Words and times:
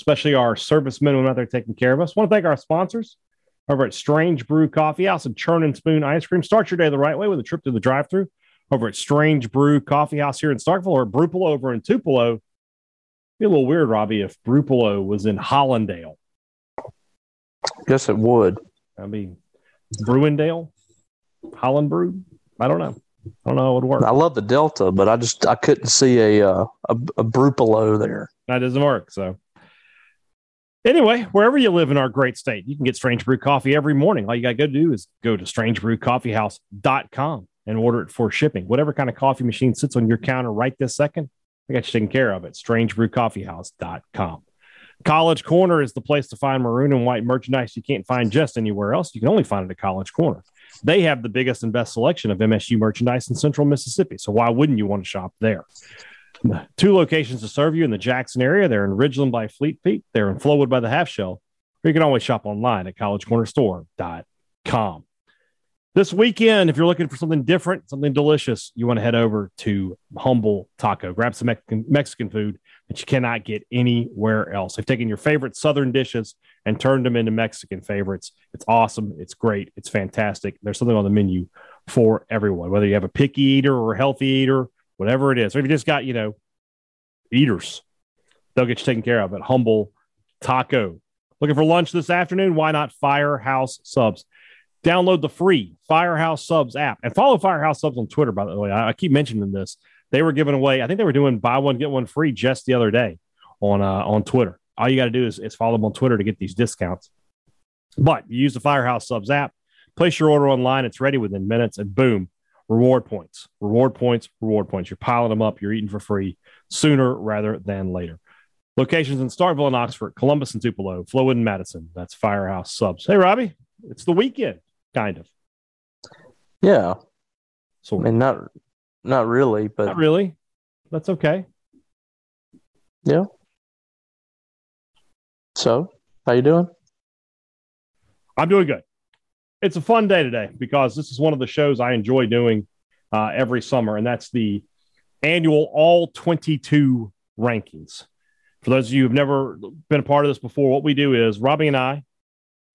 especially 0.00 0.34
our 0.34 0.56
servicemen 0.56 1.12
who 1.12 1.20
are 1.20 1.28
out 1.28 1.36
there 1.36 1.44
taking 1.44 1.74
care 1.74 1.92
of 1.92 2.00
us. 2.00 2.16
want 2.16 2.30
to 2.30 2.34
thank 2.34 2.46
our 2.46 2.56
sponsors 2.56 3.18
over 3.68 3.84
at 3.84 3.92
Strange 3.92 4.46
Brew 4.46 4.66
Coffee 4.66 5.04
House 5.04 5.26
and 5.26 5.36
Churn 5.36 5.62
and 5.62 5.76
Spoon 5.76 6.02
Ice 6.02 6.26
Cream. 6.26 6.42
Start 6.42 6.70
your 6.70 6.78
day 6.78 6.88
the 6.88 6.98
right 6.98 7.18
way 7.18 7.28
with 7.28 7.38
a 7.38 7.42
trip 7.42 7.62
to 7.64 7.70
the 7.70 7.80
drive 7.80 8.08
through 8.08 8.26
over 8.70 8.88
at 8.88 8.96
Strange 8.96 9.52
Brew 9.52 9.78
Coffee 9.78 10.18
House 10.18 10.40
here 10.40 10.50
in 10.50 10.56
Starkville 10.56 10.86
or 10.86 11.04
Brupolo 11.04 11.48
over 11.48 11.74
in 11.74 11.82
Tupelo. 11.82 12.40
Be 13.38 13.44
a 13.44 13.48
little 13.48 13.66
weird, 13.66 13.90
Robbie, 13.90 14.22
if 14.22 14.36
Brupolo 14.42 15.04
was 15.04 15.26
in 15.26 15.36
Hollandale. 15.36 16.16
Guess 17.86 18.08
it 18.08 18.16
would. 18.16 18.58
I 18.98 19.06
mean, 19.06 19.36
Bruindale, 20.06 20.70
Holland 21.54 21.90
Brew. 21.90 22.22
I 22.58 22.68
don't 22.68 22.78
know. 22.78 22.96
I 23.26 23.50
don't 23.50 23.56
know 23.56 23.62
how 23.62 23.70
it 23.72 23.74
would 23.74 23.84
work. 23.84 24.02
I 24.02 24.10
love 24.10 24.34
the 24.34 24.40
Delta, 24.42 24.90
but 24.90 25.08
I 25.08 25.16
just 25.16 25.46
I 25.46 25.54
couldn't 25.54 25.88
see 25.88 26.38
a 26.38 26.50
uh, 26.50 26.64
a, 26.88 26.94
a 27.18 27.24
Brupolo 27.24 27.98
there. 27.98 28.30
That 28.48 28.60
doesn't 28.60 28.82
work. 28.82 29.10
So, 29.10 29.36
anyway, 30.84 31.22
wherever 31.32 31.58
you 31.58 31.70
live 31.70 31.90
in 31.90 31.96
our 31.96 32.08
great 32.08 32.36
state, 32.36 32.64
you 32.66 32.76
can 32.76 32.84
get 32.84 32.96
Strange 32.96 33.24
Brew 33.24 33.38
coffee 33.38 33.74
every 33.74 33.94
morning. 33.94 34.28
All 34.28 34.34
you 34.34 34.42
got 34.42 34.50
to 34.50 34.54
go 34.54 34.66
do 34.66 34.92
is 34.92 35.08
go 35.22 35.36
to 35.36 35.44
strangebrewcoffeehouse.com 35.44 37.48
and 37.66 37.78
order 37.78 38.02
it 38.02 38.10
for 38.10 38.30
shipping. 38.30 38.66
Whatever 38.66 38.92
kind 38.92 39.08
of 39.08 39.16
coffee 39.16 39.44
machine 39.44 39.74
sits 39.74 39.96
on 39.96 40.08
your 40.08 40.18
counter 40.18 40.52
right 40.52 40.74
this 40.78 40.96
second, 40.96 41.30
I 41.68 41.74
got 41.74 41.86
you 41.86 41.92
taken 41.92 42.08
care 42.08 42.32
of 42.32 42.44
at 42.44 42.54
strangebrewcoffeehouse.com. 42.54 44.42
College 45.04 45.44
Corner 45.44 45.80
is 45.80 45.92
the 45.92 46.00
place 46.00 46.28
to 46.28 46.36
find 46.36 46.62
maroon 46.62 46.92
and 46.92 47.06
white 47.06 47.24
merchandise 47.24 47.74
you 47.74 47.82
can't 47.82 48.06
find 48.06 48.30
just 48.30 48.58
anywhere 48.58 48.92
else. 48.92 49.14
You 49.14 49.20
can 49.20 49.30
only 49.30 49.44
find 49.44 49.64
it 49.64 49.70
at 49.70 49.78
College 49.78 50.12
Corner. 50.12 50.42
They 50.84 51.02
have 51.02 51.22
the 51.22 51.28
biggest 51.28 51.62
and 51.62 51.72
best 51.72 51.94
selection 51.94 52.30
of 52.30 52.38
MSU 52.38 52.78
merchandise 52.78 53.28
in 53.28 53.36
central 53.36 53.66
Mississippi. 53.66 54.18
So 54.18 54.32
why 54.32 54.50
wouldn't 54.50 54.78
you 54.78 54.86
want 54.86 55.02
to 55.02 55.08
shop 55.08 55.32
there? 55.40 55.64
Two 56.76 56.94
locations 56.94 57.40
to 57.42 57.48
serve 57.48 57.74
you 57.74 57.84
in 57.84 57.90
the 57.90 57.98
Jackson 57.98 58.42
area. 58.42 58.68
They're 58.68 58.84
in 58.84 58.92
Ridgeland 58.92 59.30
by 59.30 59.48
Fleet 59.48 59.80
Feet. 59.82 60.04
They're 60.14 60.30
in 60.30 60.38
Flowood 60.38 60.68
by 60.68 60.80
the 60.80 60.88
Half 60.88 61.08
Shell. 61.08 61.40
Or 61.82 61.88
you 61.88 61.92
can 61.92 62.02
always 62.02 62.22
shop 62.22 62.46
online 62.46 62.86
at 62.86 62.96
collegecornerstore.com. 62.96 65.04
This 65.92 66.12
weekend, 66.12 66.70
if 66.70 66.76
you're 66.76 66.86
looking 66.86 67.08
for 67.08 67.16
something 67.16 67.42
different, 67.42 67.90
something 67.90 68.12
delicious, 68.12 68.70
you 68.76 68.86
want 68.86 68.98
to 68.98 69.02
head 69.02 69.16
over 69.16 69.50
to 69.58 69.98
Humble 70.16 70.68
Taco. 70.78 71.12
Grab 71.12 71.34
some 71.34 71.50
Mexican 71.68 72.30
food 72.30 72.60
that 72.88 73.00
you 73.00 73.06
cannot 73.06 73.44
get 73.44 73.66
anywhere 73.72 74.52
else. 74.52 74.76
They've 74.76 74.86
taken 74.86 75.08
your 75.08 75.16
favorite 75.16 75.56
Southern 75.56 75.90
dishes 75.90 76.36
and 76.64 76.78
turned 76.78 77.04
them 77.04 77.16
into 77.16 77.32
Mexican 77.32 77.80
favorites. 77.80 78.30
It's 78.54 78.64
awesome. 78.68 79.16
It's 79.18 79.34
great. 79.34 79.72
It's 79.76 79.88
fantastic. 79.88 80.58
There's 80.62 80.78
something 80.78 80.96
on 80.96 81.02
the 81.02 81.10
menu 81.10 81.48
for 81.88 82.24
everyone, 82.30 82.70
whether 82.70 82.86
you 82.86 82.94
have 82.94 83.02
a 83.02 83.08
picky 83.08 83.42
eater 83.42 83.76
or 83.76 83.94
a 83.94 83.96
healthy 83.96 84.26
eater, 84.26 84.68
whatever 85.00 85.32
it 85.32 85.38
is. 85.38 85.56
Or 85.56 85.60
if 85.60 85.64
you 85.64 85.70
just 85.70 85.86
got, 85.86 86.04
you 86.04 86.12
know, 86.12 86.36
eaters, 87.32 87.80
they'll 88.54 88.66
get 88.66 88.80
you 88.80 88.84
taken 88.84 89.02
care 89.02 89.22
of 89.22 89.32
at 89.32 89.40
Humble 89.40 89.92
Taco. 90.42 91.00
Looking 91.40 91.56
for 91.56 91.64
lunch 91.64 91.90
this 91.90 92.10
afternoon? 92.10 92.54
Why 92.54 92.70
not 92.70 92.92
Firehouse 92.92 93.80
Subs? 93.82 94.26
Download 94.84 95.22
the 95.22 95.30
free 95.30 95.76
Firehouse 95.88 96.46
Subs 96.46 96.76
app 96.76 96.98
and 97.02 97.14
follow 97.14 97.38
Firehouse 97.38 97.80
Subs 97.80 97.96
on 97.96 98.08
Twitter, 98.08 98.30
by 98.30 98.44
the 98.44 98.58
way. 98.58 98.70
I, 98.70 98.88
I 98.88 98.92
keep 98.92 99.10
mentioning 99.10 99.52
this. 99.52 99.78
They 100.10 100.20
were 100.20 100.32
giving 100.32 100.54
away, 100.54 100.82
I 100.82 100.86
think 100.86 100.98
they 100.98 101.04
were 101.04 101.12
doing 101.14 101.38
buy 101.38 101.56
one, 101.56 101.78
get 101.78 101.88
one 101.88 102.04
free 102.04 102.30
just 102.30 102.66
the 102.66 102.74
other 102.74 102.90
day 102.90 103.18
on 103.60 103.80
uh, 103.80 104.04
on 104.04 104.22
Twitter. 104.22 104.60
All 104.76 104.86
you 104.86 104.96
got 104.96 105.06
to 105.06 105.10
do 105.10 105.26
is, 105.26 105.38
is 105.38 105.54
follow 105.54 105.78
them 105.78 105.84
on 105.86 105.94
Twitter 105.94 106.18
to 106.18 106.24
get 106.24 106.38
these 106.38 106.54
discounts. 106.54 107.08
But 107.96 108.24
you 108.28 108.38
use 108.38 108.52
the 108.52 108.60
Firehouse 108.60 109.08
Subs 109.08 109.30
app, 109.30 109.54
place 109.96 110.18
your 110.18 110.28
order 110.28 110.50
online, 110.50 110.84
it's 110.84 111.00
ready 111.00 111.16
within 111.16 111.48
minutes, 111.48 111.78
and 111.78 111.94
boom, 111.94 112.28
reward 112.70 113.04
points, 113.04 113.48
reward 113.60 113.96
points, 113.96 114.28
reward 114.40 114.68
points. 114.68 114.88
You're 114.88 114.96
piling 114.96 115.30
them 115.30 115.42
up, 115.42 115.60
you're 115.60 115.72
eating 115.72 115.90
for 115.90 115.98
free 115.98 116.38
sooner 116.70 117.12
rather 117.14 117.58
than 117.58 117.92
later. 117.92 118.20
Locations 118.76 119.20
in 119.20 119.26
Starkville 119.26 119.66
and 119.66 119.76
Oxford, 119.76 120.14
Columbus 120.14 120.54
and 120.54 120.62
Tupelo, 120.62 121.02
Flowood 121.02 121.32
and 121.32 121.44
Madison. 121.44 121.90
That's 121.94 122.14
Firehouse 122.14 122.72
Subs. 122.72 123.04
Hey, 123.06 123.16
Robbie, 123.16 123.56
it's 123.88 124.04
the 124.04 124.12
weekend 124.12 124.60
kind 124.94 125.18
of. 125.18 125.26
Yeah. 126.62 126.94
So 127.82 127.98
I 127.98 128.04
mean, 128.04 128.18
not 128.18 128.38
not 129.02 129.26
really, 129.26 129.66
but 129.66 129.86
not 129.86 129.96
really. 129.96 130.36
That's 130.92 131.08
okay. 131.08 131.46
Yeah. 133.02 133.24
So, 135.56 135.90
how 136.24 136.32
you 136.32 136.42
doing? 136.42 136.68
I'm 138.36 138.48
doing 138.48 138.66
good. 138.66 138.82
It's 139.62 139.76
a 139.76 139.80
fun 139.80 140.08
day 140.08 140.22
today 140.22 140.48
because 140.56 140.96
this 140.96 141.10
is 141.10 141.20
one 141.20 141.32
of 141.32 141.38
the 141.38 141.46
shows 141.46 141.80
I 141.80 141.92
enjoy 141.92 142.26
doing 142.26 142.66
uh, 143.12 143.30
every 143.34 143.60
summer, 143.60 143.96
and 143.96 144.06
that's 144.06 144.30
the 144.30 144.62
annual 145.22 145.70
All 145.72 146.08
22 146.08 147.12
rankings. 147.38 148.06
For 148.62 148.70
those 148.70 148.88
of 148.88 148.94
you 148.94 149.02
who've 149.02 149.12
never 149.12 149.58
been 149.88 150.00
a 150.00 150.04
part 150.04 150.24
of 150.24 150.30
this 150.30 150.38
before, 150.38 150.70
what 150.70 150.82
we 150.82 150.94
do 150.94 151.14
is 151.14 151.38
Robbie 151.38 151.68
and 151.68 151.76
I, 151.76 152.02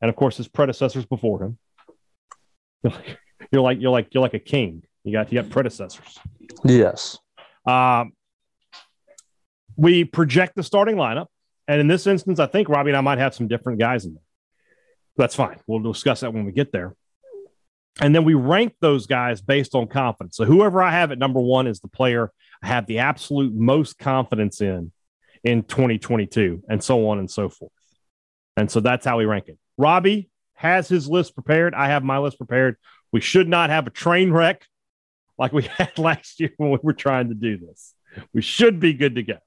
and 0.02 0.10
of 0.10 0.16
course 0.16 0.38
his 0.38 0.48
predecessors 0.48 1.06
before 1.06 1.44
him, 1.44 1.58
you're 3.52 3.62
like 3.62 3.82
you're 3.82 3.92
like 3.92 4.14
you're 4.14 4.22
like 4.22 4.34
a 4.34 4.40
king. 4.40 4.84
You 5.04 5.12
got 5.12 5.32
you 5.32 5.42
got 5.42 5.50
predecessors. 5.50 6.20
Yes. 6.64 7.18
Um, 7.66 8.14
we 9.76 10.04
project 10.04 10.56
the 10.56 10.64
starting 10.64 10.96
lineup, 10.96 11.28
and 11.68 11.80
in 11.80 11.88
this 11.88 12.06
instance, 12.08 12.40
I 12.40 12.46
think 12.46 12.70
Robbie 12.70 12.92
and 12.92 12.98
I 12.98 13.02
might 13.02 13.18
have 13.18 13.34
some 13.34 13.48
different 13.48 13.80
guys 13.80 14.06
in 14.06 14.14
there. 14.14 14.24
That's 15.18 15.36
fine. 15.36 15.60
We'll 15.68 15.80
discuss 15.80 16.22
that 16.22 16.34
when 16.34 16.46
we 16.46 16.52
get 16.52 16.72
there. 16.72 16.96
And 18.02 18.14
then 18.14 18.26
we 18.26 18.34
rank 18.34 18.76
those 18.82 19.08
guys 19.08 19.42
based 19.42 19.74
on 19.74 19.88
confidence. 19.88 20.36
So 20.36 20.44
whoever 20.44 20.84
I 20.84 20.92
have 20.92 21.12
at 21.12 21.18
number 21.18 21.40
one 21.40 21.68
is 21.68 21.80
the 21.80 21.88
player 21.88 22.32
I 22.62 22.68
have 22.68 22.88
the 22.88 23.00
absolute 23.00 23.54
most 23.54 23.98
confidence 23.98 24.62
in 24.62 24.92
in 25.44 25.64
2022, 25.64 26.64
and 26.68 26.84
so 26.84 27.08
on 27.10 27.20
and 27.20 27.30
so 27.30 27.50
forth. 27.50 27.72
And 28.58 28.70
so 28.72 28.80
that's 28.80 29.06
how 29.06 29.18
we 29.18 29.26
rank 29.26 29.48
it. 29.48 29.60
Robbie 29.78 30.30
has 30.56 30.88
his 30.88 31.08
list 31.08 31.36
prepared. 31.36 31.76
I 31.76 31.88
have 31.90 32.04
my 32.04 32.18
list 32.18 32.38
prepared. 32.38 32.78
We 33.12 33.22
should 33.22 33.48
not 33.48 33.70
have 33.70 33.86
a 33.86 33.92
train 33.92 34.32
wreck 34.32 34.66
like 35.38 35.54
we 35.54 35.64
had 35.78 35.98
last 36.00 36.40
year 36.40 36.52
when 36.58 36.72
we 36.72 36.80
were 36.82 36.94
trying 36.94 37.30
to 37.30 37.36
do 37.36 37.58
this. 37.58 37.94
We 38.34 38.42
should 38.42 38.80
be 38.80 38.94
good 38.94 39.16
to 39.16 39.24
go. 39.24 39.38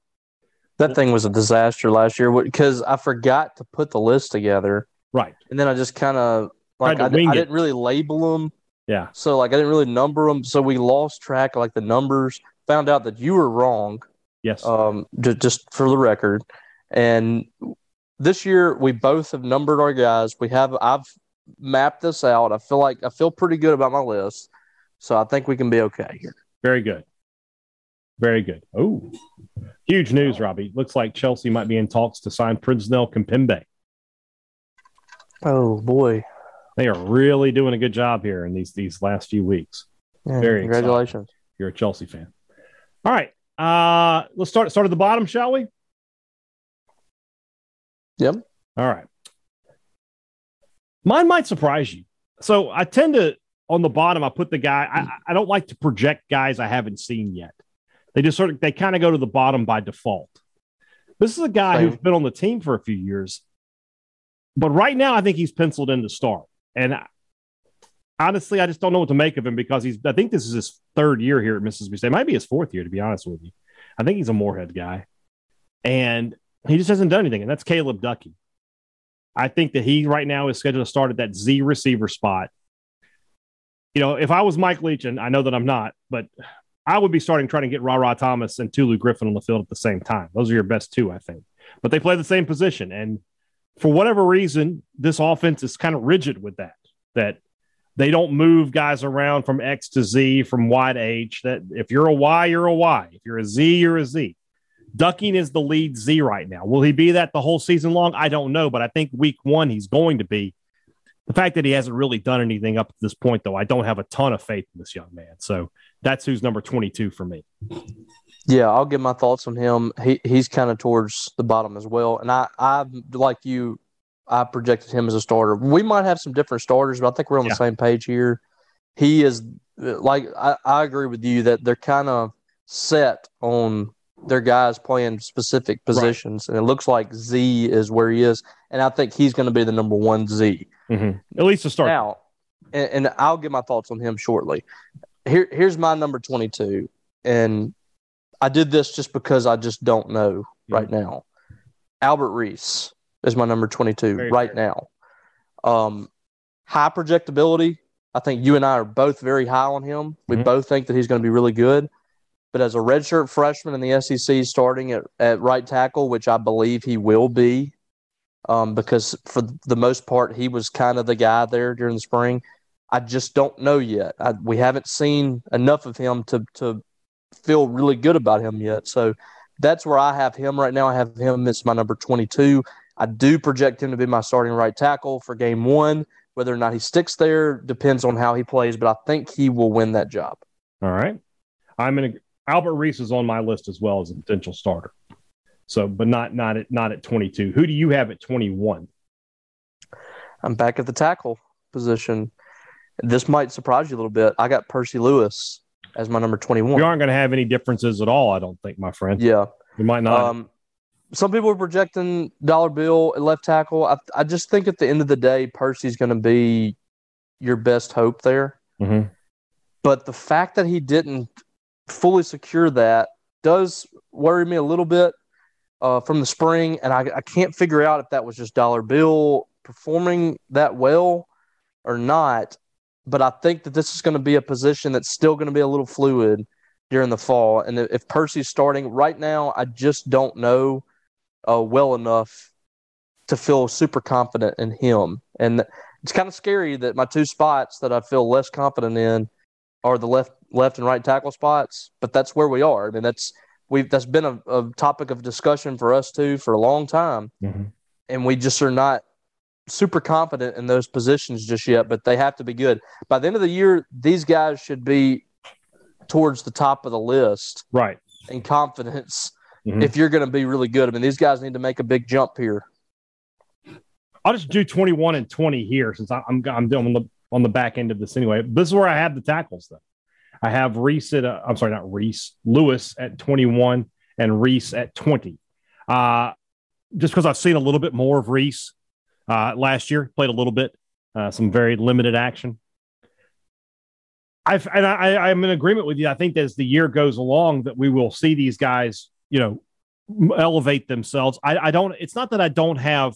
That 0.77 0.95
thing 0.95 1.11
was 1.11 1.25
a 1.25 1.29
disaster 1.29 1.91
last 1.91 2.19
year 2.19 2.31
because 2.31 2.81
I 2.81 2.95
forgot 2.95 3.57
to 3.57 3.65
put 3.65 3.91
the 3.91 3.99
list 3.99 4.31
together. 4.31 4.87
Right. 5.13 5.35
And 5.49 5.59
then 5.59 5.67
I 5.67 5.73
just 5.73 5.95
kind 5.95 6.17
of 6.17 6.51
like 6.79 6.99
I, 6.99 7.05
I 7.05 7.09
didn't 7.09 7.51
really 7.51 7.73
label 7.73 8.33
them. 8.33 8.51
Yeah. 8.87 9.07
So 9.13 9.37
like 9.37 9.51
I 9.51 9.55
didn't 9.55 9.69
really 9.69 9.85
number 9.85 10.27
them. 10.27 10.43
So 10.43 10.61
we 10.61 10.77
lost 10.77 11.21
track 11.21 11.55
of 11.55 11.59
like 11.59 11.73
the 11.73 11.81
numbers. 11.81 12.39
Found 12.67 12.89
out 12.89 13.03
that 13.05 13.19
you 13.19 13.33
were 13.33 13.49
wrong. 13.49 14.01
Yes. 14.43 14.63
Um, 14.65 15.05
just, 15.19 15.39
just 15.39 15.73
for 15.73 15.89
the 15.89 15.97
record, 15.97 16.43
and 16.91 17.45
this 18.19 18.45
year 18.45 18.77
we 18.77 18.91
both 18.91 19.31
have 19.31 19.43
numbered 19.43 19.79
our 19.79 19.93
guys. 19.93 20.35
We 20.39 20.49
have 20.49 20.77
I've 20.79 21.03
mapped 21.59 22.01
this 22.01 22.23
out. 22.23 22.51
I 22.51 22.57
feel 22.57 22.77
like 22.77 23.03
I 23.03 23.09
feel 23.09 23.31
pretty 23.31 23.57
good 23.57 23.73
about 23.73 23.91
my 23.91 23.99
list. 23.99 24.49
So 24.99 25.17
I 25.17 25.23
think 25.23 25.47
we 25.47 25.57
can 25.57 25.69
be 25.69 25.81
okay 25.81 26.19
here. 26.21 26.35
Very 26.63 26.81
good. 26.81 27.03
Very 28.19 28.41
good. 28.41 28.63
Oh, 28.77 29.11
huge 29.85 30.11
news, 30.11 30.39
Robbie. 30.39 30.71
Looks 30.75 30.95
like 30.95 31.13
Chelsea 31.13 31.49
might 31.49 31.67
be 31.67 31.77
in 31.77 31.87
talks 31.87 32.19
to 32.21 32.31
sign 32.31 32.57
Presnel 32.57 33.11
Kimpembe. 33.11 33.63
Oh 35.43 35.79
boy, 35.79 36.23
they 36.77 36.87
are 36.87 36.97
really 36.97 37.51
doing 37.51 37.73
a 37.73 37.77
good 37.77 37.93
job 37.93 38.23
here 38.23 38.45
in 38.45 38.53
these 38.53 38.73
these 38.73 39.01
last 39.01 39.29
few 39.29 39.43
weeks. 39.43 39.85
Yeah, 40.25 40.41
Very 40.41 40.61
congratulations. 40.61 41.29
You're 41.57 41.69
a 41.69 41.73
Chelsea 41.73 42.05
fan. 42.05 42.33
All 43.05 43.13
right, 43.13 43.31
uh, 43.57 44.27
let's 44.35 44.51
start 44.51 44.71
start 44.71 44.85
at 44.85 44.89
the 44.89 44.95
bottom, 44.95 45.25
shall 45.25 45.51
we? 45.51 45.67
Yep. 48.17 48.35
All 48.77 48.87
right. 48.87 49.05
Mine 51.03 51.27
might 51.27 51.47
surprise 51.47 51.93
you. 51.93 52.03
So 52.41 52.69
I 52.69 52.83
tend 52.83 53.13
to 53.15 53.35
on 53.69 53.81
the 53.81 53.89
bottom, 53.89 54.23
I 54.23 54.29
put 54.29 54.49
the 54.49 54.57
guy. 54.57 54.87
I, 54.91 55.31
I 55.31 55.33
don't 55.33 55.47
like 55.47 55.67
to 55.67 55.77
project 55.77 56.23
guys 56.29 56.59
I 56.59 56.67
haven't 56.67 56.99
seen 56.99 57.35
yet. 57.35 57.53
They 58.15 58.21
just 58.21 58.35
sort 58.35 58.49
of 58.49 58.59
they 58.59 58.71
kind 58.71 58.95
of 58.95 59.01
go 59.01 59.11
to 59.11 59.17
the 59.17 59.27
bottom 59.27 59.65
by 59.65 59.79
default. 59.79 60.29
This 61.19 61.37
is 61.37 61.43
a 61.43 61.49
guy 61.49 61.77
Same. 61.77 61.89
who's 61.89 61.99
been 61.99 62.13
on 62.13 62.23
the 62.23 62.31
team 62.31 62.61
for 62.61 62.73
a 62.73 62.81
few 62.81 62.95
years, 62.95 63.41
but 64.59 64.69
right 64.71 64.95
now 64.95 65.13
I 65.13 65.21
think 65.21 65.37
he's 65.37 65.51
penciled 65.51 65.89
in 65.89 66.01
to 66.03 66.09
start. 66.09 66.43
And 66.75 66.93
I- 66.93 67.07
honestly, 68.19 68.59
I 68.59 68.67
just 68.67 68.81
don't 68.81 68.93
know 68.93 68.99
what 68.99 69.07
to 69.07 69.13
make 69.13 69.37
of 69.37 69.45
him 69.45 69.55
because 69.55 69.83
he's. 69.83 69.97
I 70.05 70.11
think 70.11 70.31
this 70.31 70.45
is 70.45 70.53
his 70.53 70.79
third 70.95 71.21
year 71.21 71.41
here 71.41 71.55
at 71.55 71.63
Mississippi 71.63 71.97
State. 71.97 72.07
It 72.07 72.11
might 72.11 72.27
be 72.27 72.33
his 72.33 72.45
fourth 72.45 72.73
year, 72.73 72.83
to 72.83 72.89
be 72.89 72.99
honest 72.99 73.25
with 73.25 73.41
you. 73.41 73.51
I 73.97 74.03
think 74.03 74.17
he's 74.17 74.29
a 74.29 74.33
Moorhead 74.33 74.75
guy, 74.75 75.05
and 75.83 76.35
he 76.67 76.77
just 76.77 76.89
hasn't 76.89 77.09
done 77.09 77.21
anything. 77.21 77.41
And 77.41 77.49
that's 77.49 77.63
Caleb 77.63 78.01
Ducking. 78.01 78.35
I 79.35 79.47
think 79.47 79.73
that 79.73 79.83
he 79.83 80.05
right 80.05 80.27
now 80.27 80.49
is 80.49 80.57
scheduled 80.57 80.85
to 80.85 80.89
start 80.89 81.11
at 81.11 81.17
that 81.17 81.35
Z 81.35 81.61
receiver 81.61 82.07
spot. 82.07 82.49
You 83.95 84.01
know, 84.01 84.15
if 84.15 84.31
I 84.31 84.41
was 84.41 84.57
Mike 84.57 84.81
Leach, 84.81 85.05
and 85.05 85.19
I 85.19 85.29
know 85.29 85.41
that 85.41 85.53
I'm 85.53 85.65
not, 85.65 85.93
but 86.09 86.25
I 86.85 86.97
would 86.97 87.11
be 87.11 87.19
starting 87.19 87.47
trying 87.47 87.63
to 87.63 87.69
get 87.69 87.81
Rara 87.81 88.15
Thomas 88.15 88.59
and 88.59 88.71
Tulu 88.71 88.97
Griffin 88.97 89.27
on 89.27 89.33
the 89.33 89.41
field 89.41 89.61
at 89.61 89.69
the 89.69 89.75
same 89.75 89.99
time. 90.01 90.29
Those 90.33 90.49
are 90.49 90.55
your 90.55 90.63
best 90.63 90.91
two, 90.91 91.11
I 91.11 91.19
think. 91.19 91.43
But 91.81 91.91
they 91.91 91.99
play 91.99 92.15
the 92.15 92.23
same 92.23 92.45
position. 92.45 92.91
And 92.91 93.19
for 93.79 93.91
whatever 93.91 94.25
reason, 94.25 94.83
this 94.97 95.19
offense 95.19 95.63
is 95.63 95.77
kind 95.77 95.95
of 95.95 96.01
rigid 96.03 96.41
with 96.41 96.57
that, 96.57 96.75
that 97.15 97.39
they 97.95 98.11
don't 98.11 98.33
move 98.33 98.71
guys 98.71 99.03
around 99.03 99.43
from 99.43 99.59
X 99.61 99.89
to 99.89 100.03
Z, 100.03 100.43
from 100.43 100.69
Y 100.69 100.93
to 100.93 100.99
H. 100.99 101.41
That 101.43 101.63
if 101.71 101.91
you're 101.91 102.07
a 102.07 102.13
Y, 102.13 102.45
you're 102.47 102.65
a 102.65 102.73
Y. 102.73 103.09
If 103.11 103.21
you're 103.25 103.39
a 103.39 103.45
Z, 103.45 103.77
you're 103.77 103.97
a 103.97 104.05
Z. 104.05 104.35
Ducking 104.95 105.35
is 105.35 105.51
the 105.51 105.61
lead 105.61 105.97
Z 105.97 106.21
right 106.21 106.47
now. 106.47 106.65
Will 106.65 106.81
he 106.81 106.91
be 106.91 107.11
that 107.11 107.31
the 107.33 107.41
whole 107.41 107.59
season 107.59 107.91
long? 107.91 108.13
I 108.15 108.29
don't 108.29 108.51
know, 108.51 108.69
but 108.69 108.81
I 108.81 108.87
think 108.87 109.11
week 109.13 109.37
one 109.43 109.69
he's 109.69 109.87
going 109.87 110.19
to 110.19 110.25
be. 110.25 110.53
The 111.27 111.33
fact 111.33 111.55
that 111.55 111.65
he 111.65 111.71
hasn't 111.71 111.95
really 111.95 112.17
done 112.17 112.41
anything 112.41 112.77
up 112.77 112.87
to 112.89 112.95
this 113.01 113.13
point, 113.13 113.43
though, 113.43 113.55
I 113.55 113.63
don't 113.63 113.85
have 113.85 113.99
a 113.99 114.03
ton 114.03 114.33
of 114.33 114.41
faith 114.41 114.65
in 114.73 114.79
this 114.79 114.95
young 114.95 115.09
man. 115.13 115.35
So 115.37 115.69
that's 116.01 116.25
who's 116.25 116.41
number 116.41 116.59
22 116.59 117.11
for 117.11 117.23
me. 117.23 117.43
Yeah, 118.49 118.69
I'll 118.69 118.85
give 118.85 118.99
my 118.99 119.13
thoughts 119.13 119.47
on 119.47 119.55
him. 119.55 119.91
He 120.03 120.19
he's 120.23 120.47
kind 120.47 120.71
of 120.71 120.79
towards 120.79 121.31
the 121.37 121.43
bottom 121.43 121.77
as 121.77 121.85
well, 121.85 122.17
and 122.17 122.31
I 122.31 122.47
I 122.57 122.85
like 123.11 123.37
you, 123.43 123.79
I 124.27 124.43
projected 124.43 124.91
him 124.91 125.07
as 125.07 125.13
a 125.13 125.21
starter. 125.21 125.55
We 125.55 125.83
might 125.83 126.05
have 126.05 126.19
some 126.19 126.33
different 126.33 126.61
starters, 126.63 126.99
but 126.99 127.09
I 127.09 127.11
think 127.11 127.29
we're 127.29 127.39
on 127.39 127.45
Yeah. 127.45 127.49
the 127.53 127.55
same 127.57 127.75
page 127.75 128.05
here. 128.05 128.41
He 128.95 129.23
is 129.23 129.43
like 129.77 130.25
I, 130.35 130.57
I 130.65 130.83
agree 130.83 131.05
with 131.05 131.23
you 131.23 131.43
that 131.43 131.63
they're 131.63 131.75
kind 131.75 132.09
of 132.09 132.31
set 132.65 133.27
on 133.41 133.91
their 134.27 134.41
guys 134.41 134.79
playing 134.79 135.19
specific 135.19 135.85
positions, 135.85 136.49
and 136.49 136.57
it 136.57 136.63
looks 136.63 136.87
like 136.87 137.13
Z 137.13 137.65
is 137.71 137.91
where 137.91 138.09
he 138.09 138.23
is, 138.23 138.41
and 138.71 138.81
I 138.81 138.89
think 138.89 139.13
he's 139.13 139.33
going 139.33 139.45
to 139.45 139.53
be 139.53 139.63
the 139.63 139.71
number 139.71 139.95
one 139.95 140.27
Z. 140.27 140.67
Mm-hmm. 140.89 141.39
At 141.39 141.45
least 141.45 141.63
to 141.63 141.69
start. 141.69 141.87
Now, 141.89 142.17
and, 142.73 142.89
and 142.89 143.13
I'll 143.19 143.37
give 143.37 143.51
my 143.51 143.61
thoughts 143.61 143.91
on 143.91 143.99
him 143.99 144.17
shortly. 144.17 144.63
Here, 145.25 145.47
here's 145.51 145.77
my 145.77 145.93
number 145.93 146.19
22. 146.19 146.89
And 147.23 147.73
I 148.41 148.49
did 148.49 148.71
this 148.71 148.95
just 148.95 149.13
because 149.13 149.45
I 149.45 149.55
just 149.57 149.83
don't 149.83 150.09
know 150.09 150.43
right 150.69 150.89
now. 150.89 151.23
Albert 152.01 152.31
Reese 152.31 152.93
is 153.23 153.35
my 153.35 153.45
number 153.45 153.67
22 153.67 154.15
Very 154.15 154.31
right 154.31 154.53
fair. 154.53 154.55
now. 154.55 154.87
Um, 155.63 156.09
high 156.65 156.89
projectability. 156.89 157.77
I 158.13 158.19
think 158.21 158.45
you 158.45 158.55
and 158.55 158.65
I 158.65 158.73
are 158.73 158.85
both 158.85 159.19
very 159.19 159.45
high 159.45 159.65
on 159.65 159.83
him. 159.83 160.15
We 160.27 160.37
Mhm. 160.37 160.43
both 160.45 160.67
think 160.69 160.87
that 160.87 160.95
he's 160.95 161.07
going 161.07 161.21
to 161.21 161.25
be 161.25 161.29
really 161.29 161.51
good. 161.51 161.89
But 162.53 162.61
as 162.61 162.73
a 162.73 162.79
redshirt 162.79 163.29
freshman 163.29 163.75
in 163.75 163.81
the 163.81 163.91
SEC, 163.91 164.43
starting 164.43 164.91
at, 164.93 165.03
at 165.19 165.39
right 165.41 165.65
tackle, 165.67 166.09
which 166.09 166.27
I 166.27 166.37
believe 166.37 166.83
he 166.83 166.97
will 166.97 167.29
be, 167.29 167.73
um, 168.47 168.73
because 168.73 169.15
for 169.25 169.43
the 169.67 169.75
most 169.75 170.07
part 170.07 170.35
he 170.35 170.47
was 170.47 170.69
kind 170.69 170.97
of 170.97 171.05
the 171.05 171.15
guy 171.15 171.45
there 171.45 171.75
during 171.75 171.95
the 171.95 171.99
spring. 172.01 172.41
I 172.89 173.01
just 173.01 173.35
don't 173.35 173.59
know 173.59 173.77
yet. 173.77 174.15
I, 174.19 174.31
we 174.43 174.57
haven't 174.57 174.87
seen 174.87 175.43
enough 175.51 175.85
of 175.85 175.97
him 175.97 176.23
to 176.25 176.43
to 176.55 176.81
feel 177.49 177.67
really 177.67 177.95
good 177.95 178.15
about 178.15 178.41
him 178.41 178.61
yet. 178.61 178.87
So 178.87 179.15
that's 179.57 179.83
where 179.83 179.97
I 179.97 180.15
have 180.15 180.35
him 180.35 180.59
right 180.59 180.71
now. 180.71 180.87
I 180.87 180.93
have 180.93 181.15
him 181.15 181.47
as 181.47 181.65
my 181.65 181.73
number 181.73 181.95
22. 181.95 182.63
I 182.95 183.07
do 183.07 183.39
project 183.39 183.81
him 183.81 183.89
to 183.89 183.97
be 183.97 184.05
my 184.05 184.21
starting 184.21 184.53
right 184.53 184.75
tackle 184.75 185.19
for 185.21 185.33
game 185.33 185.65
one. 185.65 186.05
Whether 186.35 186.53
or 186.53 186.57
not 186.57 186.73
he 186.73 186.79
sticks 186.79 187.15
there 187.15 187.59
depends 187.61 188.05
on 188.05 188.15
how 188.15 188.35
he 188.35 188.43
plays, 188.43 188.77
but 188.77 188.87
I 188.87 188.95
think 189.07 189.31
he 189.31 189.49
will 189.49 189.73
win 189.73 189.93
that 189.93 190.09
job. 190.09 190.37
All 190.83 190.91
right. 190.91 191.19
I'm 191.79 191.97
in. 191.97 192.05
A, 192.05 192.51
Albert 192.51 192.75
Reese 192.75 192.99
is 192.99 193.11
on 193.11 193.25
my 193.25 193.39
list 193.39 193.67
as 193.67 193.81
well 193.81 193.99
as 193.99 194.11
a 194.11 194.15
potential 194.15 194.53
starter. 194.53 194.91
So, 195.65 195.87
but 195.87 196.07
not 196.07 196.35
not 196.35 196.55
at 196.55 196.71
not 196.71 196.91
at 196.91 197.01
22. 197.01 197.51
Who 197.51 197.65
do 197.65 197.73
you 197.73 197.89
have 197.89 198.11
at 198.11 198.21
21? 198.21 198.87
I'm 200.43 200.53
back 200.53 200.77
at 200.77 200.85
the 200.85 200.93
tackle 200.93 201.39
position. 201.73 202.31
This 203.01 203.27
might 203.27 203.51
surprise 203.51 203.89
you 203.89 203.95
a 203.95 203.97
little 203.97 204.11
bit. 204.11 204.33
I 204.37 204.47
got 204.47 204.67
Percy 204.67 204.99
Lewis 204.99 205.61
as 205.95 206.09
my 206.09 206.19
number 206.19 206.37
21. 206.37 206.75
We 206.75 206.81
aren't 206.81 206.99
going 206.99 207.07
to 207.07 207.13
have 207.13 207.33
any 207.33 207.45
differences 207.45 208.01
at 208.01 208.07
all. 208.07 208.31
I 208.31 208.39
don't 208.39 208.59
think, 208.61 208.79
my 208.79 208.91
friend. 208.91 209.21
Yeah. 209.21 209.45
We 209.77 209.83
might 209.83 210.03
not. 210.03 210.19
Um, 210.19 210.49
some 211.13 211.31
people 211.31 211.49
are 211.49 211.55
projecting 211.55 212.31
Dollar 212.43 212.69
Bill 212.69 213.13
at 213.15 213.21
left 213.21 213.43
tackle. 213.43 213.85
I, 213.85 213.97
I 214.15 214.23
just 214.23 214.49
think 214.49 214.67
at 214.67 214.77
the 214.77 214.87
end 214.87 215.01
of 215.01 215.07
the 215.07 215.15
day, 215.15 215.47
Percy's 215.47 215.95
going 215.97 216.09
to 216.09 216.15
be 216.15 216.77
your 217.39 217.55
best 217.55 217.93
hope 217.93 218.21
there. 218.21 218.59
Mhm. 218.81 219.09
But 219.81 220.05
the 220.05 220.13
fact 220.13 220.55
that 220.55 220.65
he 220.65 220.79
didn't 220.79 221.29
fully 221.87 222.23
secure 222.23 222.69
that 222.69 223.09
does 223.43 223.87
worry 224.11 224.45
me 224.45 224.57
a 224.57 224.61
little 224.63 224.85
bit 224.85 225.13
uh, 225.81 226.01
from 226.01 226.19
the 226.19 226.25
spring. 226.25 226.79
And 226.83 226.91
I, 226.93 227.09
I 227.15 227.21
can't 227.21 227.55
figure 227.55 227.81
out 227.81 228.01
if 228.01 228.07
that 228.11 228.25
was 228.25 228.35
just 228.35 228.53
Dollar 228.53 228.81
Bill 228.81 229.47
performing 229.63 230.37
that 230.49 230.75
well 230.75 231.27
or 231.83 231.97
not. 231.97 232.57
But 233.09 233.21
I 233.21 233.31
think 233.41 233.63
that 233.63 233.73
this 233.73 233.95
is 233.95 234.01
going 234.01 234.13
to 234.13 234.19
be 234.19 234.35
a 234.35 234.41
position 234.41 234.91
that's 234.91 235.09
still 235.09 235.35
going 235.35 235.47
to 235.47 235.51
be 235.53 235.59
a 235.61 235.67
little 235.67 235.85
fluid 235.85 236.45
during 236.89 237.09
the 237.09 237.17
fall. 237.17 237.61
And 237.61 237.79
if 237.79 238.07
Percy's 238.07 238.49
starting 238.49 238.87
right 238.87 239.17
now, 239.17 239.53
I 239.55 239.65
just 239.65 240.09
don't 240.09 240.35
know 240.35 240.83
uh, 241.49 241.61
well 241.61 241.95
enough 241.95 242.51
to 243.27 243.37
feel 243.37 243.67
super 243.67 244.01
confident 244.01 244.55
in 244.59 244.71
him. 244.71 245.21
And 245.39 245.63
it's 246.03 246.11
kind 246.11 246.27
of 246.27 246.33
scary 246.33 246.77
that 246.77 246.95
my 246.95 247.05
two 247.05 247.25
spots 247.25 247.79
that 247.79 247.91
I 247.91 248.01
feel 248.01 248.29
less 248.29 248.49
confident 248.49 248.97
in 248.97 249.29
are 249.83 249.97
the 249.97 250.07
left 250.07 250.31
left 250.51 250.77
and 250.77 250.85
right 250.85 251.03
tackle 251.03 251.31
spots. 251.31 251.91
But 252.01 252.13
that's 252.13 252.35
where 252.35 252.47
we 252.47 252.61
are. 252.61 252.89
I 252.89 252.91
mean, 252.91 253.03
that's 253.03 253.33
we've 253.69 253.89
that's 253.89 254.05
been 254.05 254.25
a, 254.25 254.41
a 254.47 254.71
topic 254.75 255.11
of 255.11 255.21
discussion 255.21 255.77
for 255.77 255.93
us 255.93 256.11
too 256.11 256.37
for 256.37 256.53
a 256.53 256.59
long 256.59 256.87
time, 256.87 257.31
Mhm. 257.41 257.71
and 258.07 258.25
we 258.25 258.35
just 258.35 258.61
are 258.61 258.71
not 258.71 259.03
super 259.69 260.01
confident 260.01 260.57
in 260.57 260.65
those 260.67 260.87
positions 260.87 261.45
just 261.45 261.67
yet. 261.67 261.87
But 261.87 262.03
they 262.03 262.17
have 262.17 262.35
to 262.37 262.43
be 262.43 262.53
good 262.53 262.79
by 263.07 263.19
the 263.19 263.27
end 263.27 263.35
of 263.35 263.41
the 263.41 263.47
year. 263.49 263.87
These 263.97 264.25
guys 264.25 264.59
should 264.59 264.83
be 264.83 265.25
towards 266.07 266.43
the 266.43 266.51
top 266.51 266.85
of 266.85 266.91
the 266.91 266.99
list 266.99 267.65
Right. 267.71 267.97
in 268.29 268.41
confidence 268.41 269.31
Mhm. 269.67 269.83
if 269.83 269.95
you're 269.95 270.09
going 270.09 270.25
to 270.25 270.31
be 270.31 270.45
really 270.45 270.67
good. 270.67 270.89
I 270.89 270.91
mean, 270.91 271.01
these 271.01 271.17
guys 271.17 271.41
need 271.41 271.53
to 271.53 271.59
make 271.59 271.79
a 271.79 271.83
big 271.83 272.07
jump 272.07 272.31
here. 272.37 272.63
I'll 274.25 274.33
just 274.33 274.49
do 274.49 274.63
21 274.65 275.15
and 275.15 275.29
20 275.29 275.65
here 275.65 275.93
since 275.93 276.11
I'm 276.11 276.23
I'm 276.45 276.73
on 276.73 276.93
the 276.93 277.09
on 277.31 277.43
the 277.43 277.49
back 277.49 277.77
end 277.77 277.91
of 277.91 277.99
this 277.99 278.17
anyway. 278.17 278.41
This 278.45 278.67
is 278.69 278.73
where 278.73 278.87
I 278.87 278.97
have 278.97 279.15
the 279.15 279.21
tackles 279.21 279.67
though. 279.69 279.81
I 280.41 280.49
have 280.49 280.77
Reese 280.77 281.13
at 281.13 281.25
uh, 281.25 281.41
I'm 281.47 281.55
sorry, 281.57 281.71
not 281.71 281.91
Reese, 281.91 282.33
Lewis 282.45 282.95
at 282.99 283.17
21 283.17 283.85
and 284.17 284.41
Reese 284.41 284.73
at 284.73 284.93
20. 284.95 285.37
Uh, 285.87 286.31
just 286.97 287.13
because 287.13 287.25
I've 287.25 287.37
seen 287.37 287.55
a 287.55 287.59
little 287.59 287.79
bit 287.79 287.93
more 287.93 288.17
of 288.17 288.29
Reese 288.29 288.73
uh, 289.29 289.53
last 289.55 289.91
year, 289.91 290.11
played 290.15 290.29
a 290.29 290.33
little 290.33 290.51
bit, 290.51 290.75
uh, 291.15 291.31
some 291.31 291.51
very 291.51 291.75
limited 291.75 292.15
action. 292.15 292.59
I've 294.45 294.67
and 294.73 294.85
I, 294.85 295.29
I'm 295.29 295.43
in 295.43 295.51
agreement 295.51 295.85
with 295.85 295.97
you. 295.97 296.07
I 296.07 296.15
think 296.15 296.35
as 296.35 296.55
the 296.55 296.65
year 296.65 296.87
goes 296.87 297.17
along, 297.17 297.63
that 297.63 297.77
we 297.77 297.89
will 297.89 298.09
see 298.09 298.33
these 298.33 298.57
guys, 298.57 299.09
you 299.29 299.39
know, 299.39 299.61
elevate 300.35 300.87
themselves. 300.87 301.39
I, 301.43 301.57
I 301.57 301.71
don't. 301.71 301.93
It's 301.99 302.15
not 302.15 302.31
that 302.31 302.41
I 302.41 302.49
don't 302.49 302.77
have 302.77 303.13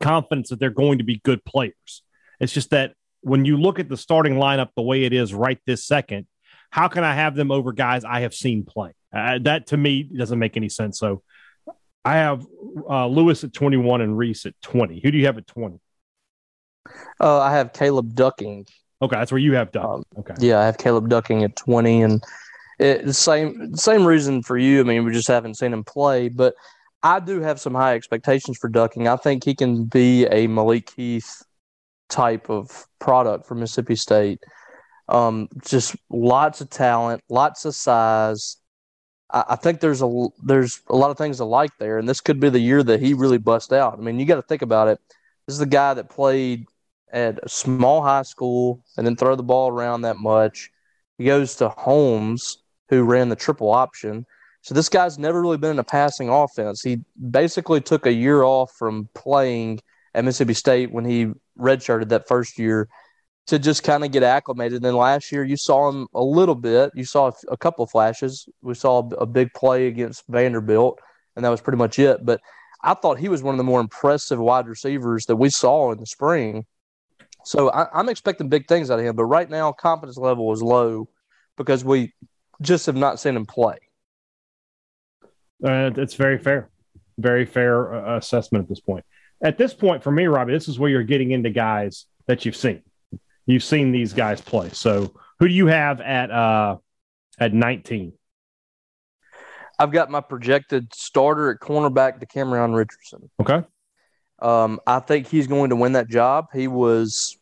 confidence 0.00 0.50
that 0.50 0.58
they're 0.58 0.70
going 0.70 0.98
to 0.98 1.04
be 1.04 1.20
good 1.24 1.44
players. 1.44 2.02
It's 2.40 2.52
just 2.52 2.70
that 2.70 2.94
when 3.20 3.44
you 3.44 3.56
look 3.56 3.78
at 3.78 3.88
the 3.88 3.96
starting 3.96 4.34
lineup 4.34 4.70
the 4.74 4.82
way 4.82 5.04
it 5.04 5.12
is 5.12 5.32
right 5.32 5.60
this 5.66 5.84
second, 5.84 6.26
how 6.70 6.88
can 6.88 7.04
I 7.04 7.14
have 7.14 7.36
them 7.36 7.52
over 7.52 7.72
guys 7.72 8.04
I 8.04 8.20
have 8.20 8.34
seen 8.34 8.64
play? 8.64 8.92
Uh, 9.14 9.38
that 9.42 9.68
to 9.68 9.76
me 9.76 10.02
doesn't 10.02 10.38
make 10.38 10.56
any 10.56 10.68
sense. 10.68 10.98
So 10.98 11.22
I 12.04 12.14
have 12.14 12.46
uh, 12.88 13.06
Lewis 13.06 13.44
at 13.44 13.52
21 13.52 14.00
and 14.00 14.16
Reese 14.16 14.46
at 14.46 14.54
20. 14.62 15.00
Who 15.00 15.10
do 15.10 15.18
you 15.18 15.26
have 15.26 15.38
at 15.38 15.46
20? 15.46 15.78
Uh, 17.20 17.40
I 17.40 17.52
have 17.52 17.72
Caleb 17.72 18.14
Ducking. 18.14 18.66
Okay, 19.02 19.16
that's 19.16 19.32
where 19.32 19.38
you 19.38 19.54
have 19.54 19.72
done. 19.72 19.84
Um, 19.84 20.04
okay. 20.18 20.34
Yeah, 20.38 20.60
I 20.60 20.66
have 20.66 20.78
Caleb 20.78 21.08
Ducking 21.08 21.44
at 21.44 21.56
20, 21.56 22.02
and 22.02 22.24
it, 22.78 23.04
the 23.04 23.14
same 23.14 23.74
same 23.76 24.06
reason 24.06 24.42
for 24.42 24.56
you. 24.56 24.80
I 24.80 24.84
mean, 24.84 25.04
we 25.04 25.12
just 25.12 25.28
haven't 25.28 25.56
seen 25.56 25.72
him 25.72 25.84
play, 25.84 26.28
but 26.28 26.54
I 27.02 27.20
do 27.20 27.40
have 27.40 27.60
some 27.60 27.74
high 27.74 27.94
expectations 27.94 28.58
for 28.58 28.68
Ducking. 28.68 29.08
I 29.08 29.16
think 29.16 29.44
he 29.44 29.54
can 29.54 29.84
be 29.84 30.26
a 30.26 30.46
Malik 30.46 30.90
Heath 30.96 31.42
type 32.08 32.50
of 32.50 32.86
product 32.98 33.46
for 33.46 33.54
Mississippi 33.54 33.96
State. 33.96 34.42
Um, 35.08 35.48
just 35.64 35.96
lots 36.10 36.60
of 36.60 36.70
talent, 36.70 37.22
lots 37.28 37.64
of 37.64 37.74
size. 37.74 38.56
I, 39.32 39.44
I 39.50 39.56
think 39.56 39.80
there's 39.80 40.02
a 40.02 40.28
there's 40.42 40.80
a 40.88 40.96
lot 40.96 41.10
of 41.10 41.18
things 41.18 41.38
to 41.38 41.44
like 41.44 41.76
there, 41.78 41.98
and 41.98 42.08
this 42.08 42.20
could 42.20 42.40
be 42.40 42.48
the 42.48 42.60
year 42.60 42.82
that 42.82 43.00
he 43.00 43.14
really 43.14 43.38
busts 43.38 43.72
out. 43.72 43.98
I 43.98 44.02
mean, 44.02 44.18
you 44.18 44.26
got 44.26 44.36
to 44.36 44.42
think 44.42 44.62
about 44.62 44.88
it. 44.88 44.98
This 45.46 45.54
is 45.54 45.58
the 45.58 45.66
guy 45.66 45.94
that 45.94 46.08
played 46.08 46.66
at 47.12 47.40
a 47.42 47.48
small 47.48 48.02
high 48.02 48.22
school 48.22 48.84
and 48.96 49.06
then 49.06 49.16
throw 49.16 49.34
the 49.34 49.42
ball 49.42 49.70
around 49.70 50.02
that 50.02 50.18
much. 50.18 50.70
He 51.18 51.24
goes 51.24 51.56
to 51.56 51.68
Holmes, 51.70 52.58
who 52.88 53.02
ran 53.02 53.28
the 53.28 53.36
triple 53.36 53.70
option. 53.70 54.26
So 54.62 54.74
this 54.74 54.88
guy's 54.88 55.18
never 55.18 55.40
really 55.40 55.56
been 55.56 55.72
in 55.72 55.78
a 55.78 55.84
passing 55.84 56.28
offense. 56.28 56.82
He 56.82 57.00
basically 57.30 57.80
took 57.80 58.06
a 58.06 58.12
year 58.12 58.42
off 58.42 58.72
from 58.78 59.08
playing 59.14 59.80
at 60.14 60.24
Mississippi 60.24 60.54
State 60.54 60.92
when 60.92 61.04
he 61.04 61.32
redshirted 61.58 62.08
that 62.10 62.28
first 62.28 62.58
year 62.58 62.88
to 63.50 63.58
just 63.58 63.82
kind 63.82 64.04
of 64.04 64.12
get 64.12 64.22
acclimated. 64.22 64.76
And 64.76 64.84
then 64.84 64.94
last 64.94 65.32
year, 65.32 65.42
you 65.42 65.56
saw 65.56 65.88
him 65.88 66.06
a 66.14 66.22
little 66.22 66.54
bit. 66.54 66.92
You 66.94 67.04
saw 67.04 67.32
a 67.48 67.56
couple 67.56 67.84
flashes. 67.84 68.48
We 68.62 68.74
saw 68.74 69.08
a 69.18 69.26
big 69.26 69.52
play 69.54 69.88
against 69.88 70.22
Vanderbilt, 70.28 71.00
and 71.34 71.44
that 71.44 71.48
was 71.48 71.60
pretty 71.60 71.76
much 71.76 71.98
it. 71.98 72.24
But 72.24 72.40
I 72.84 72.94
thought 72.94 73.18
he 73.18 73.28
was 73.28 73.42
one 73.42 73.52
of 73.52 73.58
the 73.58 73.64
more 73.64 73.80
impressive 73.80 74.38
wide 74.38 74.68
receivers 74.68 75.26
that 75.26 75.34
we 75.34 75.50
saw 75.50 75.90
in 75.90 75.98
the 75.98 76.06
spring. 76.06 76.64
So 77.44 77.70
I, 77.70 77.98
am 77.98 78.08
expecting 78.08 78.48
big 78.48 78.68
things 78.68 78.88
out 78.88 79.00
of 79.00 79.04
him. 79.04 79.16
But 79.16 79.24
right 79.24 79.50
now, 79.50 79.72
confidence 79.72 80.16
level 80.16 80.52
is 80.52 80.62
low 80.62 81.08
because 81.56 81.84
we 81.84 82.14
just 82.62 82.86
have 82.86 82.96
not 82.96 83.18
seen 83.18 83.34
him 83.34 83.46
play. 83.46 83.78
Uh, 85.64 85.90
it's 85.96 86.14
very 86.14 86.38
fair, 86.38 86.70
very 87.18 87.46
fair 87.46 87.92
uh, 87.94 88.16
assessment 88.16 88.62
at 88.62 88.68
this 88.68 88.80
point. 88.80 89.04
At 89.42 89.58
this 89.58 89.74
point, 89.74 90.04
for 90.04 90.12
me, 90.12 90.26
Robbie, 90.26 90.52
this 90.52 90.68
is 90.68 90.78
where 90.78 90.88
you're 90.88 91.02
getting 91.02 91.32
into 91.32 91.50
guys 91.50 92.06
that 92.26 92.44
you've 92.44 92.54
seen. 92.54 92.82
You've 93.50 93.64
seen 93.64 93.90
these 93.90 94.12
guys 94.12 94.40
play. 94.40 94.68
So, 94.72 95.12
who 95.40 95.48
do 95.48 95.54
you 95.54 95.66
have 95.66 96.00
at 96.00 96.30
uh, 96.30 96.76
at 97.38 97.52
19? 97.52 98.12
I've 99.76 99.90
got 99.90 100.10
my 100.10 100.20
projected 100.20 100.94
starter 100.94 101.50
at 101.50 101.58
cornerback, 101.58 102.22
Decamerion 102.22 102.76
Richardson. 102.76 103.28
Okay. 103.40 103.66
Um, 104.40 104.78
I 104.86 105.00
think 105.00 105.26
he's 105.26 105.46
going 105.46 105.70
to 105.70 105.76
win 105.76 105.92
that 105.94 106.08
job. 106.08 106.46
He 106.52 106.68
was, 106.68 107.38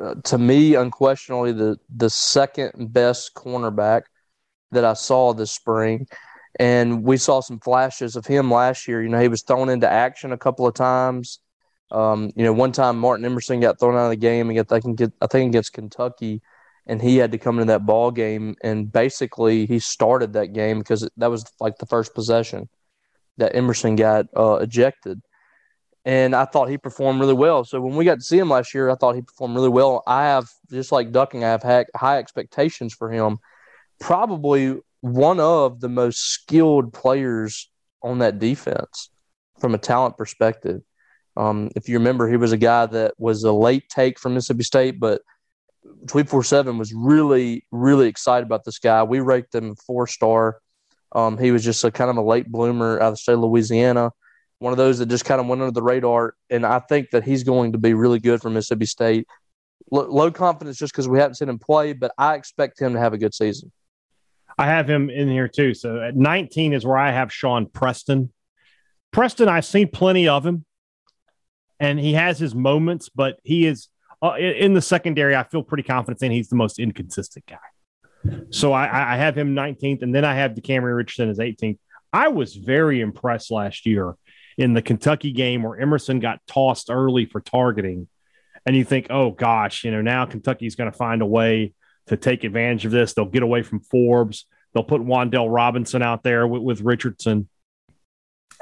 uh, 0.00 0.14
to 0.24 0.38
me, 0.38 0.76
unquestionably 0.76 1.52
the 1.52 1.76
the 1.94 2.08
second 2.08 2.92
best 2.94 3.34
cornerback 3.34 4.02
that 4.70 4.84
I 4.86 4.94
saw 4.94 5.34
this 5.34 5.50
spring. 5.50 6.06
And 6.58 7.02
we 7.02 7.18
saw 7.18 7.40
some 7.40 7.60
flashes 7.60 8.16
of 8.16 8.24
him 8.24 8.50
last 8.50 8.88
year. 8.88 9.02
You 9.02 9.10
know, 9.10 9.20
he 9.20 9.28
was 9.28 9.42
thrown 9.42 9.68
into 9.68 9.90
action 9.90 10.32
a 10.32 10.38
couple 10.38 10.66
of 10.66 10.72
times. 10.72 11.40
Um, 11.90 12.30
you 12.34 12.44
know, 12.44 12.52
one 12.52 12.72
time 12.72 12.98
Martin 12.98 13.24
Emerson 13.24 13.60
got 13.60 13.78
thrown 13.78 13.94
out 13.94 14.04
of 14.04 14.10
the 14.10 14.16
game 14.16 14.50
and 14.50 14.58
I 14.58 14.80
think 14.80 15.00
I 15.20 15.26
think 15.26 15.50
against 15.50 15.72
Kentucky, 15.72 16.42
and 16.86 17.00
he 17.00 17.16
had 17.16 17.32
to 17.32 17.38
come 17.38 17.56
into 17.56 17.72
that 17.72 17.86
ball 17.86 18.10
game 18.10 18.56
and 18.62 18.90
basically 18.90 19.66
he 19.66 19.78
started 19.78 20.32
that 20.32 20.52
game 20.52 20.78
because 20.78 21.08
that 21.16 21.30
was 21.30 21.44
like 21.60 21.78
the 21.78 21.86
first 21.86 22.14
possession 22.14 22.68
that 23.38 23.54
Emerson 23.54 23.96
got 23.96 24.26
uh, 24.36 24.56
ejected. 24.56 25.20
And 26.04 26.34
I 26.36 26.44
thought 26.44 26.68
he 26.68 26.76
performed 26.76 27.20
really 27.20 27.34
well. 27.34 27.64
So 27.64 27.80
when 27.80 27.96
we 27.96 28.04
got 28.04 28.16
to 28.16 28.24
see 28.24 28.38
him 28.38 28.50
last 28.50 28.74
year, 28.74 28.90
I 28.90 28.94
thought 28.94 29.14
he 29.14 29.22
performed 29.22 29.54
really 29.54 29.70
well. 29.70 30.02
I 30.06 30.24
have 30.24 30.46
just 30.70 30.92
like 30.92 31.12
Ducking, 31.12 31.42
I 31.44 31.48
have 31.48 31.62
high 31.96 32.18
expectations 32.18 32.92
for 32.92 33.10
him. 33.10 33.38
Probably 34.00 34.76
one 35.00 35.40
of 35.40 35.80
the 35.80 35.88
most 35.88 36.18
skilled 36.18 36.92
players 36.92 37.70
on 38.02 38.18
that 38.18 38.38
defense 38.38 39.10
from 39.58 39.74
a 39.74 39.78
talent 39.78 40.18
perspective. 40.18 40.82
Um, 41.36 41.70
if 41.74 41.88
you 41.88 41.98
remember, 41.98 42.28
he 42.28 42.36
was 42.36 42.52
a 42.52 42.56
guy 42.56 42.86
that 42.86 43.14
was 43.18 43.44
a 43.44 43.52
late 43.52 43.88
take 43.88 44.18
from 44.18 44.34
Mississippi 44.34 44.62
State, 44.62 45.00
but 45.00 45.22
24 46.06 46.44
7 46.44 46.78
was 46.78 46.92
really, 46.94 47.64
really 47.70 48.08
excited 48.08 48.46
about 48.46 48.64
this 48.64 48.78
guy. 48.78 49.02
We 49.02 49.20
ranked 49.20 49.54
him 49.54 49.74
four 49.76 50.06
star. 50.06 50.58
Um, 51.12 51.38
he 51.38 51.50
was 51.50 51.64
just 51.64 51.84
a 51.84 51.90
kind 51.90 52.10
of 52.10 52.16
a 52.16 52.22
late 52.22 52.50
bloomer 52.50 53.00
out 53.00 53.08
of 53.08 53.12
the 53.14 53.18
state 53.18 53.34
of 53.34 53.40
Louisiana, 53.40 54.10
one 54.58 54.72
of 54.72 54.76
those 54.76 54.98
that 54.98 55.06
just 55.06 55.24
kind 55.24 55.40
of 55.40 55.46
went 55.46 55.62
under 55.62 55.72
the 55.72 55.82
radar. 55.82 56.34
And 56.50 56.66
I 56.66 56.80
think 56.80 57.10
that 57.10 57.24
he's 57.24 57.44
going 57.44 57.72
to 57.72 57.78
be 57.78 57.94
really 57.94 58.18
good 58.18 58.40
for 58.40 58.50
Mississippi 58.50 58.86
State. 58.86 59.26
L- 59.92 60.12
low 60.12 60.30
confidence 60.30 60.76
just 60.76 60.92
because 60.92 61.08
we 61.08 61.18
haven't 61.18 61.36
seen 61.36 61.48
him 61.48 61.58
play, 61.58 61.92
but 61.92 62.12
I 62.18 62.34
expect 62.34 62.80
him 62.80 62.94
to 62.94 63.00
have 63.00 63.12
a 63.12 63.18
good 63.18 63.34
season. 63.34 63.70
I 64.58 64.66
have 64.66 64.88
him 64.88 65.10
in 65.10 65.28
here 65.28 65.48
too. 65.48 65.74
So 65.74 66.00
at 66.00 66.16
19 66.16 66.72
is 66.72 66.86
where 66.86 66.96
I 66.96 67.10
have 67.10 67.32
Sean 67.32 67.66
Preston. 67.66 68.32
Preston, 69.12 69.48
I've 69.48 69.64
seen 69.64 69.88
plenty 69.88 70.26
of 70.26 70.44
him, 70.44 70.64
and 71.80 71.98
he 71.98 72.14
has 72.14 72.38
his 72.38 72.54
moments, 72.54 73.08
but 73.08 73.38
he 73.42 73.66
is 73.66 73.88
uh, 74.22 74.34
in 74.36 74.74
the 74.74 74.82
secondary. 74.82 75.36
I 75.36 75.44
feel 75.44 75.62
pretty 75.62 75.82
confident 75.82 76.20
saying 76.20 76.32
he's 76.32 76.48
the 76.48 76.56
most 76.56 76.78
inconsistent 76.78 77.44
guy. 77.46 77.58
So 78.50 78.72
I, 78.72 79.14
I 79.14 79.16
have 79.16 79.36
him 79.36 79.54
19th, 79.54 80.02
and 80.02 80.14
then 80.14 80.24
I 80.24 80.34
have 80.34 80.52
Decamerion 80.52 80.96
Richardson 80.96 81.28
as 81.28 81.38
18th. 81.38 81.78
I 82.12 82.28
was 82.28 82.54
very 82.54 83.00
impressed 83.00 83.50
last 83.50 83.86
year 83.86 84.14
in 84.56 84.72
the 84.72 84.82
Kentucky 84.82 85.32
game 85.32 85.62
where 85.62 85.78
Emerson 85.78 86.20
got 86.20 86.40
tossed 86.46 86.90
early 86.90 87.26
for 87.26 87.40
targeting. 87.40 88.08
And 88.66 88.76
you 88.76 88.84
think, 88.84 89.08
oh 89.10 89.30
gosh, 89.30 89.84
you 89.84 89.90
know, 89.90 90.00
now 90.00 90.24
Kentucky's 90.24 90.76
going 90.76 90.90
to 90.90 90.96
find 90.96 91.22
a 91.22 91.26
way 91.26 91.74
to 92.06 92.16
take 92.16 92.44
advantage 92.44 92.86
of 92.86 92.92
this. 92.92 93.12
They'll 93.12 93.26
get 93.26 93.42
away 93.42 93.62
from 93.62 93.80
Forbes. 93.80 94.46
They'll 94.72 94.84
put 94.84 95.02
Wan'Dale 95.02 95.52
Robinson 95.52 96.02
out 96.02 96.22
there 96.22 96.46
with, 96.46 96.62
with 96.62 96.80
Richardson. 96.80 97.48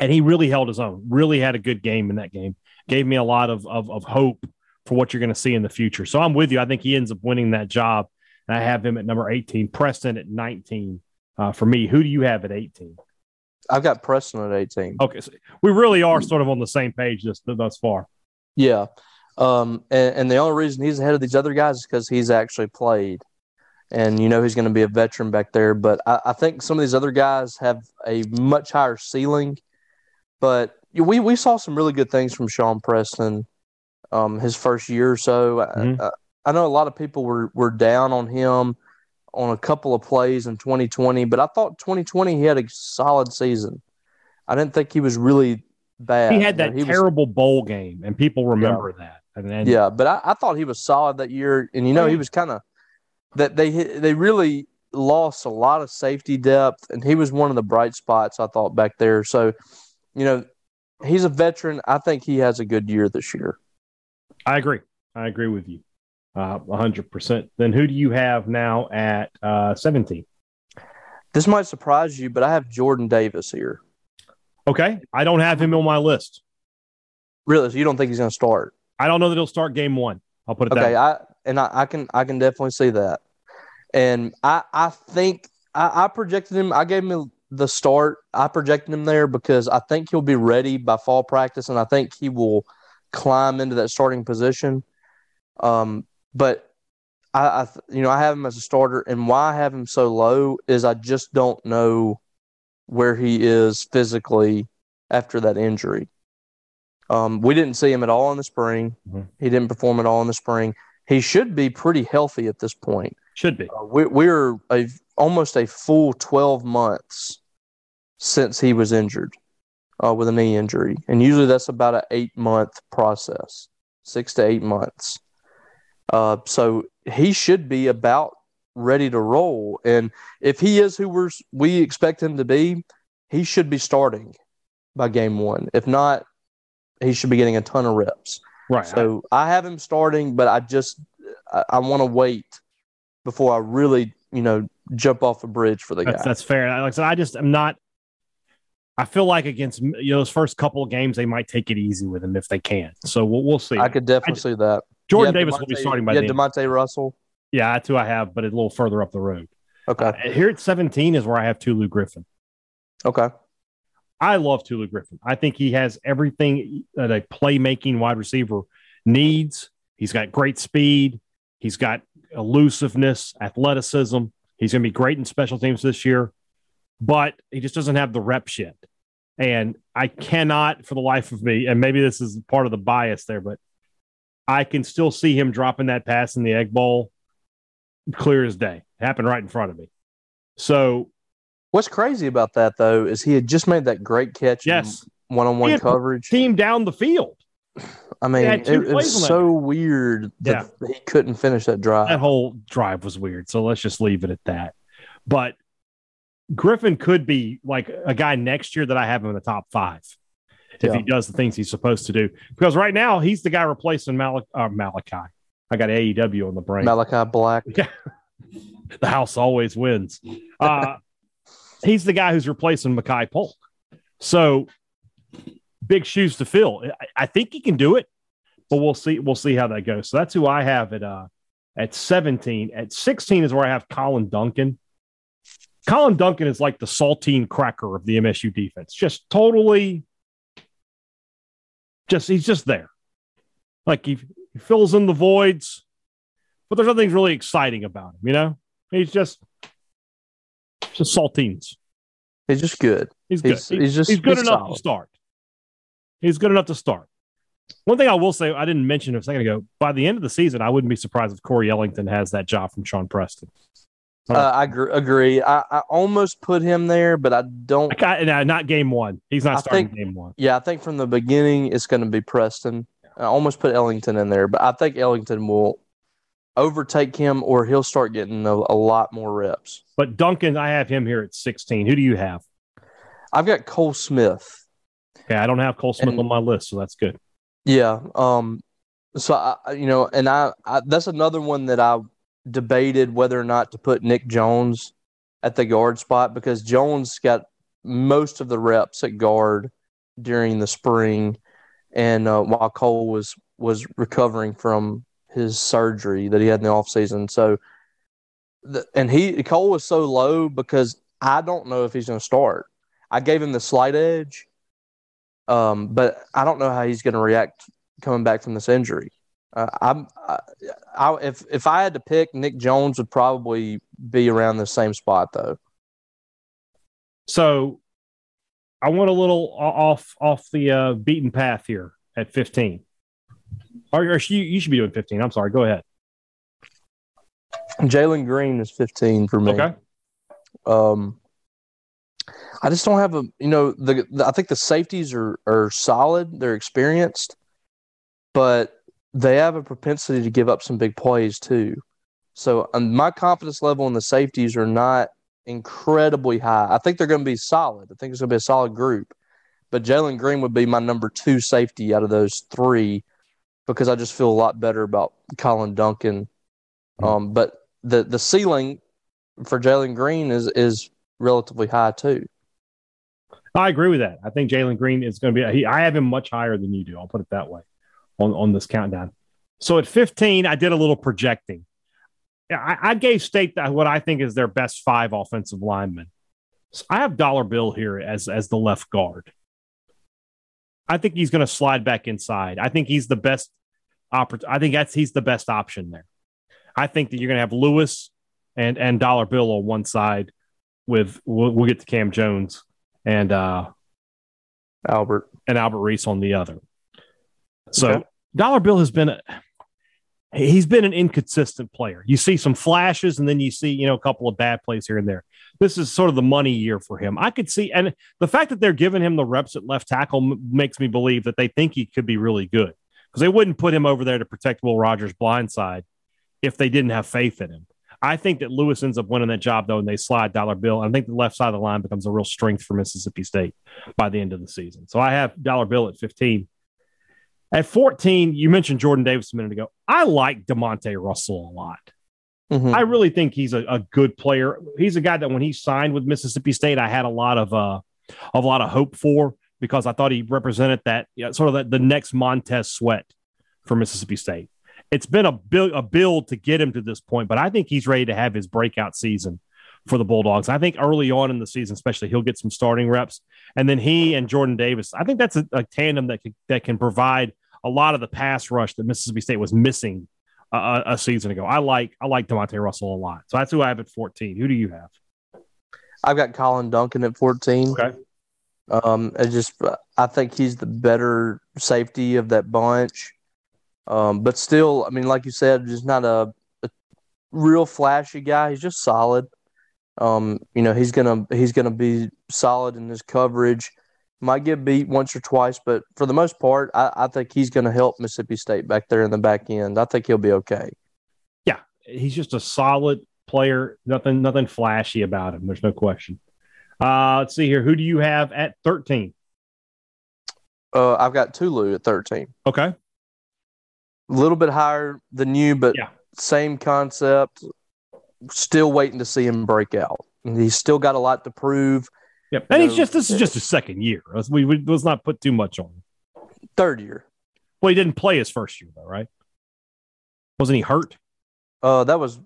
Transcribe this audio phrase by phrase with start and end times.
[0.00, 2.56] And he really held his own, really had a good game in that game.
[2.88, 4.44] Gave me a lot of, of, of hope
[4.86, 6.06] for what you're going to see in the future.
[6.06, 6.60] So I'm with you.
[6.60, 8.06] I think he ends up winning that job.
[8.48, 11.00] And I have him at number 18, Preston at 19
[11.38, 11.86] uh, for me.
[11.86, 12.96] Who do you have at 18?
[13.70, 14.96] I've got Preston at 18.
[15.00, 15.20] Okay.
[15.20, 15.30] So
[15.62, 18.06] we really are sort of on the same page this, thus far.
[18.56, 18.86] Yeah.
[19.38, 22.30] Um, and, and the only reason he's ahead of these other guys is because he's
[22.30, 23.22] actually played
[23.92, 25.74] and you know he's going to be a veteran back there.
[25.74, 29.58] But I, I, think some of these other guys have a much higher ceiling.
[30.40, 33.46] But we we saw some really good things from Sean Preston,
[34.10, 35.56] um, his first year or so.
[35.56, 36.00] Mm-hmm.
[36.00, 36.10] I,
[36.44, 38.76] I, know a lot of people were were down on him
[39.34, 43.32] on a couple of plays in 2020, but I thought 2020 he had a solid
[43.32, 43.80] season.
[44.46, 45.62] I didn't think he was really
[45.98, 46.34] bad.
[46.34, 49.06] He had that he terrible was, bowl game, and people remember yeah.
[49.06, 49.18] that.
[49.34, 52.06] And then, yeah, but I, I, thought he was solid that year, and you know
[52.06, 52.60] he was kind of
[53.36, 57.56] that they they really lost a lot of safety depth, and he was one of
[57.56, 59.24] the bright spots I thought back there.
[59.24, 59.52] So,
[60.14, 60.44] you know,
[61.04, 61.80] he's a veteran.
[61.86, 63.58] I think he has a good year this year.
[64.46, 64.80] I agree.
[65.14, 65.80] I agree with you,
[66.34, 67.50] uh, hundred percent.
[67.58, 70.24] Then who do you have now at uh, seventeen?
[71.32, 73.80] This might surprise you, but I have Jordan Davis here.
[74.66, 76.42] Okay, I don't have him on my list.
[77.46, 77.70] Really?
[77.70, 78.74] So you don't think he's going to start?
[78.98, 80.20] I don't know that he'll start game one.
[80.46, 80.94] I'll put it okay.
[80.94, 83.20] I and I, I, can I can definitely see that.
[83.92, 86.72] And I I think I, I projected him.
[86.72, 88.18] I gave him the start.
[88.32, 91.84] I projected him there because I think he'll be ready by fall practice, and I
[91.84, 92.64] think he will
[93.12, 94.82] climb into that starting position.
[95.60, 96.74] Um, but
[97.34, 99.86] I, I you know I have him as a starter, and why I have him
[99.86, 102.20] so low is I just don't know
[102.86, 104.66] where he is physically
[105.10, 106.08] after that injury.
[107.10, 108.96] Um, we didn't see him at all in the spring.
[109.06, 109.22] Mm-hmm.
[109.38, 110.74] He didn't perform at all in the spring.
[111.06, 113.14] He should be pretty healthy at this point.
[113.34, 113.68] Should be.
[113.68, 117.41] Uh, we, we're a, almost a full 12 months
[118.22, 119.34] since he was injured
[120.02, 120.94] uh, with a knee injury.
[121.08, 123.66] And usually that's about an eight month process,
[124.04, 125.18] six to eight months.
[126.12, 128.34] Uh, so he should be about
[128.76, 129.80] ready to roll.
[129.84, 132.84] And if he is who we're, we expect him to be,
[133.28, 134.36] he should be starting
[134.94, 135.68] by game one.
[135.74, 136.24] If not,
[137.00, 138.40] he should be getting a ton of reps.
[138.70, 138.86] Right.
[138.86, 141.00] So I have him starting, but I just
[141.52, 142.46] I, I want to wait
[143.24, 146.22] before I really you know jump off a bridge for the that's, guy.
[146.24, 146.68] that's fair.
[146.68, 147.76] Like I said, I just am not.
[148.98, 151.78] I feel like against you know those first couple of games, they might take it
[151.78, 152.92] easy with him if they can.
[153.04, 153.78] So we'll, we'll see.
[153.78, 154.82] I could definitely see that.
[155.08, 156.38] Jordan Davis will be starting by yeah, the end.
[156.38, 157.16] Demonte Russell.
[157.50, 159.48] Yeah, that's who I have, but a little further up the road.
[159.88, 160.04] Okay.
[160.04, 162.24] Uh, Here at 17 is where I have Tulu Griffin.
[163.04, 163.28] Okay.
[164.20, 165.18] I love Tulu Griffin.
[165.22, 168.62] I think he has everything that a playmaking wide receiver
[169.04, 169.70] needs.
[169.96, 171.20] He's got great speed.
[171.58, 174.26] He's got elusiveness, athleticism.
[174.56, 176.32] He's going to be great in special teams this year,
[177.02, 178.76] but he just doesn't have the reps yet.
[179.36, 182.78] And I cannot, for the life of me, and maybe this is part of the
[182.78, 183.58] bias there, but
[184.46, 187.10] I can still see him dropping that pass in the egg bowl
[188.14, 188.82] clear as day.
[189.00, 189.90] It happened right in front of me.
[190.56, 191.10] So,
[191.72, 194.66] What's crazy about that though is he had just made that great catch.
[194.66, 196.28] yes, One on one coverage.
[196.28, 197.36] team down the field.
[198.20, 202.08] I mean, it, it was so weird that he couldn't finish that drive.
[202.08, 203.48] that whole drive was weird.
[203.48, 204.74] So let's just leave it at that.
[205.26, 205.54] But
[206.54, 209.66] Griffin could be like a guy next year that I have him in the top
[209.70, 210.02] five
[210.74, 210.96] if Yeah.
[210.96, 212.28] he does the things he's supposed to do.
[212.50, 215.16] Because right now he's the guy replacing Mal- uh, Malachi.
[215.70, 216.84] I got AEW on the brain.
[216.84, 217.64] Malachi Black.
[219.00, 220.20] the house always wins.
[220.60, 220.96] Uh,
[221.84, 223.54] he's the guy who's replacing Makai Polk.
[224.20, 224.66] So
[225.86, 226.82] big shoes to fill.
[227.00, 228.06] I, I think he can do it,
[228.70, 229.18] but we'll see.
[229.18, 230.08] We'll see how that goes.
[230.10, 231.26] So that's who I have at uh,
[231.76, 232.70] at 17.
[232.74, 234.78] At 16 is where I have Collin Duncan.
[235.86, 238.94] Collin Duncan is like the saltine cracker of the MSU defense.
[238.94, 240.04] Just totally,
[242.08, 242.90] just he's just there.
[243.86, 244.18] Like he,
[244.52, 245.84] he fills in the voids,
[246.68, 248.20] but there's nothing really exciting about him.
[248.22, 248.58] You know,
[248.90, 249.40] he's just
[250.92, 251.76] just saltines.
[252.48, 253.08] He's just good.
[253.28, 253.48] He's good.
[253.52, 254.72] He's- He- he's just- he's good he's enough solid.
[254.74, 255.08] to start.
[256.20, 257.08] He's good enough to start.
[257.84, 259.64] One thing I will say, I didn't mention a second ago.
[259.80, 262.46] By the end of the season, I wouldn't be surprised if Corey Ellington has that
[262.46, 263.50] job from Sean Preston.
[264.30, 265.42] Uh, I gr- agree.
[265.42, 268.00] I, I almost put him there, but I don't.
[268.02, 269.20] I- no, not game one.
[269.30, 270.32] He's not I starting think- game one.
[270.36, 272.86] Yeah, I think from the beginning it's going to be Preston.
[273.16, 275.80] I almost put Ellington in there, but I think Ellington will
[276.56, 279.84] overtake him, or he'll start getting a, a lot more reps.
[279.96, 281.86] But Duncan, I have him here at 16.
[281.86, 282.42] Who do you have?
[283.32, 284.66] I've got Cole Smith.
[285.24, 287.16] Okay, I don't have Cole Smith And- on my list, so that's good.
[287.64, 288.00] Yeah.
[288.14, 288.60] Um.
[289.16, 291.98] So I, I- you know, and I, I that's another one that I
[292.50, 294.92] debated whether or not to put Nick Jones
[295.42, 297.44] at the guard spot because Jones got
[297.84, 299.70] most of the reps at guard
[300.20, 301.36] during the spring,
[301.92, 306.70] and uh, while Cole was was recovering from his surgery that he had in the
[306.70, 307.30] offseason.
[307.30, 307.58] So,
[308.62, 312.24] the, and he Cole was so low because I don't know if he's going to
[312.24, 312.66] start.
[313.10, 314.46] I gave him the slight edge,
[315.48, 317.64] um, but I don't know how he's going to react
[318.00, 319.10] coming back from this injury.
[319.54, 320.38] Uh, I'm, I,
[320.96, 324.94] I, if if I had to pick, Nick Jones would probably be around the same
[324.94, 325.58] spot though.
[327.26, 327.80] So
[328.80, 332.80] I went a little off off the uh, beaten path here at 15.
[333.92, 335.22] Or, or you, you should be doing 15.
[335.22, 335.50] I'm sorry.
[335.50, 335.82] Go ahead.
[337.80, 339.52] Jalen Green is 15 for me.
[339.52, 339.74] Okay.
[340.66, 341.20] Um,
[342.62, 345.70] I just don't have a you know the, the I think the safeties are are
[345.70, 346.38] solid.
[346.38, 347.36] They're experienced,
[348.32, 348.72] but
[349.14, 351.76] they have a propensity to give up some big plays too.
[352.34, 355.10] So um, my confidence level in the safeties are not
[355.44, 356.68] incredibly high.
[356.70, 357.90] I think they're going to be solid.
[357.90, 359.12] I think it's going to be a solid group.
[359.70, 363.04] But Jalen Green would be my number two safety out of those three
[363.66, 366.28] because I just feel a lot better about Collin Duncan.
[367.02, 368.80] Um, but the the ceiling
[369.44, 372.26] for Jalen Green is is relatively high too.
[373.54, 374.18] I agree with that.
[374.24, 375.58] I think Jalen Green is going to be.
[375.58, 376.98] He, I have him much higher than you do.
[376.98, 377.62] I'll put it that way
[378.22, 379.12] on on this countdown.
[379.60, 381.64] So at 15, I did a little projecting.
[382.50, 386.06] I, I gave State that what I think is their best five offensive linemen.
[386.72, 389.32] So I have Dollar Bill here as as the left guard.
[390.88, 392.58] I think he's going to slide back inside.
[392.58, 393.50] I think he's the best.
[394.12, 396.04] Oppor- I think that's he's the best option there.
[396.76, 398.10] I think that you're going to have Lewis
[398.56, 400.32] and and Dollar Bill on one side.
[400.86, 402.64] With we'll, we'll get to Cam Jones
[403.04, 403.70] and uh
[404.86, 405.30] Albert.
[405.46, 406.58] and Albert Reese on the other.
[407.70, 408.04] So Okay.
[408.34, 409.20] Dollar Bill has been a
[410.34, 412.02] he's been an inconsistent player.
[412.06, 414.86] You see some flashes and then you see, you know, a couple of bad plays
[414.86, 415.24] here and there.
[415.60, 417.18] This is sort of the money year for him.
[417.18, 420.22] I could see and the fact that they're giving him the reps at left tackle
[420.32, 422.72] m- makes me believe that they think he could be really good.
[423.10, 425.84] Because they wouldn't put him over there to protect Will Rogers' blind side
[426.40, 427.66] if they didn't have faith in him.
[428.00, 430.80] I think that Lewis ends up winning that job though, and they slide Dollar Bill.
[430.80, 433.54] I think the left side of the line becomes a real strength for Mississippi State
[433.96, 434.88] by the end of the season.
[434.88, 436.48] So I have Dollar Bill at 15.
[437.52, 439.70] At 14, you mentioned Jordan Davis a minute ago.
[439.86, 441.92] I like Demonte Russell a lot.
[442.50, 442.74] Mm-hmm.
[442.74, 444.58] I really think he's a, a, good player.
[444.76, 447.54] He's a guy that when he signed with Mississippi State, I had a lot of
[447.54, 447.80] uh,
[448.34, 451.54] a lot of hope for because I thought he represented that you know, sort of
[451.54, 453.06] the, the next Montez Sweat
[453.64, 454.50] for Mississippi State.
[454.90, 457.68] It's been a build a build to get him to this point, but I think
[457.68, 459.40] he's ready to have his breakout season
[459.86, 460.50] for the Bulldogs.
[460.50, 463.22] I think early on in the season, especially, he'll get some starting reps,
[463.56, 464.92] and then he and Jordan Davis.
[464.92, 467.32] I think that's a, a tandem that can, that can provide
[467.64, 470.08] a lot of the pass rush that Mississippi State was missing
[470.52, 471.44] a, a season ago.
[471.44, 474.36] I like I like Demonte Russell a lot, so that's who I have at 14.
[474.36, 474.90] Who do you have?
[476.04, 477.68] I've got Collin Duncan at 14.
[477.70, 477.96] Okay.
[478.70, 479.54] Um, I just
[479.96, 483.12] I think he's the better safety of that bunch.
[483.86, 486.70] Um, but still, I mean, like you said, just not a, a
[487.32, 488.50] real flashy guy.
[488.50, 489.26] He's just solid.
[489.98, 493.70] Um, you know, he's gonna he's gonna be solid in his coverage.
[494.22, 497.50] Might get beat once or twice, but for the most part, I, I think he's
[497.50, 499.78] going to help Mississippi State back there in the back end.
[499.78, 500.70] I think he'll be okay.
[501.44, 503.78] Yeah, he's just a solid player.
[503.84, 505.46] Nothing, nothing flashy about him.
[505.46, 506.20] There's no question.
[506.80, 507.62] Uh, let's see here.
[507.62, 509.12] Who do you have at 13?
[510.72, 512.28] Uh, I've got Tulu at 13.
[512.46, 512.62] Okay.
[512.62, 512.76] A
[514.08, 515.88] little bit higher than you, but yeah.
[516.14, 517.44] same concept.
[518.30, 520.06] Still waiting to see him break out.
[520.24, 521.88] He's still got a lot to prove.
[522.32, 522.46] Yep.
[522.48, 524.02] And he's just this is just his second year.
[524.30, 525.82] We, we let's not put too much on him.
[526.56, 527.04] Third year.
[527.60, 529.06] Well, he didn't play his first year though, right?
[530.38, 530.96] Wasn't he hurt?
[531.62, 532.18] Uh that was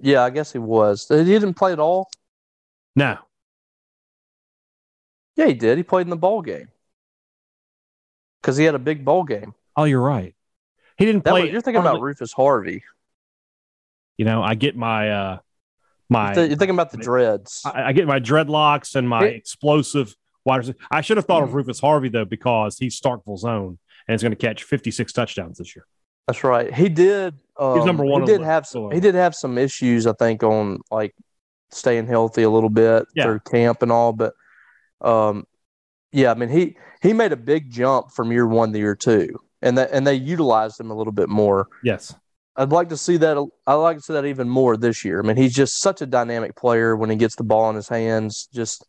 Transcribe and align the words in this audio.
yeah, 0.00 0.22
I 0.22 0.30
guess 0.30 0.50
he 0.50 0.58
was. 0.58 1.06
He 1.08 1.22
didn't 1.22 1.54
play 1.54 1.72
at 1.72 1.78
all. 1.78 2.10
No. 2.96 3.18
Yeah, 5.36 5.46
he 5.46 5.54
did. 5.54 5.76
He 5.76 5.84
played 5.84 6.06
in 6.06 6.10
the 6.10 6.16
ball 6.16 6.40
game 6.40 6.68
because 8.40 8.56
he 8.56 8.64
had 8.64 8.74
a 8.74 8.78
big 8.78 9.04
bowl 9.04 9.24
game. 9.24 9.54
Oh, 9.76 9.84
you're 9.84 10.00
right. 10.00 10.34
He 10.96 11.04
didn't 11.04 11.22
play. 11.22 11.42
Was, 11.42 11.50
you're 11.50 11.60
thinking 11.60 11.82
about 11.82 12.00
Rufus 12.00 12.32
Harvey. 12.32 12.82
You 14.16 14.24
know, 14.24 14.42
I 14.42 14.54
get 14.54 14.76
my 14.76 15.10
uh 15.10 15.38
my. 16.10 16.34
You're 16.34 16.48
thinking 16.48 16.70
about 16.70 16.90
the 16.90 16.98
dreads. 16.98 17.62
I, 17.64 17.84
I 17.84 17.92
get 17.92 18.06
my 18.06 18.20
dreadlocks 18.20 18.94
and 18.94 19.08
my 19.08 19.24
it, 19.24 19.36
explosive 19.36 20.14
wide. 20.44 20.74
I 20.90 21.00
should 21.00 21.16
have 21.16 21.26
thought 21.26 21.42
of 21.42 21.50
hmm. 21.50 21.56
Rufus 21.56 21.80
Harvey 21.80 22.08
though 22.08 22.24
because 22.24 22.78
he's 22.78 23.00
Starkville's 23.00 23.44
own 23.44 23.78
and 24.08 24.14
is 24.14 24.22
going 24.22 24.32
to 24.32 24.36
catch 24.36 24.64
56 24.64 25.12
touchdowns 25.12 25.58
this 25.58 25.74
year. 25.74 25.86
That's 26.26 26.44
right. 26.44 26.72
He 26.72 26.88
did. 26.88 27.34
Um, 27.58 27.76
he's 27.76 27.86
number 27.86 28.04
one. 28.04 28.22
He 28.22 28.26
did 28.26 28.42
have 28.42 28.66
some. 28.66 28.90
He 28.90 29.00
did 29.00 29.14
have 29.14 29.34
some 29.34 29.58
issues, 29.58 30.06
I 30.06 30.12
think, 30.12 30.42
on 30.42 30.80
like 30.90 31.14
staying 31.70 32.06
healthy 32.06 32.42
a 32.42 32.50
little 32.50 32.70
bit 32.70 33.06
yeah. 33.14 33.24
through 33.24 33.40
camp 33.40 33.82
and 33.82 33.90
all. 33.90 34.12
But, 34.12 34.34
um, 35.00 35.44
yeah, 36.12 36.30
I 36.30 36.34
mean 36.34 36.48
he 36.48 36.76
he 37.02 37.12
made 37.12 37.32
a 37.32 37.36
big 37.36 37.70
jump 37.70 38.12
from 38.12 38.32
year 38.32 38.46
one 38.46 38.72
to 38.72 38.78
year 38.78 38.94
two, 38.94 39.38
and 39.62 39.78
that 39.78 39.90
and 39.92 40.06
they 40.06 40.14
utilized 40.14 40.78
him 40.78 40.90
a 40.90 40.94
little 40.94 41.12
bit 41.12 41.28
more. 41.28 41.68
Yes. 41.82 42.14
I'd 42.56 42.72
like 42.72 42.88
to 42.90 42.96
see 42.96 43.16
that. 43.18 43.36
I'd 43.66 43.74
like 43.74 43.98
to 43.98 44.02
see 44.02 44.12
that 44.12 44.26
even 44.26 44.48
more 44.48 44.76
this 44.76 45.04
year. 45.04 45.20
I 45.20 45.22
mean, 45.22 45.36
he's 45.36 45.54
just 45.54 45.80
such 45.80 46.02
a 46.02 46.06
dynamic 46.06 46.56
player 46.56 46.96
when 46.96 47.10
he 47.10 47.16
gets 47.16 47.36
the 47.36 47.44
ball 47.44 47.70
in 47.70 47.76
his 47.76 47.88
hands. 47.88 48.48
Just 48.52 48.84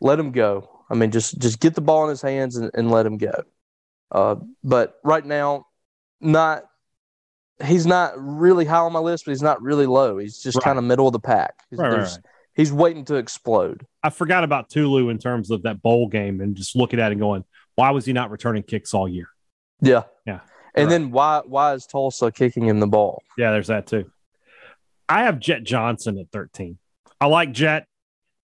let 0.00 0.18
him 0.18 0.32
go. 0.32 0.84
I 0.90 0.94
mean, 0.94 1.10
just 1.10 1.38
just 1.38 1.60
get 1.60 1.74
the 1.74 1.80
ball 1.80 2.04
in 2.04 2.10
his 2.10 2.22
hands 2.22 2.56
and, 2.56 2.70
and 2.74 2.90
let 2.90 3.06
him 3.06 3.18
go. 3.18 3.42
Uh, 4.10 4.36
but 4.64 4.94
right 5.04 5.24
now, 5.24 5.66
not 6.20 6.64
he's 7.64 7.86
not 7.86 8.12
really 8.16 8.64
high 8.64 8.78
on 8.78 8.92
my 8.92 9.00
list, 9.00 9.24
but 9.24 9.32
he's 9.32 9.42
not 9.42 9.60
really 9.62 9.86
low. 9.86 10.18
He's 10.18 10.38
just 10.38 10.56
right. 10.56 10.64
kind 10.64 10.78
of 10.78 10.84
middle 10.84 11.06
of 11.06 11.12
the 11.12 11.20
pack. 11.20 11.54
He's, 11.70 11.78
right, 11.78 11.98
right, 11.98 12.18
he's 12.54 12.72
waiting 12.72 13.04
to 13.06 13.16
explode. 13.16 13.86
I 14.02 14.10
forgot 14.10 14.44
about 14.44 14.70
Tulu 14.70 15.08
in 15.08 15.18
terms 15.18 15.50
of 15.50 15.62
that 15.62 15.82
bowl 15.82 16.08
game 16.08 16.40
and 16.40 16.56
just 16.56 16.76
looking 16.76 17.00
at 17.00 17.10
it 17.10 17.12
and 17.12 17.20
going, 17.20 17.44
why 17.74 17.90
was 17.90 18.04
he 18.04 18.12
not 18.12 18.30
returning 18.30 18.62
kicks 18.62 18.94
all 18.94 19.08
year? 19.08 19.28
Yeah, 19.80 20.04
yeah. 20.26 20.40
And 20.74 20.86
right. 20.86 20.90
then 20.90 21.10
why 21.10 21.42
why 21.44 21.74
is 21.74 21.86
Tulsa 21.86 22.30
kicking 22.30 22.66
him 22.66 22.80
the 22.80 22.86
ball? 22.86 23.22
Yeah, 23.36 23.52
there's 23.52 23.68
that 23.68 23.86
too. 23.86 24.10
I 25.08 25.22
have 25.22 25.38
Jett 25.38 25.64
Johnson 25.64 26.18
at 26.18 26.30
13. 26.32 26.78
I 27.20 27.26
like 27.26 27.52
Jett. 27.52 27.86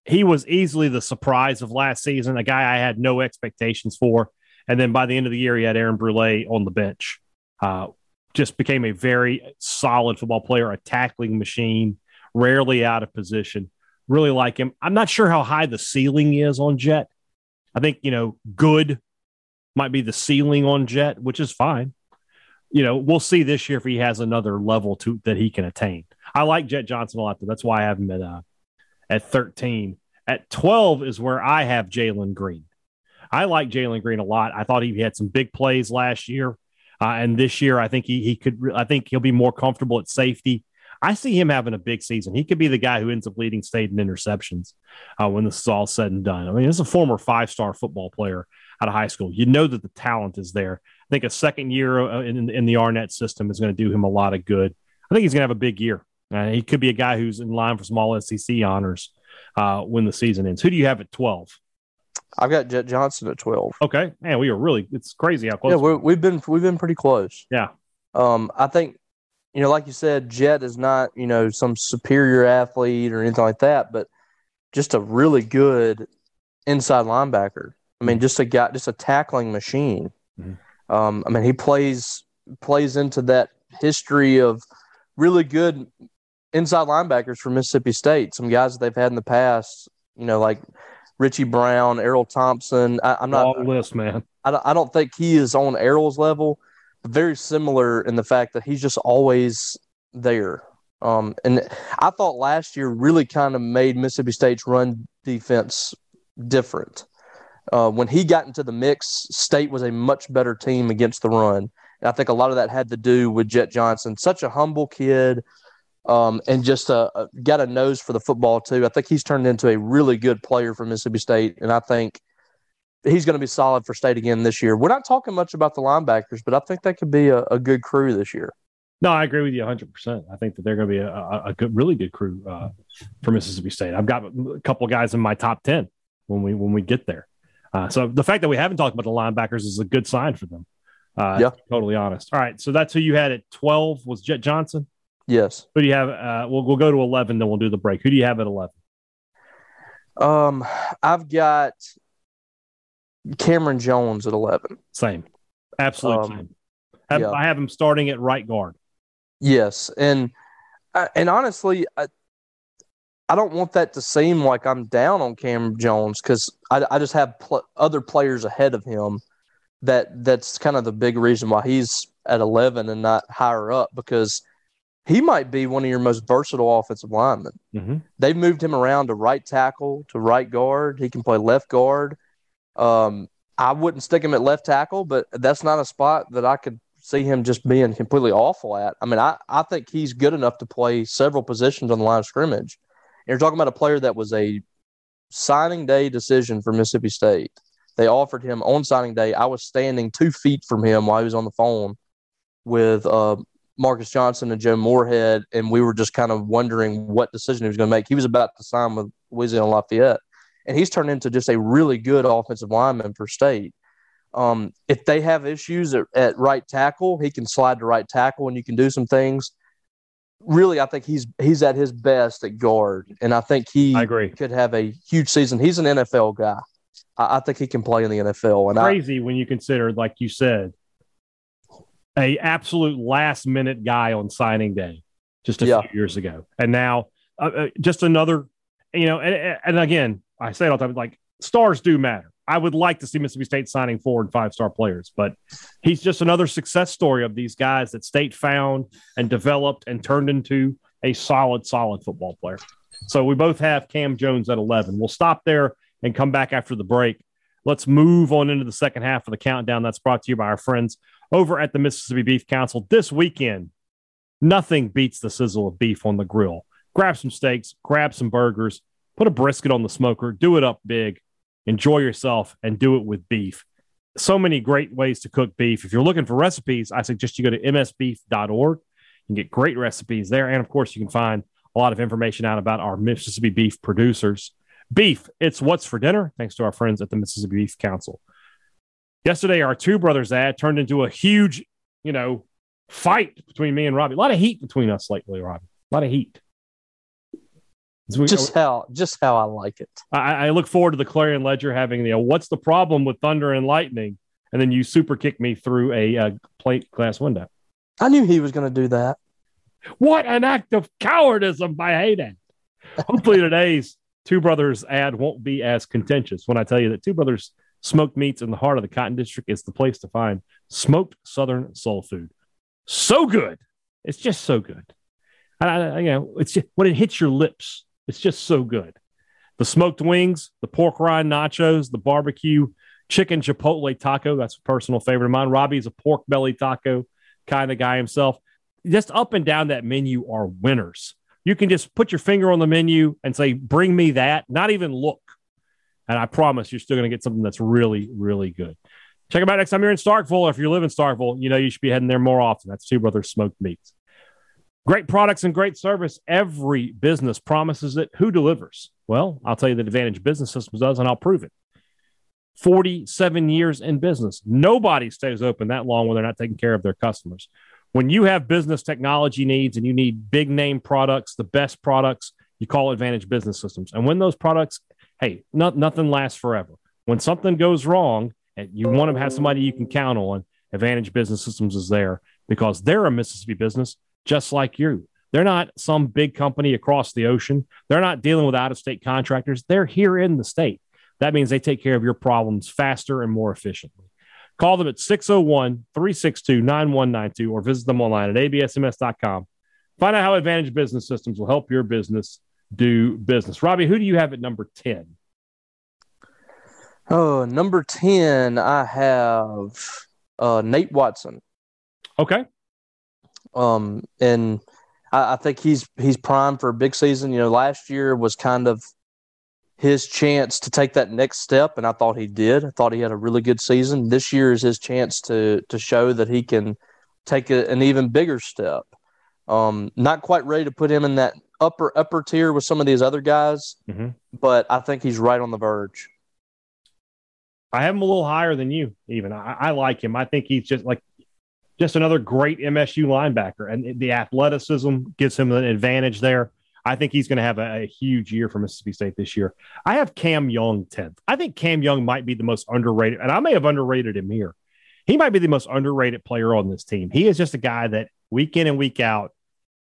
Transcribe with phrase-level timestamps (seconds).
[0.07, 4.31] He was easily the surprise of last season, a guy I had no expectations for.
[4.67, 7.21] And then by the end of the year, he had Aaron Brule on the bench.
[7.61, 7.89] Uh,
[8.33, 11.99] just became a very solid football player, a tackling machine,
[12.35, 13.71] rarely out of position.
[14.09, 14.73] Really like him.
[14.83, 17.09] I'm not sure how high the ceiling is on Jett.
[17.75, 18.99] I think, you know, good
[19.77, 21.93] might be the ceiling on Jett, which is fine
[22.75, 25.65] you know, we'll see this year if he has another level to that he can
[25.65, 26.05] attain.
[26.35, 27.47] I like Jett Johnson a lot, though.
[27.47, 28.41] That's why I have him at uh,
[29.09, 29.97] at 13.
[30.27, 32.65] At 12 is where I have Jalen Green.
[33.31, 34.51] I like Jalen Green a lot.
[34.57, 36.59] I thought he had some big plays last year,
[37.01, 38.59] uh, and this year I think he he could.
[38.75, 40.65] I think he'll be more comfortable at safety.
[41.01, 42.35] I see him having a big season.
[42.35, 44.73] He could be the guy who ends up leading state in interceptions
[45.23, 46.49] uh, when this is all said and done.
[46.49, 48.49] I mean, he's a former five star football player
[48.85, 49.31] out of high school.
[49.33, 50.81] You know that the talent is there.
[50.85, 53.93] I think a second year uh, in, in the Arnett system is going to do
[53.93, 54.75] him a lot of good.
[55.11, 56.05] I think he's going to have a big year.
[56.33, 59.13] Uh, he could be a guy who's in line for small SEC honors
[59.57, 60.61] uh, when the season ends.
[60.63, 61.49] Who do you have at 12?
[62.39, 63.73] I've got Jett Johnson at 12.
[63.83, 64.13] Okay.
[64.21, 65.73] Man, we are really, it's crazy how close.
[65.73, 67.47] Yeah, we have been, we've been pretty close.
[67.51, 67.69] Yeah.
[68.15, 68.99] Um, I think,
[69.53, 73.45] you know, like you said, Jett is not, you know, some superior athlete or anything
[73.45, 74.09] like that, but
[74.73, 76.09] just a really good
[76.67, 77.75] inside linebacker.
[78.05, 80.13] I mean, just a guy, just a tackling machine.
[80.39, 80.95] Mm-hmm.
[80.95, 82.23] Um, I mean, he plays
[82.61, 84.63] plays into that history of
[85.17, 85.87] really good
[86.53, 88.35] inside linebackers from Mississippi State.
[88.35, 90.61] Some guys that they've had in the past, you know, like
[91.19, 93.01] Richie Brown, Erroll Thompson.
[93.03, 94.23] I, am not long list, man.
[94.45, 96.59] I, I don't think he is on Erroll's level,
[97.03, 99.79] but very similar in the fact that he's just always
[100.13, 100.63] there.
[101.01, 101.67] Um, and
[101.99, 105.95] I thought last year really kind of made Mississippi State's run defense
[106.49, 107.05] different.
[107.73, 111.31] Uh, when he got into the mix, State was a much better team against the
[111.31, 111.71] run.
[112.01, 114.51] And I think a lot of that had to do with Jett Johnson, such a
[114.51, 115.43] humble kid,
[116.07, 118.85] um, and just a, a, got a nose for the football too.
[118.85, 122.21] I think he's turned into a really good player for Mississippi State, and I think
[123.05, 124.77] he's going to be solid for state again this year.
[124.77, 127.59] We're not talking much about the linebackers, but I think that could be a, a
[127.59, 128.53] good crew this year.
[129.01, 130.25] No, I agree with you 100%.
[130.33, 132.71] I think that they're going to be a, a, a good, really good crew uh,
[133.23, 133.95] for Mississippi State.
[133.95, 135.89] I've got a couple guys in my top 10
[136.27, 137.27] when we when we get there.
[137.75, 140.35] Uh, so the fact that we haven't talked about the linebackers is a good sign
[140.35, 140.65] for them.
[141.17, 141.51] Uh, yeah.
[141.69, 142.29] totally honest.
[142.33, 142.61] All right.
[142.61, 144.87] So that's who you had at 12 was Jett Johnson.
[145.27, 145.67] Yes.
[145.75, 146.09] Who do you have?
[146.09, 148.03] Uh, we'll, we'll go to 11, then we'll do the break.
[148.03, 148.71] Who do you have at 11?
[150.17, 150.65] Um,
[151.03, 151.73] I've got
[153.39, 154.79] Cameron Jones at 11.
[154.93, 155.25] Same.
[155.79, 156.55] Absolutely um, same.
[157.11, 157.31] Have, yeah.
[157.33, 158.77] I have him starting at right guard.
[159.41, 159.91] Yes.
[159.97, 160.31] And,
[160.95, 162.07] uh, and honestly, I,
[163.35, 167.01] I don't want that to seem like I'm down on Cam Jones because I, I,
[167.01, 169.19] just have pl- other players ahead of him
[169.83, 173.91] that that's kind of the big reason why he's at 11 and not higher up
[173.93, 174.41] because
[175.07, 177.59] he might be one of your most versatile offensive linemen.
[177.75, 177.97] Mm-hmm.
[178.21, 181.01] They've moved him around to right tackle, to right guard.
[181.01, 182.17] He can play left guard.
[182.77, 183.27] Um,
[183.59, 186.79] I wouldn't stick him at left tackle, but that's not a spot that I could
[186.99, 188.95] see him just being completely awful at.
[189.03, 192.21] I mean, I, I think he's good enough to play several positions on the line
[192.21, 192.79] of scrimmage.
[193.27, 194.61] You're talking about a player that was a
[195.31, 197.53] signing day decision for Mississippi State.
[197.97, 199.35] They offered him on signing day.
[199.35, 201.97] I was standing two feet from him while he was on the phone
[202.65, 203.37] with uh,
[203.79, 207.69] Marcus Johnson and Joe Moorhead, and we were just kind of wondering what decision he
[207.69, 208.07] was going to make.
[208.09, 210.21] He was about to sign with Louisiana Lafayette,
[210.67, 213.75] and he's turned into just a really good offensive lineman for State.
[214.33, 218.49] Um, if they have issues at, at, right tackle, he can slide to right tackle,
[218.49, 219.53] and you can do some things.
[220.41, 224.03] Really, I think he's he's at his best at guard, and I think he I
[224.03, 224.31] agree.
[224.31, 225.59] could have a huge season.
[225.59, 226.59] He's an NFL guy.
[227.17, 228.71] I, I think he can play in the NFL.
[228.71, 230.75] And crazy I, when you consider, like you said,
[232.19, 235.03] a absolute last minute guy on signing day
[235.45, 235.81] just a yeah.
[235.81, 237.07] few years ago, and now
[237.39, 238.47] uh, uh, just another.
[238.93, 242.31] You know, and, and again, I say it all the time, like stars do matter.
[242.47, 245.35] I would like to see Mississippi State signing four and five star players, but
[245.83, 250.29] he's just another success story of these guys that State found and developed and turned
[250.29, 252.59] into a solid, solid football player.
[253.07, 254.99] So we both have Cam Jones at 11.
[254.99, 257.19] We'll stop there and come back after the break.
[257.65, 260.47] Let's move on into the second half of the countdown that's brought to you by
[260.47, 260.99] our friends
[261.33, 263.71] over at the Mississippi Beef Council this weekend.
[264.41, 266.67] Nothing beats the sizzle of beef on the grill.
[266.95, 268.83] Grab some steaks, grab some burgers,
[269.17, 271.21] put a brisket on the smoker, do it up big,
[271.67, 273.65] enjoy yourself, and do it with beef.
[274.17, 275.85] So many great ways to cook beef.
[275.85, 278.79] If you're looking for recipes, I suggest you go to msbeef.org.
[278.79, 280.49] You can get great recipes there.
[280.49, 281.43] And of course, you can find
[281.75, 284.53] a lot of information out about our Mississippi beef producers.
[284.93, 288.21] Beef, it's what's for dinner, thanks to our friends at the Mississippi Beef Council.
[289.25, 291.65] Yesterday, our two brothers ad turned into a huge,
[292.05, 292.45] you know,
[292.89, 294.15] fight between me and Robbie.
[294.15, 295.67] A lot of heat between us lately, Robbie.
[295.91, 296.41] A lot of heat.
[298.09, 299.89] We, just how just how I like it.
[300.13, 303.19] I, I, look forward to the Clarion Ledger having the uh, what's the problem with
[303.21, 304.19] thunder and lightning,
[304.53, 307.49] and then you super kick me through a uh, plate glass window.
[307.99, 309.17] I knew he was going to do that.
[309.99, 312.37] What an act of cowardice by Hayden.
[313.09, 317.15] Hopefully today's Two Brothers ad won't be as contentious when I tell you that Two
[317.15, 320.41] Brothers Smoked Meats in the heart of the Cotton District is the place to find
[320.69, 322.31] smoked Southern soul food.
[322.87, 323.59] So good.
[324.05, 324.85] It's just so good.
[325.61, 328.97] I, I, you know, it's just, when it hits your lips, it's just so good.
[329.59, 332.69] The smoked wings, the pork rind nachos, the barbecue
[333.09, 334.37] chicken chipotle taco.
[334.37, 335.49] That's a personal favorite of mine.
[335.49, 337.07] Robbie's a pork belly taco
[337.47, 338.39] kind of guy himself.
[338.87, 341.15] Just up and down that menu are winners.
[341.45, 344.71] You can just put your finger on the menu and say, bring me that, not
[344.71, 345.21] even look.
[346.09, 348.77] And I promise you're still going to get something that's really, really good.
[349.31, 350.33] Check them out next time you're in Starkville.
[350.33, 352.71] Or If you live in Starkville, you know you should be heading there more often.
[352.71, 353.93] That's Two Brothers Smoked Meats.
[354.87, 356.19] Great products and great service.
[356.29, 358.11] Every business promises it.
[358.17, 358.91] Who delivers?
[359.07, 361.53] Well, I'll tell you that Advantage Business Systems does, and I'll prove it.
[362.59, 364.43] 47 years in business.
[364.45, 367.49] Nobody stays open that long when they're not taking care of their customers
[367.95, 372.33] when you have business technology needs and you need big name products, the best products,
[372.59, 373.93] you call Advantage Business Systems.
[373.93, 374.81] And when those products,
[375.21, 376.73] hey, not, nothing lasts forever.
[377.05, 381.13] When something goes wrong and you want to have somebody you can count on, Advantage
[381.13, 385.09] Business Systems is there because they're a Mississippi business just like you.
[385.33, 387.67] They're not some big company across the ocean.
[387.89, 389.65] They're not dealing with out of state contractors.
[389.69, 390.81] They're here in the state.
[391.21, 394.05] That means they take care of your problems faster and more efficiently.
[394.59, 399.47] Call them at 601 362 9192 or visit them online at absms.com.
[399.99, 402.41] Find out how Advantage Business Systems will help your business
[402.75, 403.63] do business.
[403.63, 405.07] Robbie, who do you have at number 10?
[407.11, 409.77] Oh, number 10, I have
[410.39, 411.43] uh, Nate Watson.
[412.19, 412.45] Okay.
[413.55, 414.61] Um, and
[415.13, 417.33] I, I think he's he's primed for a big season.
[417.33, 418.83] You know, last year was kind of
[419.77, 422.65] his chance to take that next step, and I thought he did.
[422.65, 424.09] I thought he had a really good season.
[424.09, 426.77] This year is his chance to to show that he can
[427.25, 428.85] take a, an even bigger step.
[429.47, 432.87] Um, not quite ready to put him in that upper upper tier with some of
[432.87, 434.09] these other guys, mm-hmm.
[434.39, 436.09] but I think he's right on the verge.
[437.73, 438.95] I have him a little higher than you.
[439.09, 440.15] Even I, I like him.
[440.15, 441.03] I think he's just like
[441.79, 446.51] just another great MSU linebacker, and the athleticism gives him an advantage there.
[446.85, 449.55] I think he's going to have a, a, huge year for Mississippi State this year.
[449.87, 451.17] I have Cam Young 10th.
[451.27, 454.31] I think Cam Young might be the most underrated, and I may have underrated him
[454.31, 454.55] here.
[455.07, 457.11] He might be the most underrated player on this team.
[457.11, 459.33] He is just a guy that week in and week out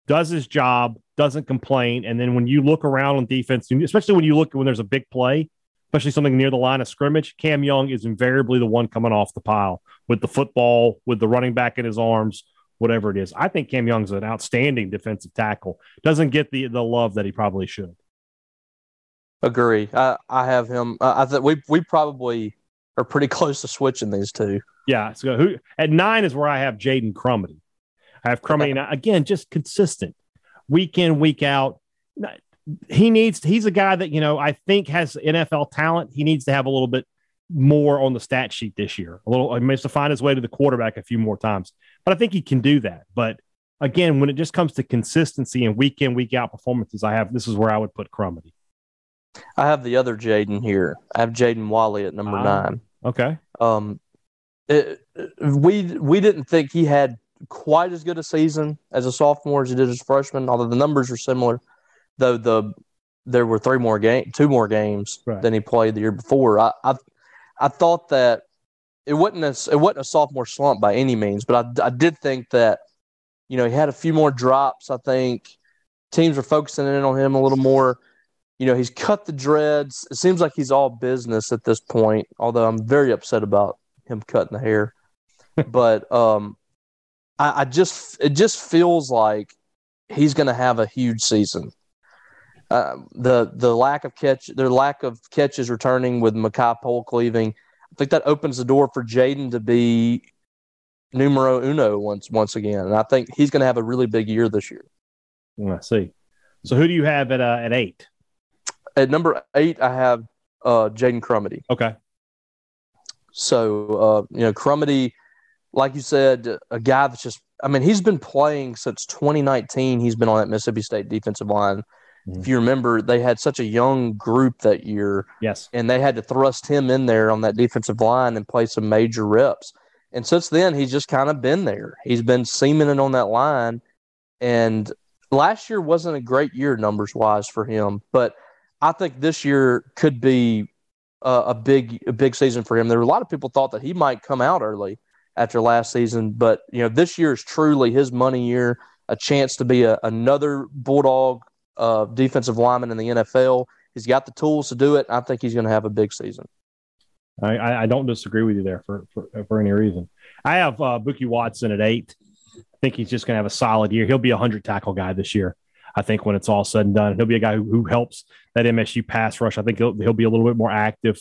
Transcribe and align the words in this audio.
does 0.08 0.30
his 0.30 0.46
job, 0.46 0.98
doesn't 1.16 1.46
complain. 1.46 2.04
And 2.04 2.18
then 2.18 2.34
when 2.34 2.46
you 2.46 2.62
look 2.62 2.84
around 2.84 3.16
on 3.16 3.26
defense, 3.26 3.70
especially 3.70 4.14
when 4.14 4.24
you 4.24 4.36
look 4.36 4.54
when 4.54 4.64
there's 4.64 4.80
a 4.80 4.84
big 4.84 5.08
play, 5.10 5.50
especially 5.88 6.10
something 6.10 6.36
near 6.36 6.50
the 6.50 6.56
line 6.56 6.80
of 6.80 6.88
scrimmage, 6.88 7.36
Cam 7.38 7.64
Young 7.64 7.88
is 7.88 8.04
invariably 8.04 8.58
the 8.58 8.66
one 8.66 8.88
coming 8.88 9.12
off 9.12 9.32
the 9.32 9.40
pile 9.40 9.80
with 10.06 10.20
the 10.20 10.28
football, 10.28 11.00
with 11.06 11.18
the 11.18 11.28
running 11.28 11.54
back 11.54 11.78
in 11.78 11.86
his 11.86 11.98
arms, 11.98 12.44
whatever 12.76 13.10
it 13.10 13.16
is. 13.16 13.32
I 13.34 13.48
think 13.48 13.70
Cam 13.70 13.86
Young's 13.86 14.10
an 14.10 14.22
outstanding 14.22 14.90
defensive 14.90 15.32
tackle. 15.32 15.80
Doesn't 16.02 16.30
get 16.30 16.50
the 16.50 16.68
the 16.68 16.82
love 16.82 17.14
that 17.14 17.24
he 17.24 17.32
probably 17.32 17.66
should. 17.66 17.96
Agree. 19.42 19.88
I, 19.94 20.16
I 20.28 20.46
have 20.46 20.68
him. 20.68 20.98
I 21.00 21.24
think 21.24 21.42
we 21.42 21.62
we 21.68 21.80
probably 21.80 22.54
are 22.98 23.04
pretty 23.04 23.28
close 23.28 23.62
to 23.62 23.68
switching 23.68 24.10
these 24.10 24.30
two. 24.30 24.60
Yeah. 24.86 25.14
So 25.14 25.36
who 25.36 25.56
at 25.78 25.90
nine 25.90 26.24
is 26.24 26.34
where 26.34 26.48
I 26.48 26.58
have 26.58 26.74
Jaden 26.74 27.14
Crumedy. 27.14 27.60
I 28.24 28.30
have 28.30 28.42
Crumedy 28.42 28.92
again, 28.92 29.24
just 29.24 29.48
consistent, 29.48 30.16
week 30.68 30.98
in 30.98 31.18
week 31.18 31.42
out. 31.42 31.80
He 32.88 33.10
needs. 33.10 33.42
He's 33.42 33.64
a 33.64 33.70
guy 33.70 33.96
that 33.96 34.10
you 34.10 34.20
know 34.20 34.38
I 34.38 34.52
think 34.52 34.88
has 34.88 35.14
NFL 35.14 35.70
talent. 35.70 36.10
He 36.12 36.24
needs 36.24 36.44
to 36.46 36.52
have 36.52 36.66
a 36.66 36.70
little 36.70 36.86
bit 36.86 37.06
more 37.52 38.00
on 38.00 38.12
the 38.12 38.20
stat 38.20 38.52
sheet 38.52 38.74
this 38.76 38.98
year. 38.98 39.20
A 39.26 39.30
little, 39.30 39.54
he 39.54 39.60
needs 39.60 39.82
to 39.82 39.88
find 39.88 40.10
his 40.10 40.22
way 40.22 40.34
to 40.34 40.40
the 40.40 40.48
quarterback 40.48 40.96
a 40.96 41.02
few 41.02 41.18
more 41.18 41.36
times, 41.36 41.72
but 42.04 42.14
I 42.14 42.18
think 42.18 42.32
he 42.32 42.42
can 42.42 42.60
do 42.60 42.80
that. 42.80 43.04
But 43.14 43.40
again, 43.80 44.20
when 44.20 44.28
it 44.28 44.34
just 44.34 44.52
comes 44.52 44.72
to 44.74 44.82
consistency 44.82 45.64
and 45.64 45.76
week 45.76 46.02
in, 46.02 46.14
week 46.14 46.34
out 46.34 46.52
performances, 46.52 47.02
I 47.02 47.14
have 47.14 47.32
this 47.32 47.48
is 47.48 47.54
where 47.54 47.70
I 47.70 47.78
would 47.78 47.94
put 47.94 48.10
Crumedy. 48.10 48.52
I 49.56 49.66
have 49.66 49.84
the 49.84 49.96
other 49.96 50.16
Jaden 50.16 50.62
here. 50.62 50.96
I 51.14 51.20
have 51.20 51.30
Jaden 51.30 51.68
Walley 51.68 52.04
at 52.04 52.14
number 52.14 52.42
nine. 52.42 52.80
Okay. 53.04 53.38
Um, 53.60 54.00
it, 54.68 55.00
we 55.40 55.82
we 55.84 56.20
didn't 56.20 56.44
think 56.44 56.72
he 56.72 56.84
had 56.84 57.16
quite 57.48 57.92
as 57.92 58.04
good 58.04 58.18
a 58.18 58.22
season 58.22 58.78
as 58.90 59.06
a 59.06 59.12
sophomore 59.12 59.62
as 59.62 59.70
he 59.70 59.76
did 59.76 59.88
as 59.88 60.00
a 60.00 60.04
freshman, 60.04 60.48
although 60.48 60.66
the 60.66 60.76
numbers 60.76 61.10
are 61.10 61.16
similar. 61.16 61.60
Though 62.18 62.36
the 62.36 62.74
there 63.26 63.46
were 63.46 63.58
three 63.58 63.78
more 63.78 63.98
game, 63.98 64.30
two 64.32 64.48
more 64.48 64.68
games 64.68 65.20
right. 65.26 65.40
than 65.42 65.52
he 65.52 65.60
played 65.60 65.94
the 65.94 66.00
year 66.00 66.12
before. 66.12 66.58
I, 66.58 66.72
I 66.82 66.94
I 67.60 67.68
thought 67.68 68.08
that 68.08 68.42
it 69.06 69.14
wasn't 69.14 69.44
a, 69.44 69.72
it 69.72 69.76
wasn't 69.76 70.00
a 70.00 70.04
sophomore 70.04 70.46
slump 70.46 70.80
by 70.80 70.94
any 70.94 71.16
means, 71.16 71.44
but 71.44 71.80
I, 71.80 71.86
I 71.86 71.90
did 71.90 72.18
think 72.18 72.50
that 72.50 72.80
you 73.48 73.56
know 73.56 73.66
he 73.66 73.72
had 73.72 73.88
a 73.88 73.92
few 73.92 74.12
more 74.12 74.30
drops. 74.30 74.90
I 74.90 74.96
think 74.98 75.48
teams 76.12 76.38
are 76.38 76.42
focusing 76.42 76.86
in 76.86 77.04
on 77.04 77.18
him 77.18 77.34
a 77.34 77.42
little 77.42 77.58
more. 77.58 77.98
You 78.58 78.66
know, 78.66 78.74
he's 78.74 78.90
cut 78.90 79.24
the 79.24 79.32
dreads. 79.32 80.06
It 80.10 80.16
seems 80.16 80.40
like 80.40 80.52
he's 80.56 80.70
all 80.70 80.90
business 80.90 81.52
at 81.52 81.64
this 81.64 81.80
point. 81.80 82.26
Although 82.38 82.66
I'm 82.66 82.86
very 82.86 83.12
upset 83.12 83.42
about 83.42 83.78
him 84.06 84.20
cutting 84.22 84.56
the 84.56 84.62
hair, 84.62 84.94
but 85.68 86.10
um, 86.10 86.56
I, 87.38 87.60
I 87.60 87.64
just 87.64 88.18
it 88.20 88.30
just 88.30 88.60
feels 88.60 89.10
like 89.10 89.54
he's 90.08 90.34
going 90.34 90.46
to 90.46 90.54
have 90.54 90.78
a 90.78 90.86
huge 90.86 91.20
season. 91.20 91.70
Uh, 92.70 92.96
the 93.12 93.50
the 93.54 93.74
lack 93.74 94.04
of 94.04 94.14
catch, 94.14 94.48
their 94.48 94.68
lack 94.68 95.02
of 95.02 95.18
catches 95.30 95.70
returning 95.70 96.20
with 96.20 96.34
Makai 96.34 96.76
Polk 96.82 97.12
leaving, 97.14 97.54
I 97.92 97.94
think 97.96 98.10
that 98.10 98.22
opens 98.26 98.58
the 98.58 98.64
door 98.64 98.90
for 98.92 99.02
Jaden 99.02 99.50
to 99.52 99.60
be 99.60 100.22
numero 101.12 101.62
uno 101.62 101.98
once 101.98 102.30
once 102.30 102.56
again, 102.56 102.80
and 102.80 102.94
I 102.94 103.04
think 103.04 103.28
he's 103.34 103.50
going 103.50 103.60
to 103.60 103.66
have 103.66 103.78
a 103.78 103.82
really 103.82 104.06
big 104.06 104.28
year 104.28 104.48
this 104.50 104.70
year. 104.70 104.84
I 105.66 105.80
see. 105.80 106.10
So 106.64 106.76
who 106.76 106.86
do 106.86 106.92
you 106.92 107.04
have 107.04 107.32
at 107.32 107.40
uh, 107.40 107.58
at 107.60 107.72
eight? 107.72 108.06
At 108.96 109.08
number 109.08 109.42
eight, 109.54 109.80
I 109.80 109.94
have 109.94 110.24
uh, 110.64 110.90
Jaden 110.90 111.20
Crumedy. 111.20 111.62
Okay. 111.70 111.94
So 113.32 113.88
uh, 113.88 114.22
you 114.30 114.40
know, 114.40 114.52
Crumedy, 114.52 115.12
like 115.72 115.94
you 115.94 116.02
said, 116.02 116.58
a 116.70 116.80
guy 116.80 117.08
that's 117.08 117.22
just. 117.22 117.40
I 117.60 117.66
mean, 117.66 117.82
he's 117.82 118.00
been 118.00 118.20
playing 118.20 118.76
since 118.76 119.04
2019. 119.06 119.98
He's 119.98 120.14
been 120.14 120.28
on 120.28 120.38
that 120.38 120.48
Mississippi 120.48 120.82
State 120.82 121.08
defensive 121.08 121.48
line 121.48 121.82
Mm-hmm. 122.28 122.40
if 122.40 122.48
you 122.48 122.56
remember, 122.56 123.00
they 123.00 123.20
had 123.20 123.40
such 123.40 123.58
a 123.58 123.64
young 123.64 124.12
group 124.14 124.60
that 124.60 124.84
year. 124.84 125.26
Yes. 125.40 125.68
And 125.72 125.88
they 125.88 126.00
had 126.00 126.16
to 126.16 126.22
thrust 126.22 126.66
him 126.66 126.90
in 126.90 127.06
there 127.06 127.30
on 127.30 127.40
that 127.40 127.56
defensive 127.56 128.00
line 128.00 128.36
and 128.36 128.46
play 128.46 128.66
some 128.66 128.88
major 128.88 129.26
reps. 129.26 129.72
And 130.12 130.26
since 130.26 130.48
then, 130.48 130.74
he's 130.74 130.90
just 130.90 131.08
kind 131.08 131.30
of 131.30 131.40
been 131.40 131.64
there. 131.64 131.94
He's 132.04 132.22
been 132.22 132.44
seaming 132.44 132.88
it 132.88 132.98
on 132.98 133.12
that 133.12 133.26
line. 133.26 133.80
And 134.40 134.90
last 135.30 135.68
year 135.68 135.80
wasn't 135.80 136.16
a 136.16 136.20
great 136.20 136.54
year 136.54 136.76
numbers 136.76 137.14
wise 137.14 137.48
for 137.48 137.64
him, 137.64 138.02
but 138.12 138.34
I 138.80 138.92
think 138.92 139.20
this 139.20 139.44
year 139.44 139.84
could 139.96 140.20
be 140.20 140.68
a, 141.22 141.30
a 141.48 141.54
big 141.54 142.02
a 142.06 142.12
big 142.12 142.34
season 142.34 142.62
for 142.62 142.78
him. 142.78 142.88
There 142.88 142.98
were 142.98 143.04
a 143.04 143.08
lot 143.08 143.22
of 143.22 143.28
people 143.28 143.50
thought 143.50 143.72
that 143.72 143.82
he 143.82 143.92
might 143.92 144.22
come 144.22 144.40
out 144.40 144.62
early 144.62 144.98
after 145.36 145.60
last 145.60 145.92
season, 145.92 146.32
but 146.32 146.60
you 146.72 146.80
know 146.80 146.88
this 146.88 147.18
year 147.18 147.32
is 147.32 147.42
truly 147.42 147.90
his 147.90 148.12
money 148.12 148.46
year, 148.46 148.78
a 149.08 149.16
chance 149.16 149.56
to 149.56 149.64
be 149.64 149.82
a, 149.82 149.98
another 150.02 150.66
Bulldog 150.72 151.42
uh, 151.78 152.04
defensive 152.06 152.58
lineman 152.58 152.90
in 152.90 152.96
the 152.96 153.08
NFL. 153.08 153.66
He's 153.94 154.06
got 154.06 154.26
the 154.26 154.32
tools 154.32 154.68
to 154.68 154.74
do 154.74 154.96
it. 154.96 155.06
I 155.08 155.20
think 155.20 155.42
he's 155.42 155.54
going 155.54 155.64
to 155.64 155.70
have 155.70 155.84
a 155.84 155.90
big 155.90 156.12
season. 156.12 156.46
I, 157.42 157.82
I, 157.82 157.86
don't 157.86 158.06
disagree 158.06 158.42
with 158.42 158.56
you 158.56 158.64
there 158.64 158.82
for, 158.84 159.04
for, 159.14 159.28
for 159.46 159.60
any 159.60 159.70
reason. 159.70 160.08
I 160.44 160.56
have 160.56 160.80
uh, 160.80 160.98
Bookie 160.98 161.24
Watson 161.24 161.70
at 161.70 161.80
eight. 161.80 162.16
I 162.56 162.62
think 162.80 162.96
he's 162.96 163.10
just 163.10 163.26
going 163.26 163.34
to 163.34 163.38
have 163.38 163.46
a 163.46 163.50
solid 163.50 163.92
year. 163.92 164.06
He'll 164.06 164.18
be 164.18 164.30
a 164.30 164.36
hundred 164.36 164.64
tackle 164.64 164.92
guy 164.92 165.12
this 165.12 165.36
year. 165.36 165.54
I 165.94 166.02
think 166.02 166.26
when 166.26 166.34
it's 166.36 166.48
all 166.48 166.64
said 166.64 166.86
and 166.86 166.94
done, 166.94 167.16
he'll 167.16 167.26
be 167.26 167.36
a 167.36 167.40
guy 167.40 167.54
who, 167.54 167.64
who 167.64 167.84
helps 167.84 168.24
that 168.54 168.66
MSU 168.66 169.06
pass 169.06 169.40
rush. 169.40 169.56
I 169.56 169.62
think 169.62 169.78
he'll, 169.78 169.94
he'll 169.94 170.12
be 170.12 170.24
a 170.24 170.30
little 170.30 170.46
bit 170.46 170.56
more 170.56 170.70
active 170.70 171.18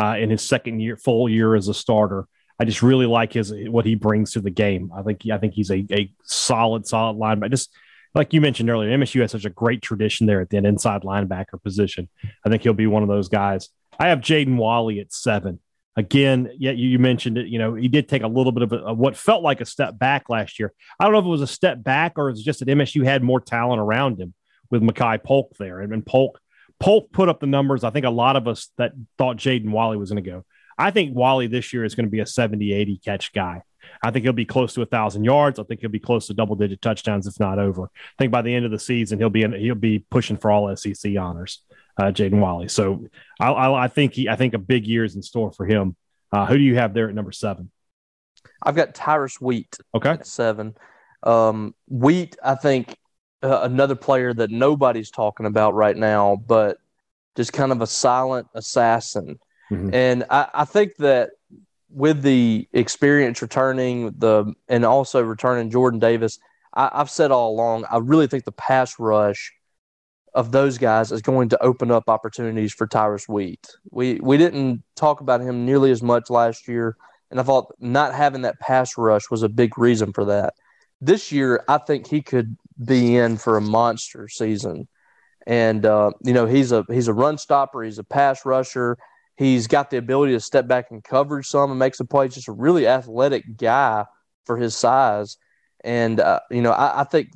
uh, 0.00 0.16
in 0.18 0.30
his 0.30 0.42
second 0.42 0.80
year, 0.80 0.96
full 0.96 1.28
year 1.28 1.54
as 1.54 1.68
a 1.68 1.74
starter. 1.74 2.26
I 2.58 2.64
just 2.64 2.82
really 2.82 3.06
like 3.06 3.32
his 3.32 3.52
what 3.68 3.84
he 3.84 3.94
brings 3.94 4.32
to 4.32 4.40
the 4.40 4.50
game. 4.50 4.90
I 4.94 5.02
think 5.02 5.22
I 5.32 5.38
think 5.38 5.54
he's 5.54 5.70
a, 5.70 5.86
a 5.92 6.12
solid, 6.24 6.86
solid 6.86 7.16
linebacker. 7.16 7.50
Just 7.50 7.70
like 8.14 8.32
you 8.32 8.40
mentioned 8.40 8.70
earlier, 8.70 8.96
MSU 8.96 9.20
has 9.20 9.32
such 9.32 9.44
a 9.44 9.50
great 9.50 9.82
tradition 9.82 10.26
there 10.26 10.40
at 10.40 10.50
the 10.50 10.56
inside 10.56 11.02
linebacker 11.02 11.62
position. 11.62 12.08
I 12.44 12.48
think 12.48 12.62
he'll 12.62 12.72
be 12.72 12.86
one 12.86 13.02
of 13.02 13.08
those 13.08 13.28
guys. 13.28 13.68
I 13.98 14.08
have 14.08 14.20
Jaden 14.20 14.56
Walley 14.56 15.00
at 15.00 15.12
seven. 15.12 15.60
Again, 15.96 16.50
yeah, 16.56 16.70
you 16.70 16.98
mentioned 17.00 17.38
it. 17.38 17.48
You 17.48 17.58
know, 17.58 17.74
he 17.74 17.88
did 17.88 18.08
take 18.08 18.22
a 18.22 18.28
little 18.28 18.52
bit 18.52 18.62
of, 18.62 18.72
a, 18.72 18.94
what 18.94 19.16
felt 19.16 19.42
like 19.42 19.60
a 19.60 19.66
step 19.66 19.98
back 19.98 20.28
last 20.28 20.60
year. 20.60 20.72
I 20.98 21.04
don't 21.04 21.12
know 21.12 21.18
if 21.18 21.24
it 21.24 21.28
was 21.28 21.42
a 21.42 21.46
step 21.46 21.82
back 21.82 22.12
or 22.16 22.30
it's 22.30 22.42
just 22.42 22.60
that 22.60 22.68
MSU 22.68 23.04
had 23.04 23.22
more 23.22 23.40
talent 23.40 23.80
around 23.80 24.20
him 24.20 24.32
with 24.70 24.82
Makai 24.82 25.22
Polk 25.22 25.56
there. 25.58 25.80
And, 25.80 25.92
and 25.92 26.06
Polk, 26.06 26.40
Polk 26.78 27.10
put 27.12 27.28
up 27.28 27.40
the 27.40 27.46
numbers. 27.46 27.82
I 27.82 27.90
think 27.90 28.06
a 28.06 28.10
lot 28.10 28.36
of 28.36 28.46
us 28.46 28.70
that 28.78 28.92
thought 29.16 29.38
Jaden 29.38 29.70
Walley 29.70 29.96
was 29.96 30.10
going 30.10 30.22
to 30.22 30.30
go. 30.30 30.44
I 30.78 30.92
think 30.92 31.16
Walley 31.16 31.48
this 31.48 31.72
year 31.72 31.84
is 31.84 31.96
going 31.96 32.06
to 32.06 32.10
be 32.10 32.20
a 32.20 32.26
70, 32.26 32.72
80 32.72 33.00
catch 33.04 33.32
guy. 33.32 33.62
I 34.02 34.10
think 34.10 34.24
he'll 34.24 34.32
be 34.32 34.44
close 34.44 34.74
to 34.74 34.82
a 34.82 34.86
thousand 34.86 35.24
yards. 35.24 35.58
I 35.58 35.64
think 35.64 35.80
he'll 35.80 35.90
be 35.90 35.98
close 35.98 36.26
to 36.28 36.34
double 36.34 36.56
digit 36.56 36.82
touchdowns, 36.82 37.26
if 37.26 37.38
not 37.40 37.58
over. 37.58 37.84
I 37.84 38.14
think 38.18 38.32
by 38.32 38.42
the 38.42 38.54
end 38.54 38.64
of 38.64 38.70
the 38.70 38.78
season, 38.78 39.18
he'll 39.18 39.30
be 39.30 39.42
in, 39.42 39.52
he'll 39.52 39.74
be 39.74 40.00
pushing 40.10 40.36
for 40.36 40.50
all 40.50 40.74
SEC 40.76 41.16
honors. 41.16 41.62
Uh, 41.96 42.12
Jaden 42.12 42.38
Walley. 42.38 42.68
So 42.68 43.08
I, 43.40 43.48
I, 43.48 43.84
I, 43.84 43.88
think 43.88 44.14
he, 44.14 44.28
I 44.28 44.36
think 44.36 44.54
a 44.54 44.58
big 44.58 44.86
year 44.86 45.02
is 45.02 45.16
in 45.16 45.22
store 45.22 45.50
for 45.50 45.66
him. 45.66 45.96
Uh, 46.30 46.46
who 46.46 46.56
do 46.56 46.62
you 46.62 46.76
have 46.76 46.94
there 46.94 47.08
at 47.08 47.14
number 47.14 47.32
seven? 47.32 47.72
I've 48.62 48.76
got 48.76 48.94
Tyrus 48.94 49.40
Wheat. 49.40 49.76
Okay, 49.94 50.18
seven. 50.22 50.76
Um, 51.24 51.74
Wheat, 51.88 52.36
I 52.42 52.54
think 52.54 52.96
uh, 53.42 53.60
another 53.62 53.96
player 53.96 54.32
that 54.32 54.50
nobody's 54.50 55.10
talking 55.10 55.46
about 55.46 55.74
right 55.74 55.96
now, 55.96 56.36
but 56.36 56.78
just 57.36 57.52
kind 57.52 57.72
of 57.72 57.80
a 57.80 57.86
silent 57.86 58.46
assassin. 58.54 59.38
Mm-hmm. 59.70 59.94
And 59.94 60.24
I, 60.30 60.48
I 60.54 60.64
think 60.64 60.96
that 60.96 61.30
with 61.90 62.22
the 62.22 62.68
experience 62.72 63.42
returning 63.42 64.12
the 64.18 64.52
and 64.68 64.84
also 64.84 65.22
returning 65.22 65.70
Jordan 65.70 66.00
Davis, 66.00 66.38
I, 66.74 66.90
have 66.94 67.10
said 67.10 67.30
all 67.30 67.50
along, 67.50 67.84
I 67.90 67.98
really 67.98 68.26
think 68.26 68.44
the 68.44 68.52
pass 68.52 68.98
rush 68.98 69.52
of 70.34 70.52
those 70.52 70.78
guys 70.78 71.10
is 71.10 71.22
going 71.22 71.48
to 71.48 71.62
open 71.62 71.90
up 71.90 72.04
opportunities 72.08 72.72
for 72.72 72.86
Tyrus 72.86 73.28
Wheat. 73.28 73.66
We 73.90 74.20
we 74.22 74.36
didn't 74.36 74.82
talk 74.96 75.20
about 75.20 75.40
him 75.40 75.64
nearly 75.64 75.90
as 75.90 76.02
much 76.02 76.30
last 76.30 76.68
year, 76.68 76.96
and 77.30 77.40
I 77.40 77.42
thought 77.42 77.74
not 77.80 78.14
having 78.14 78.42
that 78.42 78.60
pass 78.60 78.96
rush 78.98 79.30
was 79.30 79.42
a 79.42 79.48
big 79.48 79.78
reason 79.78 80.12
for 80.12 80.26
that. 80.26 80.54
This 81.00 81.32
year, 81.32 81.64
I 81.68 81.78
think 81.78 82.06
he 82.08 82.22
could 82.22 82.56
be 82.84 83.16
in 83.16 83.36
for 83.36 83.56
a 83.56 83.60
monster 83.60 84.28
season. 84.28 84.88
and 85.46 85.86
uh, 85.86 86.10
you 86.22 86.32
know 86.34 86.46
he's 86.46 86.72
a 86.72 86.84
he's 86.88 87.08
a 87.08 87.14
run 87.14 87.38
stopper, 87.38 87.82
he's 87.82 87.98
a 87.98 88.04
pass 88.04 88.44
rusher, 88.44 88.98
he's 89.38 89.68
got 89.68 89.90
the 89.90 89.96
ability 89.96 90.32
to 90.32 90.40
step 90.40 90.66
back 90.66 90.90
and 90.90 91.02
cover 91.02 91.42
some 91.42 91.70
and 91.70 91.78
make 91.78 91.94
some 91.94 92.08
plays. 92.08 92.34
Just 92.34 92.48
a 92.48 92.52
really 92.52 92.86
athletic 92.86 93.56
guy 93.56 94.04
for 94.44 94.58
his 94.58 94.76
size, 94.76 95.38
and 95.82 96.20
uh, 96.20 96.40
you 96.50 96.60
know 96.60 96.72
I, 96.72 97.00
I 97.00 97.04
think 97.04 97.30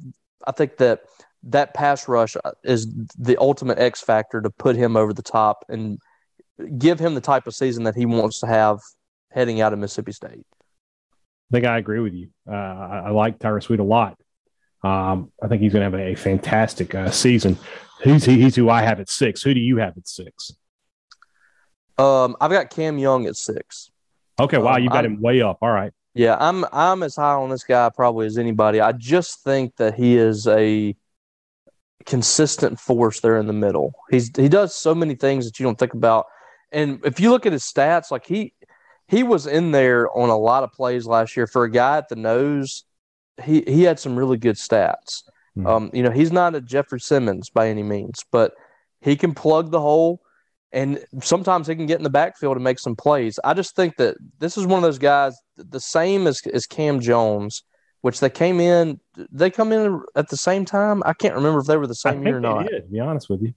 I 0.47 0.53
think 0.53 0.77
that 0.79 1.05
that 1.45 1.75
pass 1.75 2.07
rush 2.09 2.37
is 2.63 2.87
the 3.19 3.37
ultimate 3.41 3.79
X 3.79 4.01
factor 4.01 4.41
to 4.41 4.51
put 4.51 4.77
him 4.77 4.97
over 4.97 5.13
the 5.13 5.23
top 5.23 5.65
and 5.69 5.99
give 6.79 6.99
him 6.99 7.15
the 7.15 7.21
type 7.21 7.47
of 7.47 7.55
season 7.55 7.85
that 7.85 7.97
he 7.97 8.07
wants 8.07 8.41
to 8.41 8.47
have 8.47 8.79
heading 9.31 9.61
out 9.61 9.73
of 9.73 9.79
Mississippi 9.79 10.13
State. 10.13 10.45
I 11.51 11.51
think 11.51 11.67
I 11.67 11.79
agree 11.79 11.99
with 11.99 12.13
you. 12.13 12.29
Uh, 12.49 12.55
I, 12.55 13.03
I, 13.07 13.11
like 13.11 13.39
Tyrus 13.39 13.69
Wheat 13.69 13.81
a 13.81 13.85
lot. 13.85 14.17
Um, 14.85 15.33
I 15.43 15.49
think 15.49 15.63
he's 15.63 15.73
going 15.73 15.81
to 15.81 15.99
have 15.99 16.07
a, 16.07 16.13
a 16.13 16.15
fantastic 16.15 16.95
uh, 16.95 17.11
season. 17.11 17.59
He's, 18.05 18.25
he's 18.25 18.55
who 18.55 18.71
I 18.71 18.83
have 18.83 19.01
at 19.01 19.11
six. 19.11 19.43
Who 19.43 19.53
do 19.53 19.61
you 19.61 19.79
have 19.79 19.97
at 19.97 20.07
six? 20.07 20.53
Um, 21.99 22.36
I've 22.40 22.51
got 22.51 22.70
Cam 22.70 22.99
Young 22.99 23.26
at 23.26 23.36
six. 23.36 23.90
Okay, 24.40 24.59
wow, 24.59 24.74
um, 24.74 24.82
you 24.82 24.88
got 24.88 25.05
I'm, 25.05 25.14
him 25.14 25.20
way 25.20 25.43
up. 25.43 25.59
All 25.62 25.70
right. 25.70 25.93
Yeah, 26.14 26.36
I'm 26.38 26.64
I'm 26.72 27.03
as 27.03 27.16
high 27.16 27.34
on 27.34 27.51
this 27.51 27.64
guy 27.64 27.90
probably 27.90 28.26
as 28.26 28.38
anybody. 28.38 28.80
I 28.80 28.93
just 28.93 29.43
think 29.43 29.76
that 29.76 29.95
he 29.95 30.16
is 30.16 30.47
a 30.47 30.95
consistent 32.05 32.78
force 32.80 33.20
there 33.20 33.38
in 33.38 33.47
the 33.47 33.53
middle. 33.53 33.95
He's 34.11 34.30
he 34.36 34.49
does 34.49 34.74
so 34.74 34.95
many 34.95 35.14
things 35.14 35.47
that 35.47 35.59
you 35.59 35.64
don't 35.64 35.78
think 35.78 35.95
about. 35.95 36.26
And 36.70 37.01
if 37.05 37.20
you 37.20 37.30
look 37.30 37.47
at 37.47 37.53
his 37.53 37.62
stats, 37.62 38.11
like 38.11 38.26
he 38.26 38.53
he 39.09 39.22
was 39.22 39.47
in 39.47 39.72
there 39.72 40.11
on 40.16 40.28
a 40.28 40.36
lot 40.36 40.64
of 40.64 40.72
plays 40.72 41.07
last 41.07 41.36
year 41.36 41.47
for 41.47 41.64
a 41.64 41.70
guy 41.70 41.99
at 41.99 42.09
the 42.09 42.16
nose. 42.16 42.84
He 43.43 43.62
he 43.66 43.82
had 43.82 43.99
some 43.99 44.16
really 44.16 44.36
good 44.36 44.57
stats. 44.57 45.22
Mm-hmm. 45.57 45.66
Um, 45.66 45.90
you 45.93 46.03
know, 46.03 46.11
he's 46.11 46.32
not 46.32 46.55
a 46.55 46.61
Jeffrey 46.61 47.01
Simmons 47.01 47.51
by 47.51 47.68
any 47.68 47.82
means, 47.82 48.24
but 48.30 48.55
he 49.01 49.16
can 49.16 49.34
plug 49.34 49.70
the 49.70 49.80
hole 49.80 50.22
and 50.73 51.05
sometimes 51.23 51.66
he 51.66 51.77
can 51.77 51.87
get 51.87 51.99
in 51.99 52.05
the 52.05 52.11
backfield 52.11 52.57
and 52.57 52.64
make 52.64 52.79
some 52.79 52.97
plays. 52.97 53.39
I 53.45 53.55
just 53.55 53.77
think 53.77 53.97
that 53.97 54.16
this 54.39 54.57
is 54.57 54.66
one 54.66 54.79
of 54.79 54.83
those 54.83 54.99
guys 54.99 55.37
the 55.57 55.81
same 55.81 56.27
as 56.27 56.41
as 56.53 56.66
Cam 56.66 57.01
Jones 57.01 57.62
which 58.03 58.20
they 58.20 58.29
came 58.29 58.61
in. 58.61 59.01
They 59.31 59.51
come 59.51 59.73
in 59.73 60.03
at 60.14 60.29
the 60.29 60.37
same 60.37 60.64
time. 60.64 61.03
I 61.07 61.14
can't 61.14 61.35
remember 61.35 61.61
if 61.61 61.66
they 61.66 61.77
were 61.77 61.87
the 61.87 61.95
same 61.95 62.25
year 62.25 62.37
or 62.37 62.41
not. 62.41 62.68
Did, 62.68 62.83
to 62.83 62.89
be 62.89 63.01
honest 63.01 63.31
with 63.31 63.43
you, 63.43 63.55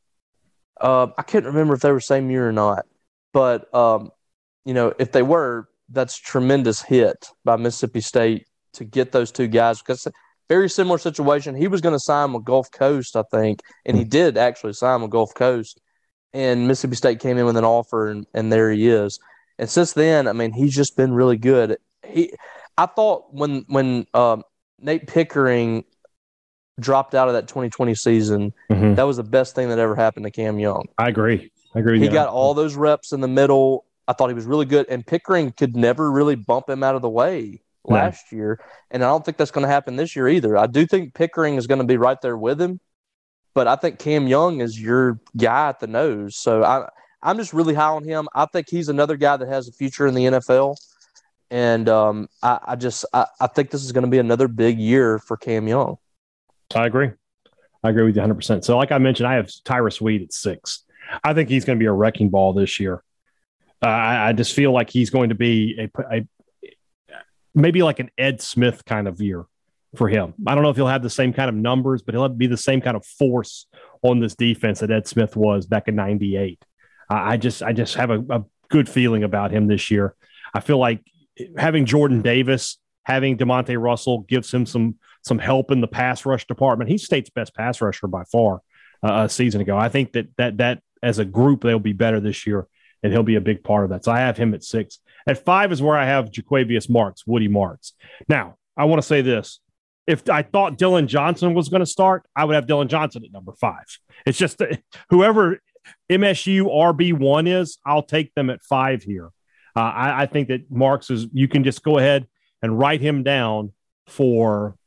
uh, 0.80 1.08
I 1.18 1.24
can't 1.24 1.46
remember 1.46 1.74
if 1.74 1.82
they 1.82 1.92
were 1.92 2.00
same 2.00 2.30
year 2.30 2.48
or 2.48 2.52
not. 2.52 2.86
But 3.34 3.74
um, 3.74 4.12
you 4.64 4.74
know, 4.74 4.94
if 4.98 5.12
they 5.12 5.24
were, 5.24 5.68
that's 5.90 6.18
tremendous 6.18 6.82
hit 6.82 7.28
by 7.44 7.58
Mississippi 7.58 8.02
State 8.02 8.48
to 8.74 8.86
get 8.86 9.12
those 9.12 9.32
two 9.32 9.48
guys 9.48 9.80
because 9.82 10.08
very 10.48 10.70
similar 10.70 11.00
situation. 11.00 11.56
He 11.56 11.68
was 11.68 11.82
going 11.82 11.96
to 11.96 12.00
sign 12.00 12.32
with 12.32 12.46
Gulf 12.46 12.70
Coast, 12.72 13.16
I 13.16 13.24
think, 13.32 13.62
and 13.86 13.98
he 13.98 14.04
did 14.04 14.38
actually 14.38 14.74
sign 14.74 15.02
with 15.02 15.12
Gulf 15.12 15.34
Coast. 15.34 15.82
And 16.36 16.68
Mississippi 16.68 16.98
State 16.98 17.20
came 17.22 17.38
in 17.38 17.46
with 17.46 17.56
an 17.56 17.64
offer, 17.64 18.10
and, 18.10 18.28
and 18.34 18.52
there 18.52 18.70
he 18.70 18.90
is. 18.90 19.20
And 19.58 19.70
since 19.70 19.94
then, 19.94 20.28
I 20.28 20.34
mean, 20.34 20.52
he's 20.52 20.76
just 20.76 20.98
been 20.98 21.14
really 21.14 21.38
good. 21.38 21.78
He 22.06 22.34
I 22.78 22.88
thought 22.88 23.34
when 23.34 23.66
when 23.68 24.06
uh, 24.14 24.38
Nate 24.80 25.08
Pickering 25.08 25.86
dropped 26.80 27.16
out 27.16 27.30
of 27.30 27.36
that 27.36 27.48
2020 27.48 27.96
season, 27.96 28.54
mm-hmm. 28.70 28.96
that 28.96 29.04
was 29.04 29.18
the 29.18 29.24
best 29.24 29.56
thing 29.56 29.70
that 29.70 29.80
ever 29.80 29.96
happened 29.96 30.26
to 30.26 30.32
Cam 30.32 30.60
Young. 30.60 30.88
I 30.98 31.08
agree. 31.08 31.52
I 31.74 31.80
agree. 31.80 32.00
He 32.00 32.10
got 32.10 32.28
all 32.28 32.54
those 32.54 32.76
reps 32.76 33.14
in 33.14 33.22
the 33.22 33.28
middle. 33.28 33.86
I 34.08 34.14
thought 34.14 34.28
he 34.28 34.34
was 34.34 34.46
really 34.46 34.66
good, 34.66 34.86
and 34.90 35.06
Pickering 35.06 35.52
could 35.52 35.76
never 35.76 36.12
really 36.12 36.36
bump 36.36 36.70
him 36.70 36.84
out 36.84 36.96
of 36.96 37.02
the 37.02 37.10
way 37.10 37.62
last 37.86 38.26
no. 38.32 38.38
year, 38.38 38.60
and 38.92 39.04
I 39.04 39.08
don't 39.08 39.24
think 39.24 39.38
that's 39.38 39.52
going 39.52 39.64
to 39.64 39.72
happen 39.72 39.96
this 39.96 40.16
year 40.16 40.28
either. 40.28 40.58
I 40.58 40.68
do 40.68 40.86
think 40.86 41.14
Pickering 41.14 41.56
is 41.56 41.66
going 41.66 41.80
to 41.80 41.86
be 41.86 41.98
right 41.98 42.22
there 42.22 42.38
with 42.38 42.62
him, 42.62 42.80
but 43.56 43.68
I 43.68 43.78
think 43.78 43.98
Cam 43.98 44.28
Young 44.28 44.62
is 44.62 44.80
your 44.80 45.20
guy 45.36 45.70
at 45.70 45.80
the 45.80 45.88
nose. 45.88 46.36
So 46.36 46.64
I, 46.64 46.88
I'm 47.24 47.38
just 47.38 47.54
really 47.54 47.74
high 47.74 47.90
on 47.90 48.04
him. 48.04 48.28
I 48.36 48.46
think 48.46 48.70
he's 48.70 48.90
another 48.90 49.18
guy 49.18 49.38
that 49.38 49.48
has 49.48 49.68
a 49.68 49.72
future 49.72 50.06
in 50.06 50.14
the 50.14 50.26
NFL. 50.26 50.76
And 51.50 51.88
um, 51.88 52.28
I, 52.44 52.60
I, 52.68 52.76
just 52.76 53.06
I, 53.14 53.26
I 53.40 53.48
think 53.48 53.72
this 53.72 53.84
is 53.84 53.94
going 53.94 54.04
to 54.04 54.10
be 54.10 54.20
another 54.20 54.48
big 54.50 54.78
year 54.78 55.20
for 55.20 55.38
Cam 55.38 55.68
Young. 55.68 55.96
I 56.76 56.86
agree. 56.86 57.12
I 57.82 57.90
agree 57.90 58.04
with 58.04 58.16
you 58.16 58.22
100%. 58.22 58.66
So, 58.66 58.78
like 58.78 58.92
I 58.92 58.98
mentioned, 58.98 59.28
I 59.28 59.36
have 59.36 59.50
Tyrus 59.64 60.02
Wheat 60.02 60.22
at 60.22 60.34
six. 60.34 60.84
I 61.24 61.34
think 61.34 61.50
he's 61.50 61.64
going 61.64 61.80
to 61.80 61.82
be 61.82 61.88
a 61.88 61.94
wrecking 61.94 62.30
ball 62.30 62.52
this 62.52 62.80
year. 62.80 63.04
Uh, 63.82 63.88
I, 63.88 64.30
I, 64.30 64.34
just 64.34 64.54
feel 64.54 64.72
like 64.72 64.90
he's 64.90 65.12
going 65.12 65.30
to 65.30 65.36
be 65.36 65.78
a, 65.80 66.18
a, 66.18 66.28
maybe 67.54 67.84
like 67.84 68.00
an 68.00 68.10
Ed 68.18 68.42
Smith 68.42 68.84
kind 68.86 69.08
of 69.08 69.22
year 69.22 69.46
for 69.98 70.08
him. 70.08 70.34
I 70.46 70.54
don't 70.54 70.64
know 70.64 70.70
if 70.70 70.76
he'll 70.76 70.88
have 70.88 71.04
the 71.04 71.10
same 71.10 71.34
kind 71.34 71.50
of 71.50 71.56
numbers, 71.56 72.02
but 72.02 72.14
he'll 72.14 72.28
be 72.30 72.48
the 72.48 72.58
same 72.58 72.82
kind 72.82 72.98
of 72.98 73.06
force 73.06 73.68
on 74.02 74.20
this 74.20 74.36
defense 74.36 74.80
that 74.80 74.92
Ed 74.92 75.08
Smith 75.08 75.36
was 75.36 75.66
back 75.66 75.88
in 75.88 75.96
'98. 75.96 76.64
Uh, 77.10 77.14
I 77.14 77.38
just 77.38 77.64
I 77.64 77.74
just 77.74 77.96
have 77.96 78.10
a, 78.10 78.20
a 78.30 78.44
good 78.70 78.90
feeling 78.90 79.24
about 79.24 79.52
him 79.52 79.68
this 79.68 79.92
year. 79.92 80.16
I 80.54 80.60
feel 80.60 80.78
like 80.78 81.02
having 81.58 81.86
Jordan 81.86 82.22
Davis, 82.22 82.78
having 83.04 83.38
Demonte 83.38 83.80
Russell 83.82 84.20
gives 84.22 84.54
him 84.54 84.66
some 84.66 84.96
some 85.22 85.40
help 85.40 85.72
in 85.72 85.82
the 85.82 85.88
pass 85.88 86.26
rush 86.26 86.46
department. 86.46 86.90
He's 86.90 87.04
state's 87.04 87.30
best 87.30 87.56
pass 87.56 87.82
rusher 87.82 88.08
by 88.08 88.24
far 88.26 88.62
uh, 89.04 89.24
a 89.26 89.30
season 89.30 89.62
ago. 89.62 89.78
I 89.78 89.90
think 89.90 90.14
that 90.14 90.28
that 90.38 90.58
that 90.58 90.82
as 91.02 91.20
a 91.20 91.26
group 91.26 91.62
they'll 91.62 91.80
be 91.80 91.94
better 91.94 92.20
this 92.20 92.46
year, 92.48 92.68
and 93.04 93.12
he'll 93.12 93.24
be 93.24 93.36
a 93.36 93.42
big 93.42 93.64
part 93.64 93.84
of 93.84 93.90
that. 93.92 94.04
So 94.04 94.12
I 94.12 94.20
have 94.20 94.38
him 94.38 94.54
at 94.54 94.64
six. 94.64 95.00
At 95.28 95.44
five 95.44 95.72
is 95.72 95.82
where 95.82 95.98
I 95.98 96.06
have 96.06 96.30
Jo'quavious 96.32 96.90
Marks, 96.90 97.26
Woody 97.26 97.48
Marks. 97.48 97.94
Now 98.28 98.58
I 98.78 98.86
want 98.86 99.02
to 99.02 99.08
say 99.08 99.22
this: 99.22 99.60
if 100.08 100.30
I 100.30 100.44
thought 100.44 100.78
Dillon 100.78 101.08
Johnson 101.08 101.54
was 101.54 101.70
going 101.70 101.80
to 101.80 101.86
start, 101.86 102.26
I 102.36 102.46
would 102.46 102.56
have 102.56 102.68
Dillon 102.68 102.88
Johnson 102.88 103.24
at 103.26 103.32
number 103.32 103.54
five. 103.54 103.86
It's 104.26 104.38
just 104.38 104.62
whoever 105.10 105.60
MSU 106.10 106.66
RB 106.66 107.14
one 107.14 107.48
is, 107.48 107.78
I'll 107.86 108.04
take 108.04 108.34
them 108.36 108.50
at 108.50 108.62
five 108.62 109.04
here. 109.04 109.32
Uh, 109.76 109.82
I, 109.82 110.24
I 110.24 110.26
think 110.26 110.48
that 110.50 110.72
Marks 110.72 111.10
is, 111.10 111.28
you 111.34 111.48
can 111.48 111.64
just 111.64 111.84
go 111.84 111.98
ahead 111.98 112.28
and 112.62 112.78
write 112.78 113.02
him 113.02 113.24
down 113.24 113.74
for 114.08 114.78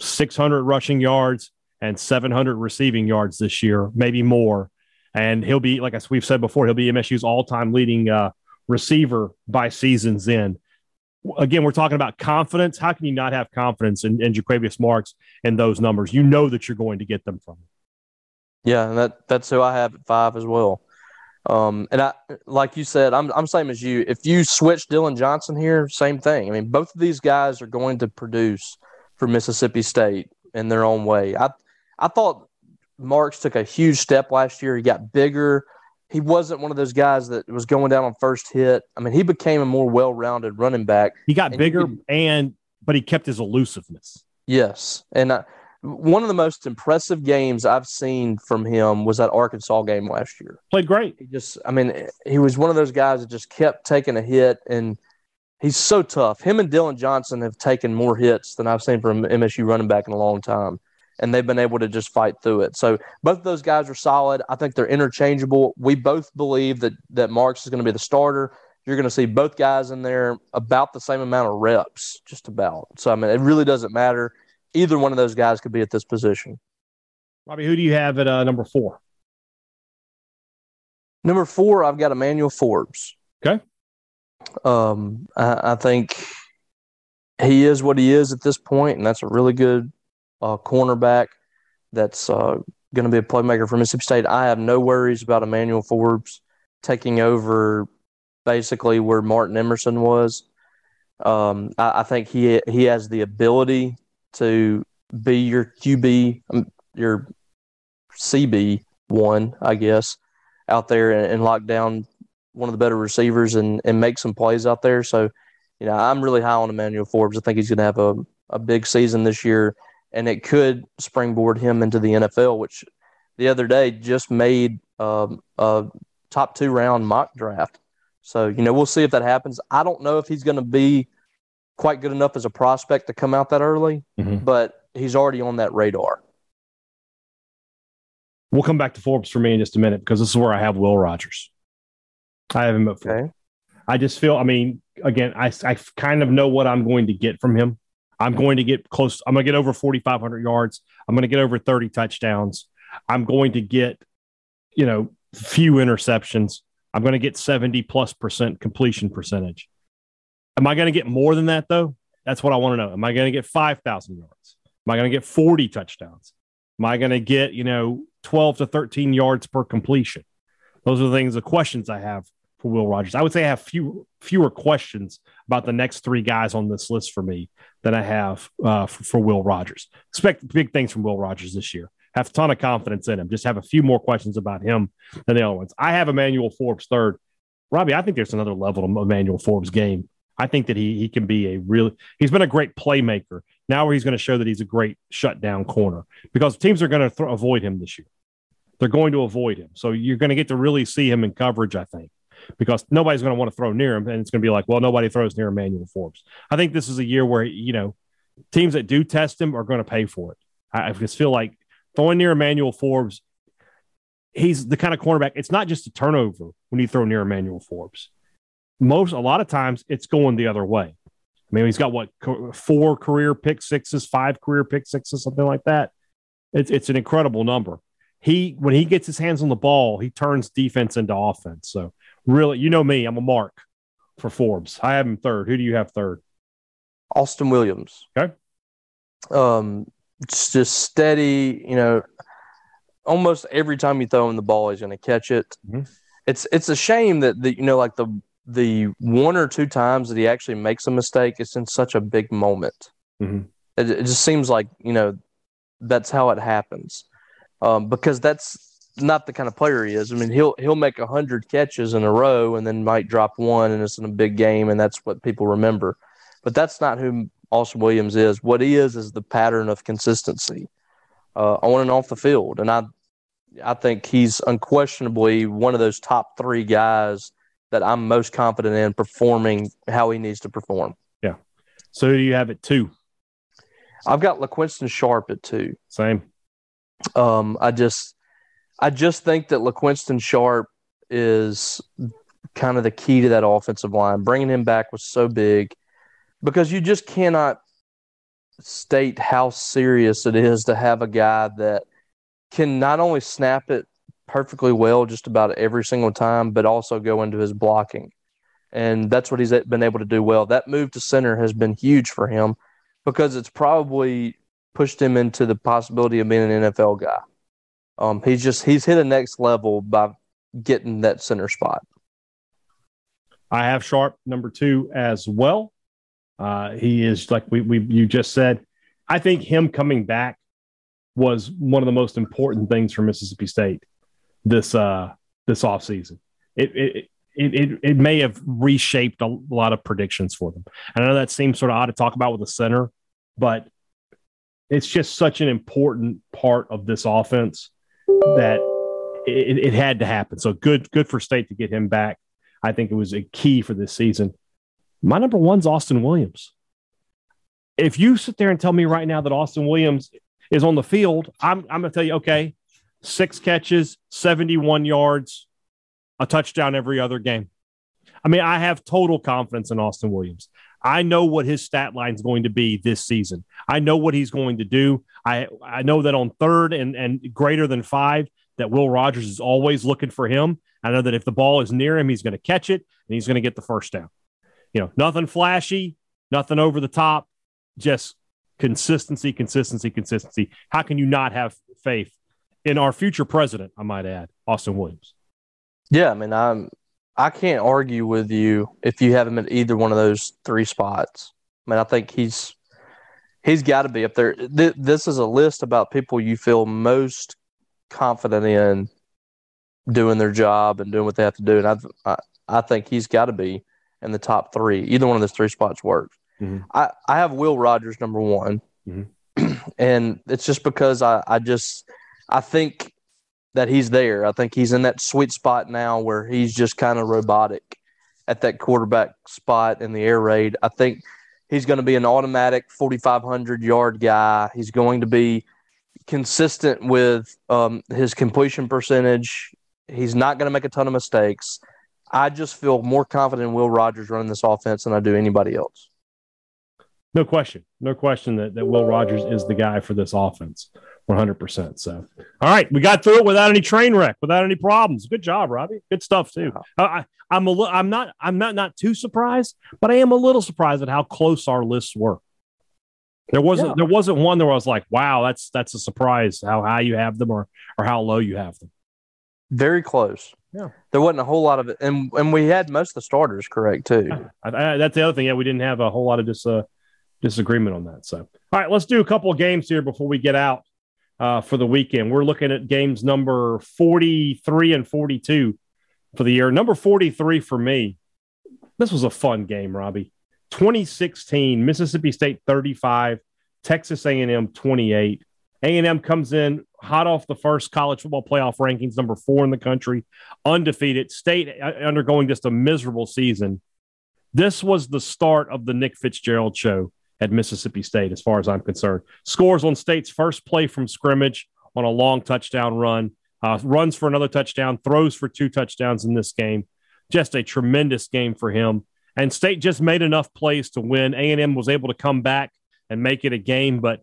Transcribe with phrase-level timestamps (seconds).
[0.00, 1.50] 600 rushing yards
[1.80, 4.70] and 700 receiving yards this year, maybe more.
[5.14, 8.30] And he'll be, like we've said before, he'll be MSU's all time leading uh,
[8.66, 10.58] receiver by season's end.
[11.38, 12.76] Again, we're talking about confidence.
[12.78, 16.12] How can you not have confidence in, in Jo'quavious Marks and those numbers?
[16.12, 17.56] You know that you're going to get them from.
[18.64, 20.82] Yeah, and that, that's who I have at five as well.
[21.46, 22.14] Um, and I,
[22.46, 24.04] like you said, I'm I'm same as you.
[24.08, 26.48] If you switch Dillon Johnson here, same thing.
[26.48, 28.78] I mean, both of these guys are going to produce
[29.16, 31.36] for Mississippi State in their own way.
[31.36, 31.50] I
[31.98, 32.48] I thought
[32.98, 34.76] Marks took a huge step last year.
[34.76, 35.66] He got bigger.
[36.14, 38.84] He wasn't one of those guys that was going down on first hit.
[38.96, 41.12] I mean, he became a more well-rounded running back.
[41.26, 42.54] He got bigger, he and
[42.84, 44.22] but he kept his elusiveness.
[44.46, 45.44] Yes, and I,
[45.80, 50.40] one of the most impressive games I've seen from him was that Arkansas game last
[50.40, 50.60] year.
[50.70, 51.16] Played great.
[51.18, 54.22] He just, I mean, he was one of those guys that just kept taking a
[54.22, 54.96] hit, and
[55.60, 56.40] he's so tough.
[56.40, 60.06] Him and Dillon Johnson have taken more hits than I've seen from MSU running back
[60.06, 60.78] in a long time,
[61.20, 62.76] and they've been able to just fight through it.
[62.76, 64.42] So both of those guys are solid.
[64.48, 65.74] I think they're interchangeable.
[65.78, 68.52] We both believe that that Marks is going to be the starter.
[68.86, 72.48] You're going to see both guys in there about the same amount of reps, just
[72.48, 72.88] about.
[72.98, 74.32] So I mean, it really doesn't matter
[74.74, 76.58] either one of those guys could be at this position.
[77.46, 79.00] Robbie, who do you have at uh, number four?
[81.22, 83.16] Number four, I've got Emmanuel Forbes.
[83.44, 83.62] Okay.
[84.64, 86.14] Um, I, I, think
[87.42, 89.90] he is what he is at this point, and that's a really good
[90.44, 91.28] uh, cornerback.
[91.92, 92.58] That's uh,
[92.94, 94.26] going to be a playmaker for Mississippi State.
[94.26, 96.42] I have no worries about Emmanuel Forbes
[96.82, 97.86] taking over
[98.44, 100.44] basically where Martin Emerson was.
[101.24, 103.96] Um, I, I, think he he has the ability
[104.34, 104.84] to
[105.22, 107.28] be your QB, um, your
[108.18, 110.18] CB one, I guess,
[110.68, 112.06] out there and, and lock down
[112.52, 115.02] one of the better receivers and, and make some plays out there.
[115.04, 115.30] So,
[115.78, 117.38] you know, I'm really high on Emmanuel Forbes.
[117.38, 118.16] I think he's going to have a,
[118.50, 119.76] a big season this year,
[120.14, 122.84] and it could springboard him into the NFL, which
[123.36, 125.86] the other day just made um, a
[126.30, 127.78] top two round mock draft.
[128.22, 129.60] So, you know, we'll see if that happens.
[129.70, 131.08] I don't know if he's going to be
[131.76, 134.36] quite good enough as a prospect to come out that early, mm-hmm.
[134.36, 136.22] but he's already on that radar.
[138.52, 140.54] We'll come back to Forbes for me in just a minute because this is where
[140.54, 141.50] I have Will Rogers.
[142.54, 143.18] I have him at four.
[143.18, 143.32] Okay.
[143.88, 147.12] I just feel, I mean, again, I, I kind of know what I'm going to
[147.12, 147.78] get from him.
[148.18, 149.22] I'm going to get close.
[149.26, 150.82] I'm going to get over 4,500 yards.
[151.08, 152.68] I'm going to get over 30 touchdowns.
[153.08, 154.02] I'm going to get,
[154.76, 156.60] you know, few interceptions.
[156.92, 159.68] I'm going to get 70 plus percent completion percentage.
[160.56, 161.96] Am I going to get more than that, though?
[162.24, 162.92] That's what I want to know.
[162.92, 164.56] Am I going to get 5,000 yards?
[164.86, 166.32] Am I going to get 40 touchdowns?
[166.78, 170.24] Am I going to get, you know, 12 to 13 yards per completion?
[170.84, 172.26] Those are the things, the questions I have
[172.64, 173.14] for Will Rogers.
[173.14, 176.88] I would say I have few, fewer questions about the next three guys on this
[176.88, 177.50] list for me
[177.82, 179.88] than I have uh, for, for, Will Rogers.
[180.08, 181.90] Expect big things from Will Rogers this year.
[182.14, 183.28] Have a ton of confidence in him.
[183.28, 184.90] Just have a few more questions about him
[185.26, 185.74] than the other ones.
[185.78, 187.18] I have Emmanuel Forbes third.
[187.70, 190.08] Robbie, I think there's another level of Emmanuel Forbes' game.
[190.38, 193.40] I think that he he can be a really he's been a great playmaker.
[193.68, 197.08] Now he's going to show that he's a great shutdown corner because teams are going
[197.08, 198.06] to th- avoid him this year.
[198.80, 199.70] They're going to avoid him.
[199.74, 202.10] So you're going to get to really see him in coverage, I think,
[202.58, 204.08] because nobody's going to want to throw near him.
[204.08, 206.22] And it's going to be like, well, nobody throws near Emmanuel Forbes.
[206.50, 207.94] I think this is a year where, you know,
[208.52, 210.38] teams that do test him are going to pay for it.
[210.72, 211.56] I, just feel like
[211.94, 213.22] throwing near Emmanuel Forbes,
[214.32, 215.32] he's the kind of cornerback.
[215.36, 218.10] It's not just a turnover when you throw near Emmanuel Forbes.
[218.80, 220.96] Most, a lot of times, it's going the other way.
[220.96, 222.08] I mean, he's got what
[222.52, 225.90] four career pick sixes, five career pick sixes, something like that.
[226.52, 227.78] It's it's an incredible number
[228.24, 231.68] he when he gets his hands on the ball, he turns defense into offense.
[231.68, 231.92] So
[232.26, 233.56] really, you know me, I'm a mark
[234.18, 234.78] for Forbes.
[234.82, 235.48] I have him third.
[235.48, 236.20] Who do you have third?
[237.14, 238.06] Austin Williams.
[238.16, 238.32] Okay.
[239.30, 239.86] Um,
[240.20, 241.64] it's just steady.
[241.66, 242.02] You know,
[243.04, 245.56] almost every time you throw him the ball, he's going to catch it.
[245.68, 245.82] Mm-hmm.
[246.26, 248.06] It's it's a shame that the you know like the
[248.46, 252.00] the one or two times that he actually makes a mistake, it's in such a
[252.00, 252.90] big moment.
[253.22, 253.42] Mm-hmm.
[253.76, 255.18] It, it just seems like you know
[255.80, 257.04] that's how it happens
[257.60, 260.12] um, because that's not the kind of player he is.
[260.12, 263.32] I mean, he'll he'll make a hundred catches in a row and then might drop
[263.36, 265.96] one, and it's in a big game, and that's what people remember.
[266.42, 268.42] But that's not who Austin Williams is.
[268.42, 270.68] What he is is the pattern of consistency
[271.34, 272.84] uh, on and off the field, and I
[273.62, 277.32] I think he's unquestionably one of those top three guys
[277.70, 280.94] that I'm most confident in performing how he needs to perform.
[281.22, 281.34] Yeah.
[281.90, 282.90] So do you have it two?
[284.06, 285.76] I've got LaQuinston Sharp at two.
[285.88, 286.22] Same.
[287.16, 288.13] Um, I just,
[288.84, 290.68] I just think that LaQuinston Sharp
[291.08, 291.80] is
[292.54, 294.24] kind of the key to that offensive line.
[294.24, 295.72] Bringing him back was so big
[296.42, 297.60] because you just cannot
[298.60, 301.84] state how serious it is to have a guy that
[302.50, 303.86] can not only snap it
[304.26, 308.12] perfectly well just about every single time, but also go into his blocking.
[308.70, 310.44] And that's what he's been able to do well.
[310.44, 312.54] That move to center has been huge for him
[313.06, 314.36] because it's probably
[314.74, 317.20] pushed him into the possibility of being an NFL guy.
[317.98, 320.10] Um, he's just he's hit a next level by
[320.60, 321.86] getting that center spot.
[323.50, 325.72] I have Sharp number two as well.
[326.38, 328.64] Uh, he is like we we you just said.
[329.08, 330.38] I think him coming back
[331.14, 333.84] was one of the most important things for Mississippi State
[334.44, 335.12] this uh
[335.46, 336.18] this offseason.
[336.56, 340.64] It it it, it, it may have reshaped a lot of predictions for them.
[340.94, 342.92] I know that seems sort of odd to talk about with a center,
[343.36, 343.66] but
[344.70, 347.70] it's just such an important part of this offense
[348.08, 348.60] that
[349.26, 350.38] it, it, had to happen.
[350.38, 352.18] So good, good for State to get him back.
[352.62, 354.34] I think it was a key for this season.
[355.02, 356.52] My number one's Austin Williams.
[357.76, 360.10] If you sit there and tell me right now that Austin Williams
[360.50, 362.54] is on the field, I'm, I'm going to tell you, okay,
[363.02, 365.46] six catches, 71 yards,
[366.18, 367.50] a touchdown every other game.
[368.24, 370.48] I mean, I have total confidence in Austin Williams.
[370.84, 373.44] I know what his stat line is going to be this season.
[373.66, 375.02] I know what he's going to do.
[375.24, 378.28] I I know that on third and and greater than five,
[378.58, 380.60] that Will Rogers is always looking for him.
[380.82, 383.14] I know that if the ball is near him, he's going to catch it and
[383.14, 384.10] he's going to get the first down.
[384.74, 385.96] You know, nothing flashy,
[386.30, 387.28] nothing over the top,
[387.78, 388.16] just
[388.58, 390.50] consistency, consistency, consistency.
[390.68, 392.12] How can you not have faith
[392.64, 393.72] in our future president?
[393.78, 395.14] I might add, Austin Williams.
[395.90, 396.68] Yeah, I mean, I'm
[397.16, 400.64] I can't argue with you if you have him at either one of those three
[400.64, 401.32] spots.
[401.66, 402.54] I mean, I think he's
[403.42, 404.34] he's got to be up there.
[404.34, 407.36] Th- this is a list about people you feel most
[407.90, 408.88] confident in
[409.92, 411.58] doing their job and doing what they have to do.
[411.58, 412.16] And I, I,
[412.48, 413.62] I think he's got to be
[414.02, 414.82] in the top three.
[414.84, 416.16] Either one of those three spots works.
[416.40, 416.64] Mhm.
[416.74, 419.06] I, I have Will Rogers number one, Mhm.
[419.78, 421.88] and it's just because I, I just
[422.28, 422.92] I think
[423.54, 424.26] that he's there.
[424.26, 427.78] I think he's in that sweet spot now where he's just kind of robotic
[428.26, 430.56] at that quarterback spot in the air raid.
[430.62, 431.02] I think
[431.48, 434.50] he's going to be an automatic 4,500 yard guy.
[434.54, 435.44] He's going to be
[436.06, 439.54] consistent with um, his completion percentage.
[439.88, 441.60] He's not going to make a ton of mistakes.
[442.10, 445.54] I just feel more confident in Will Rogers running this offense than I do anybody
[445.54, 445.90] else.
[447.14, 447.64] No question.
[447.80, 450.70] No question that, that Will Rogers is the guy for this offense.
[451.08, 451.78] 100%.
[451.78, 452.06] So,
[452.40, 455.06] all right, we got through it without any train wreck, without any problems.
[455.06, 455.80] Good job, Robbie.
[455.90, 456.52] Good stuff too.
[456.78, 460.12] I, I, I'm a li- I'm not I'm not not too surprised, but I am
[460.12, 462.18] a little surprised at how close our lists were.
[463.32, 463.74] There wasn't Yeah.
[463.78, 466.96] there wasn't one where I was like, wow, that's that's a surprise how high you
[466.96, 467.48] have them or
[467.78, 468.70] or how low you have them.
[469.50, 470.32] Very close.
[470.52, 470.68] Yeah.
[470.92, 471.78] There wasn't a whole lot of it.
[471.80, 474.08] And, and we had most of the starters correct, too.
[474.42, 475.26] I, I, that's the other thing.
[475.26, 476.62] Yeah, we didn't have a whole lot of dis, uh,
[477.20, 478.06] disagreement on that.
[478.06, 478.18] So,
[478.52, 480.62] all right, let's do a couple of games here before we get out
[481.20, 482.10] uh, for the weekend.
[482.10, 485.58] We're looking at games number 43 and 42
[486.16, 486.50] for the year.
[486.50, 487.96] Number 43 for me,
[488.78, 490.12] this was a fun game, Robbie.
[490.50, 493.20] 2016, Mississippi State 35,
[493.62, 495.24] Texas A&M 28.
[495.62, 499.58] A&M comes in hot off the first college football playoff rankings, number four in the
[499.58, 500.04] country,
[500.44, 501.10] undefeated.
[501.10, 503.60] State uh, undergoing just a miserable season.
[504.34, 506.92] This was the start of the Nick Fitzgerald show
[507.24, 509.02] at Mississippi State, as far as I'm concerned.
[509.24, 513.12] Scores on State's first play from scrimmage on a long touchdown run,
[513.42, 516.66] uh, runs for another touchdown, throws for two touchdowns in this game.
[517.10, 518.84] Just a tremendous game for him.
[519.16, 521.14] And State just made enough plays to win.
[521.14, 522.52] A&M was able to come back
[522.90, 524.00] and make it a game, but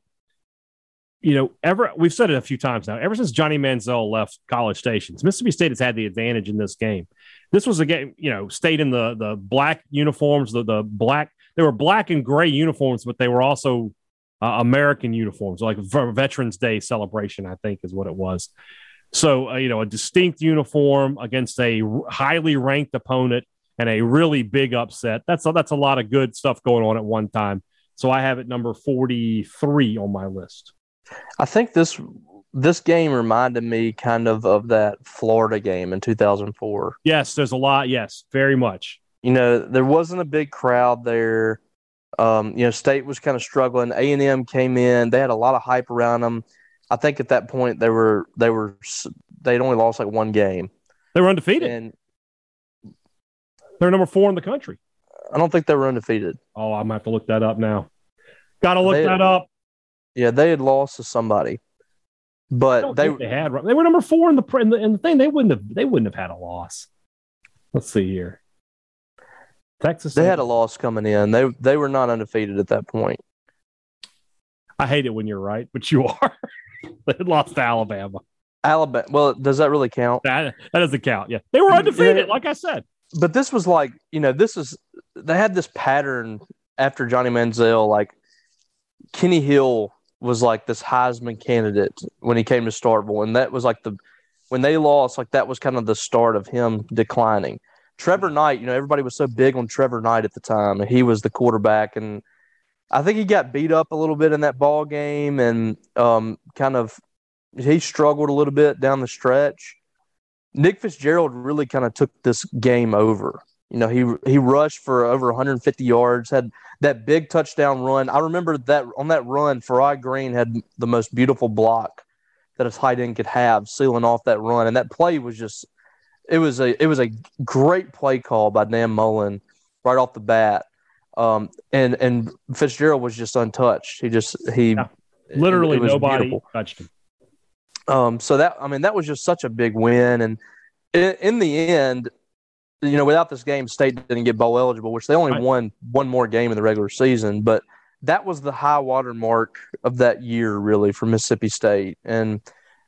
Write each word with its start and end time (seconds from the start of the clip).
you 1.21 1.35
know, 1.35 1.51
ever 1.61 1.91
we've 1.95 2.13
said 2.13 2.31
it 2.31 2.35
a 2.35 2.41
few 2.41 2.57
times 2.57 2.87
now. 2.87 2.97
Ever 2.97 3.13
since 3.13 3.29
Johnny 3.29 3.59
Manziel 3.59 4.09
left 4.09 4.39
College 4.47 4.77
Stations, 4.77 5.23
Mississippi 5.23 5.51
State 5.51 5.69
has 5.69 5.79
had 5.79 5.95
the 5.95 6.07
advantage 6.07 6.49
in 6.49 6.57
this 6.57 6.75
game. 6.75 7.07
This 7.51 7.67
was 7.67 7.79
a 7.79 7.85
game, 7.85 8.15
you 8.17 8.31
know, 8.31 8.47
State 8.47 8.79
in 8.79 8.89
the 8.89 9.15
the 9.15 9.35
black 9.35 9.83
uniforms, 9.91 10.51
the 10.51 10.63
the 10.63 10.81
black 10.83 11.31
they 11.55 11.63
were 11.63 11.71
black 11.71 12.09
and 12.09 12.23
gray 12.23 12.47
uniforms, 12.47 13.03
but 13.03 13.17
they 13.17 13.27
were 13.27 13.41
also 13.41 13.93
uh, 14.41 14.57
American 14.59 15.13
uniforms, 15.13 15.61
like 15.61 15.77
Veterans 15.77 16.57
Day 16.57 16.79
celebration, 16.79 17.45
I 17.45 17.55
think 17.55 17.79
is 17.83 17.93
what 17.93 18.07
it 18.07 18.15
was. 18.15 18.49
So, 19.13 19.49
uh, 19.49 19.55
you 19.57 19.69
know, 19.69 19.81
a 19.81 19.85
distinct 19.85 20.41
uniform 20.41 21.17
against 21.17 21.59
a 21.59 21.81
highly 22.09 22.55
ranked 22.55 22.95
opponent 22.95 23.45
and 23.77 23.89
a 23.89 24.01
really 24.01 24.43
big 24.43 24.73
upset. 24.73 25.21
That's 25.27 25.45
a, 25.45 25.51
that's 25.51 25.71
a 25.71 25.75
lot 25.75 25.99
of 25.99 26.09
good 26.09 26.35
stuff 26.35 26.63
going 26.63 26.85
on 26.85 26.97
at 26.97 27.03
one 27.03 27.29
time. 27.29 27.61
So 27.95 28.09
I 28.09 28.21
have 28.21 28.39
it 28.39 28.47
number 28.47 28.73
43 28.73 29.97
on 29.97 30.11
my 30.11 30.25
list. 30.27 30.73
I 31.37 31.45
think 31.45 31.73
this 31.73 31.99
this 32.53 32.79
game 32.79 33.11
reminded 33.11 33.63
me 33.63 33.93
kind 33.93 34.27
of 34.27 34.45
of 34.45 34.69
that 34.69 34.97
Florida 35.05 35.59
game 35.59 35.93
in 35.93 36.01
2004. 36.01 36.95
Yes, 37.03 37.35
there's 37.35 37.51
a 37.51 37.57
lot. 37.57 37.89
Yes, 37.89 38.23
very 38.31 38.55
much. 38.55 39.00
You 39.23 39.31
know, 39.31 39.59
there 39.59 39.85
wasn't 39.85 40.21
a 40.21 40.25
big 40.25 40.51
crowd 40.51 41.03
there. 41.03 41.61
Um, 42.17 42.57
you 42.57 42.65
know, 42.65 42.71
State 42.71 43.05
was 43.05 43.19
kind 43.19 43.35
of 43.35 43.41
struggling. 43.43 43.91
A 43.91 44.11
and 44.13 44.21
M 44.21 44.45
came 44.45 44.77
in; 44.77 45.09
they 45.11 45.19
had 45.19 45.29
a 45.29 45.35
lot 45.35 45.55
of 45.55 45.61
hype 45.61 45.89
around 45.89 46.21
them. 46.21 46.43
I 46.89 46.95
think 46.97 47.19
at 47.19 47.29
that 47.29 47.47
point 47.47 47.79
they 47.79 47.89
were 47.89 48.27
they 48.35 48.49
were 48.49 48.77
they'd 49.41 49.61
only 49.61 49.77
lost 49.77 49.99
like 49.99 50.09
one 50.09 50.31
game, 50.31 50.69
They 51.15 51.21
were 51.21 51.29
undefeated. 51.29 51.69
and 51.71 51.93
They're 53.79 53.91
number 53.91 54.05
four 54.05 54.29
in 54.29 54.35
the 54.35 54.41
country. 54.41 54.77
I 55.33 55.37
don't 55.37 55.51
think 55.51 55.65
they 55.65 55.75
were 55.75 55.87
undefeated. 55.87 56.37
Oh, 56.55 56.73
I'm 56.73 56.83
gonna 56.83 56.95
have 56.95 57.03
to 57.03 57.09
look 57.09 57.27
that 57.27 57.43
up 57.43 57.57
now. 57.57 57.89
Got 58.61 58.73
to 58.75 58.81
look 58.81 58.93
They- 58.93 59.05
that 59.05 59.21
up. 59.21 59.47
Yeah, 60.13 60.31
they 60.31 60.49
had 60.49 60.59
lost 60.59 60.97
to 60.97 61.03
somebody, 61.05 61.61
but 62.49 62.95
they 62.97 63.07
they 63.07 63.29
had. 63.29 63.53
They 63.63 63.73
were 63.73 63.83
number 63.83 64.01
four 64.01 64.29
in 64.29 64.35
the 64.35 64.43
in 64.57 64.69
the, 64.69 64.75
in 64.75 64.91
the 64.91 64.97
thing. 64.97 65.17
They 65.17 65.29
wouldn't 65.29 65.51
have. 65.51 65.61
They 65.73 65.85
wouldn't 65.85 66.13
have 66.13 66.19
had 66.21 66.31
a 66.31 66.35
loss. 66.35 66.87
Let's 67.71 67.89
see 67.89 68.09
here. 68.11 68.40
Texas. 69.81 70.13
they 70.13 70.25
had 70.25 70.39
a 70.39 70.43
loss 70.43 70.77
coming 70.77 71.05
in. 71.05 71.31
They 71.31 71.49
they 71.59 71.77
were 71.77 71.89
not 71.89 72.09
undefeated 72.09 72.59
at 72.59 72.67
that 72.67 72.87
point. 72.87 73.19
I 74.79 74.87
hate 74.87 75.05
it 75.05 75.13
when 75.13 75.27
you're 75.27 75.39
right, 75.39 75.67
but 75.73 75.91
you 75.91 76.05
are. 76.21 76.33
they 77.05 77.13
had 77.17 77.27
lost 77.27 77.55
to 77.55 77.61
Alabama. 77.61 78.19
Alabama. 78.63 79.05
Well, 79.09 79.33
does 79.33 79.57
that 79.57 79.69
really 79.71 79.89
count? 79.89 80.21
That 80.23 80.55
that 80.71 80.79
doesn't 80.79 81.01
count. 81.01 81.29
Yeah, 81.29 81.39
they 81.51 81.61
were 81.61 81.71
undefeated. 81.71 82.27
Like 82.27 82.45
I 82.45 82.53
said. 82.53 82.83
but 83.19 83.33
this 83.33 83.51
was 83.51 83.67
like 83.67 83.91
you 84.11 84.19
know 84.19 84.31
this 84.31 84.55
is 84.57 84.77
they 85.15 85.35
had 85.35 85.53
this 85.55 85.69
pattern 85.75 86.39
after 86.77 87.05
Johnny 87.07 87.29
Manziel 87.29 87.87
like 87.87 88.11
Kenny 89.13 89.41
Hill 89.41 89.93
was 90.19 90.41
like 90.43 90.67
this 90.67 90.81
Heisman 90.83 91.43
candidate 91.43 91.99
when 92.19 92.37
he 92.37 92.43
came 92.43 92.65
to 92.65 92.71
Starkville 92.71 93.23
and 93.23 93.35
that 93.35 93.51
was 93.51 93.63
like 93.63 93.81
the 93.83 93.97
when 94.49 94.61
they 94.61 94.77
lost 94.77 95.17
like 95.17 95.31
that 95.31 95.47
was 95.47 95.59
kind 95.59 95.75
of 95.77 95.85
the 95.85 95.95
start 95.95 96.35
of 96.35 96.47
him 96.47 96.85
declining. 96.93 97.59
Trevor 98.01 98.31
Knight, 98.31 98.59
you 98.59 98.65
know 98.65 98.73
everybody 98.73 99.03
was 99.03 99.15
so 99.15 99.27
big 99.27 99.55
on 99.55 99.67
Trevor 99.67 100.01
Knight 100.01 100.25
at 100.25 100.33
the 100.33 100.39
time 100.39 100.81
he 100.81 101.03
was 101.03 101.21
the 101.21 101.29
quarterback 101.29 101.95
and 101.95 102.23
I 102.89 103.03
think 103.03 103.19
he 103.19 103.25
got 103.25 103.53
beat 103.53 103.71
up 103.71 103.91
a 103.91 103.95
little 103.95 104.15
bit 104.15 104.31
in 104.31 104.41
that 104.41 104.57
ball 104.57 104.85
game 104.85 105.39
and 105.39 105.77
um, 105.95 106.39
kind 106.55 106.75
of 106.75 106.99
he 107.55 107.77
struggled 107.77 108.31
a 108.31 108.33
little 108.33 108.53
bit 108.53 108.79
down 108.79 109.01
the 109.01 109.07
stretch. 109.07 109.75
Nick 110.55 110.79
Fitzgerald 110.79 111.31
really 111.31 111.67
kind 111.67 111.85
of 111.85 111.93
took 111.93 112.09
this 112.23 112.43
game 112.45 112.95
over. 112.95 113.43
You 113.69 113.77
know, 113.77 113.87
he 113.87 114.03
he 114.25 114.39
rushed 114.39 114.79
for 114.79 115.05
over 115.05 115.27
150 115.27 115.83
yards, 115.83 116.31
had 116.31 116.49
that 116.79 117.05
big 117.05 117.29
touchdown 117.29 117.81
run. 117.81 118.09
I 118.09 118.17
remember 118.17 118.57
that 118.57 118.85
on 118.97 119.09
that 119.09 119.27
run, 119.27 119.61
Farrod 119.61 120.01
Green 120.01 120.33
had 120.33 120.55
the 120.79 120.87
most 120.87 121.13
beautiful 121.13 121.49
block 121.49 122.01
that 122.57 122.65
a 122.65 122.71
tight 122.71 122.99
end 122.99 123.15
could 123.15 123.27
have, 123.27 123.67
sealing 123.67 124.03
off 124.03 124.23
that 124.23 124.39
run. 124.39 124.65
And 124.65 124.75
that 124.75 124.89
play 124.89 125.19
was 125.19 125.37
just 125.37 125.65
it 126.31 126.39
was 126.39 126.59
a 126.59 126.81
it 126.81 126.87
was 126.87 126.99
a 126.99 127.11
great 127.45 127.93
play 127.93 128.17
call 128.19 128.49
by 128.49 128.63
Dan 128.65 128.89
Mullen 128.89 129.41
right 129.83 129.97
off 129.97 130.13
the 130.13 130.19
bat. 130.19 130.65
Um, 131.17 131.49
and 131.73 131.95
and 131.95 132.31
Fitzgerald 132.55 133.01
was 133.01 133.15
just 133.15 133.35
untouched. 133.35 134.01
He 134.01 134.09
just 134.09 134.35
he 134.55 134.71
Yeah. 134.71 134.87
Literally 135.35 135.77
it 135.77 135.81
was 135.81 135.93
nobody 135.93 136.23
beautiful. 136.25 136.43
touched 136.51 136.79
him. 136.79 136.89
Um, 137.87 138.19
so 138.19 138.37
that 138.37 138.55
I 138.59 138.67
mean 138.67 138.81
that 138.81 138.95
was 138.95 139.05
just 139.05 139.23
such 139.23 139.43
a 139.43 139.49
big 139.49 139.75
win, 139.75 140.21
and 140.21 140.37
in, 140.93 141.15
in 141.21 141.39
the 141.39 141.57
end, 141.69 142.09
you 142.81 142.97
know, 142.97 143.05
without 143.05 143.29
this 143.29 143.43
game, 143.43 143.67
State 143.67 144.07
didn't 144.07 144.23
get 144.23 144.37
bowl 144.37 144.57
eligible, 144.57 144.91
which 144.93 145.07
they 145.07 145.15
only 145.15 145.33
Right. 145.33 145.41
won 145.41 145.71
one 145.91 146.07
more 146.07 146.27
game 146.27 146.51
in 146.51 146.55
the 146.55 146.61
regular 146.61 146.89
season. 146.89 147.41
But 147.41 147.63
that 148.03 148.25
was 148.25 148.41
the 148.41 148.51
high 148.51 148.79
water 148.79 149.13
mark 149.13 149.57
of 149.83 149.97
that 149.97 150.21
year, 150.23 150.55
really, 150.57 150.91
for 150.91 151.05
Mississippi 151.05 151.49
State, 151.49 151.97
and 152.03 152.41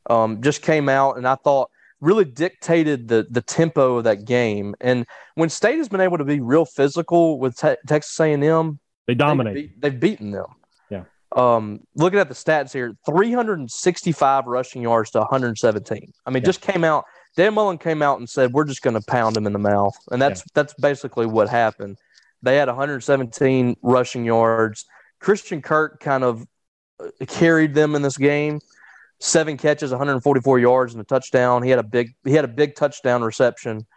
um, 0.10 0.42
just 0.42 0.62
came 0.62 0.90
out, 0.90 1.18
and 1.18 1.28
I 1.28 1.36
thought 1.36 1.70
really 2.04 2.26
dictated 2.26 3.08
the 3.08 3.26
the 3.30 3.42
tempo 3.42 3.98
of 3.98 4.04
that 4.04 4.26
game. 4.26 4.76
And 4.82 5.06
when 5.36 5.50
State 5.50 5.78
has 5.78 5.88
been 5.90 6.02
able 6.02 6.18
to 6.18 6.26
be 6.26 6.40
real 6.42 6.66
physical 6.66 7.40
with 7.40 7.56
te- 7.58 7.78
Texas 7.88 8.20
A 8.20 8.34
and 8.34 8.44
M, 8.44 8.80
They 9.08 9.16
dominate. 9.16 9.56
They've, 9.56 9.64
beat, 9.64 9.82
they've 9.82 10.00
beaten 10.00 10.32
them. 10.32 10.46
Yeah. 10.90 11.04
Um, 11.36 11.80
looking 11.96 12.20
at 12.20 12.28
the 12.28 12.36
stats 12.36 12.74
here, 12.74 12.94
365 13.06 14.46
rushing 14.48 14.82
yards 14.82 15.12
to 15.12 15.20
117. 15.20 16.12
I 16.26 16.30
mean, 16.30 16.42
Yeah. 16.42 16.46
just 16.46 16.62
came 16.62 16.84
out. 16.84 17.06
Dan 17.36 17.54
Mullen 17.54 17.78
came 17.80 18.02
out 18.04 18.20
and 18.20 18.30
said, 18.30 18.54
"We're 18.54 18.66
just 18.66 18.82
going 18.84 18.94
to 19.00 19.06
pound 19.08 19.36
him 19.38 19.48
in 19.48 19.54
the 19.54 19.60
mouth," 19.60 19.96
and 20.12 20.22
that's 20.22 20.44
that's 20.54 20.74
basically 20.76 21.26
what 21.26 21.50
happened. 21.50 21.98
They 22.44 22.58
had 22.58 22.68
117 22.68 23.76
rushing 23.82 24.26
yards. 24.26 24.86
Christian 25.20 25.62
Kirk 25.62 26.00
kind 26.02 26.24
of 26.24 26.46
uh, 27.00 27.08
carried 27.28 27.74
them 27.74 27.96
in 27.96 28.02
this 28.02 28.18
game. 28.18 28.60
Seven 29.24 29.56
catches, 29.56 29.92
144 29.92 30.60
yards, 30.60 30.94
and 30.94 31.00
a 31.00 31.06
touchdown. 31.06 31.64
He 31.64 31.70
had 31.70 31.80
a 31.80 31.84
big 31.84 32.14
he 32.26 32.34
had 32.34 32.44
a 32.44 32.50
big 32.50 32.76
touchdown 32.76 33.24
reception, 33.24 33.88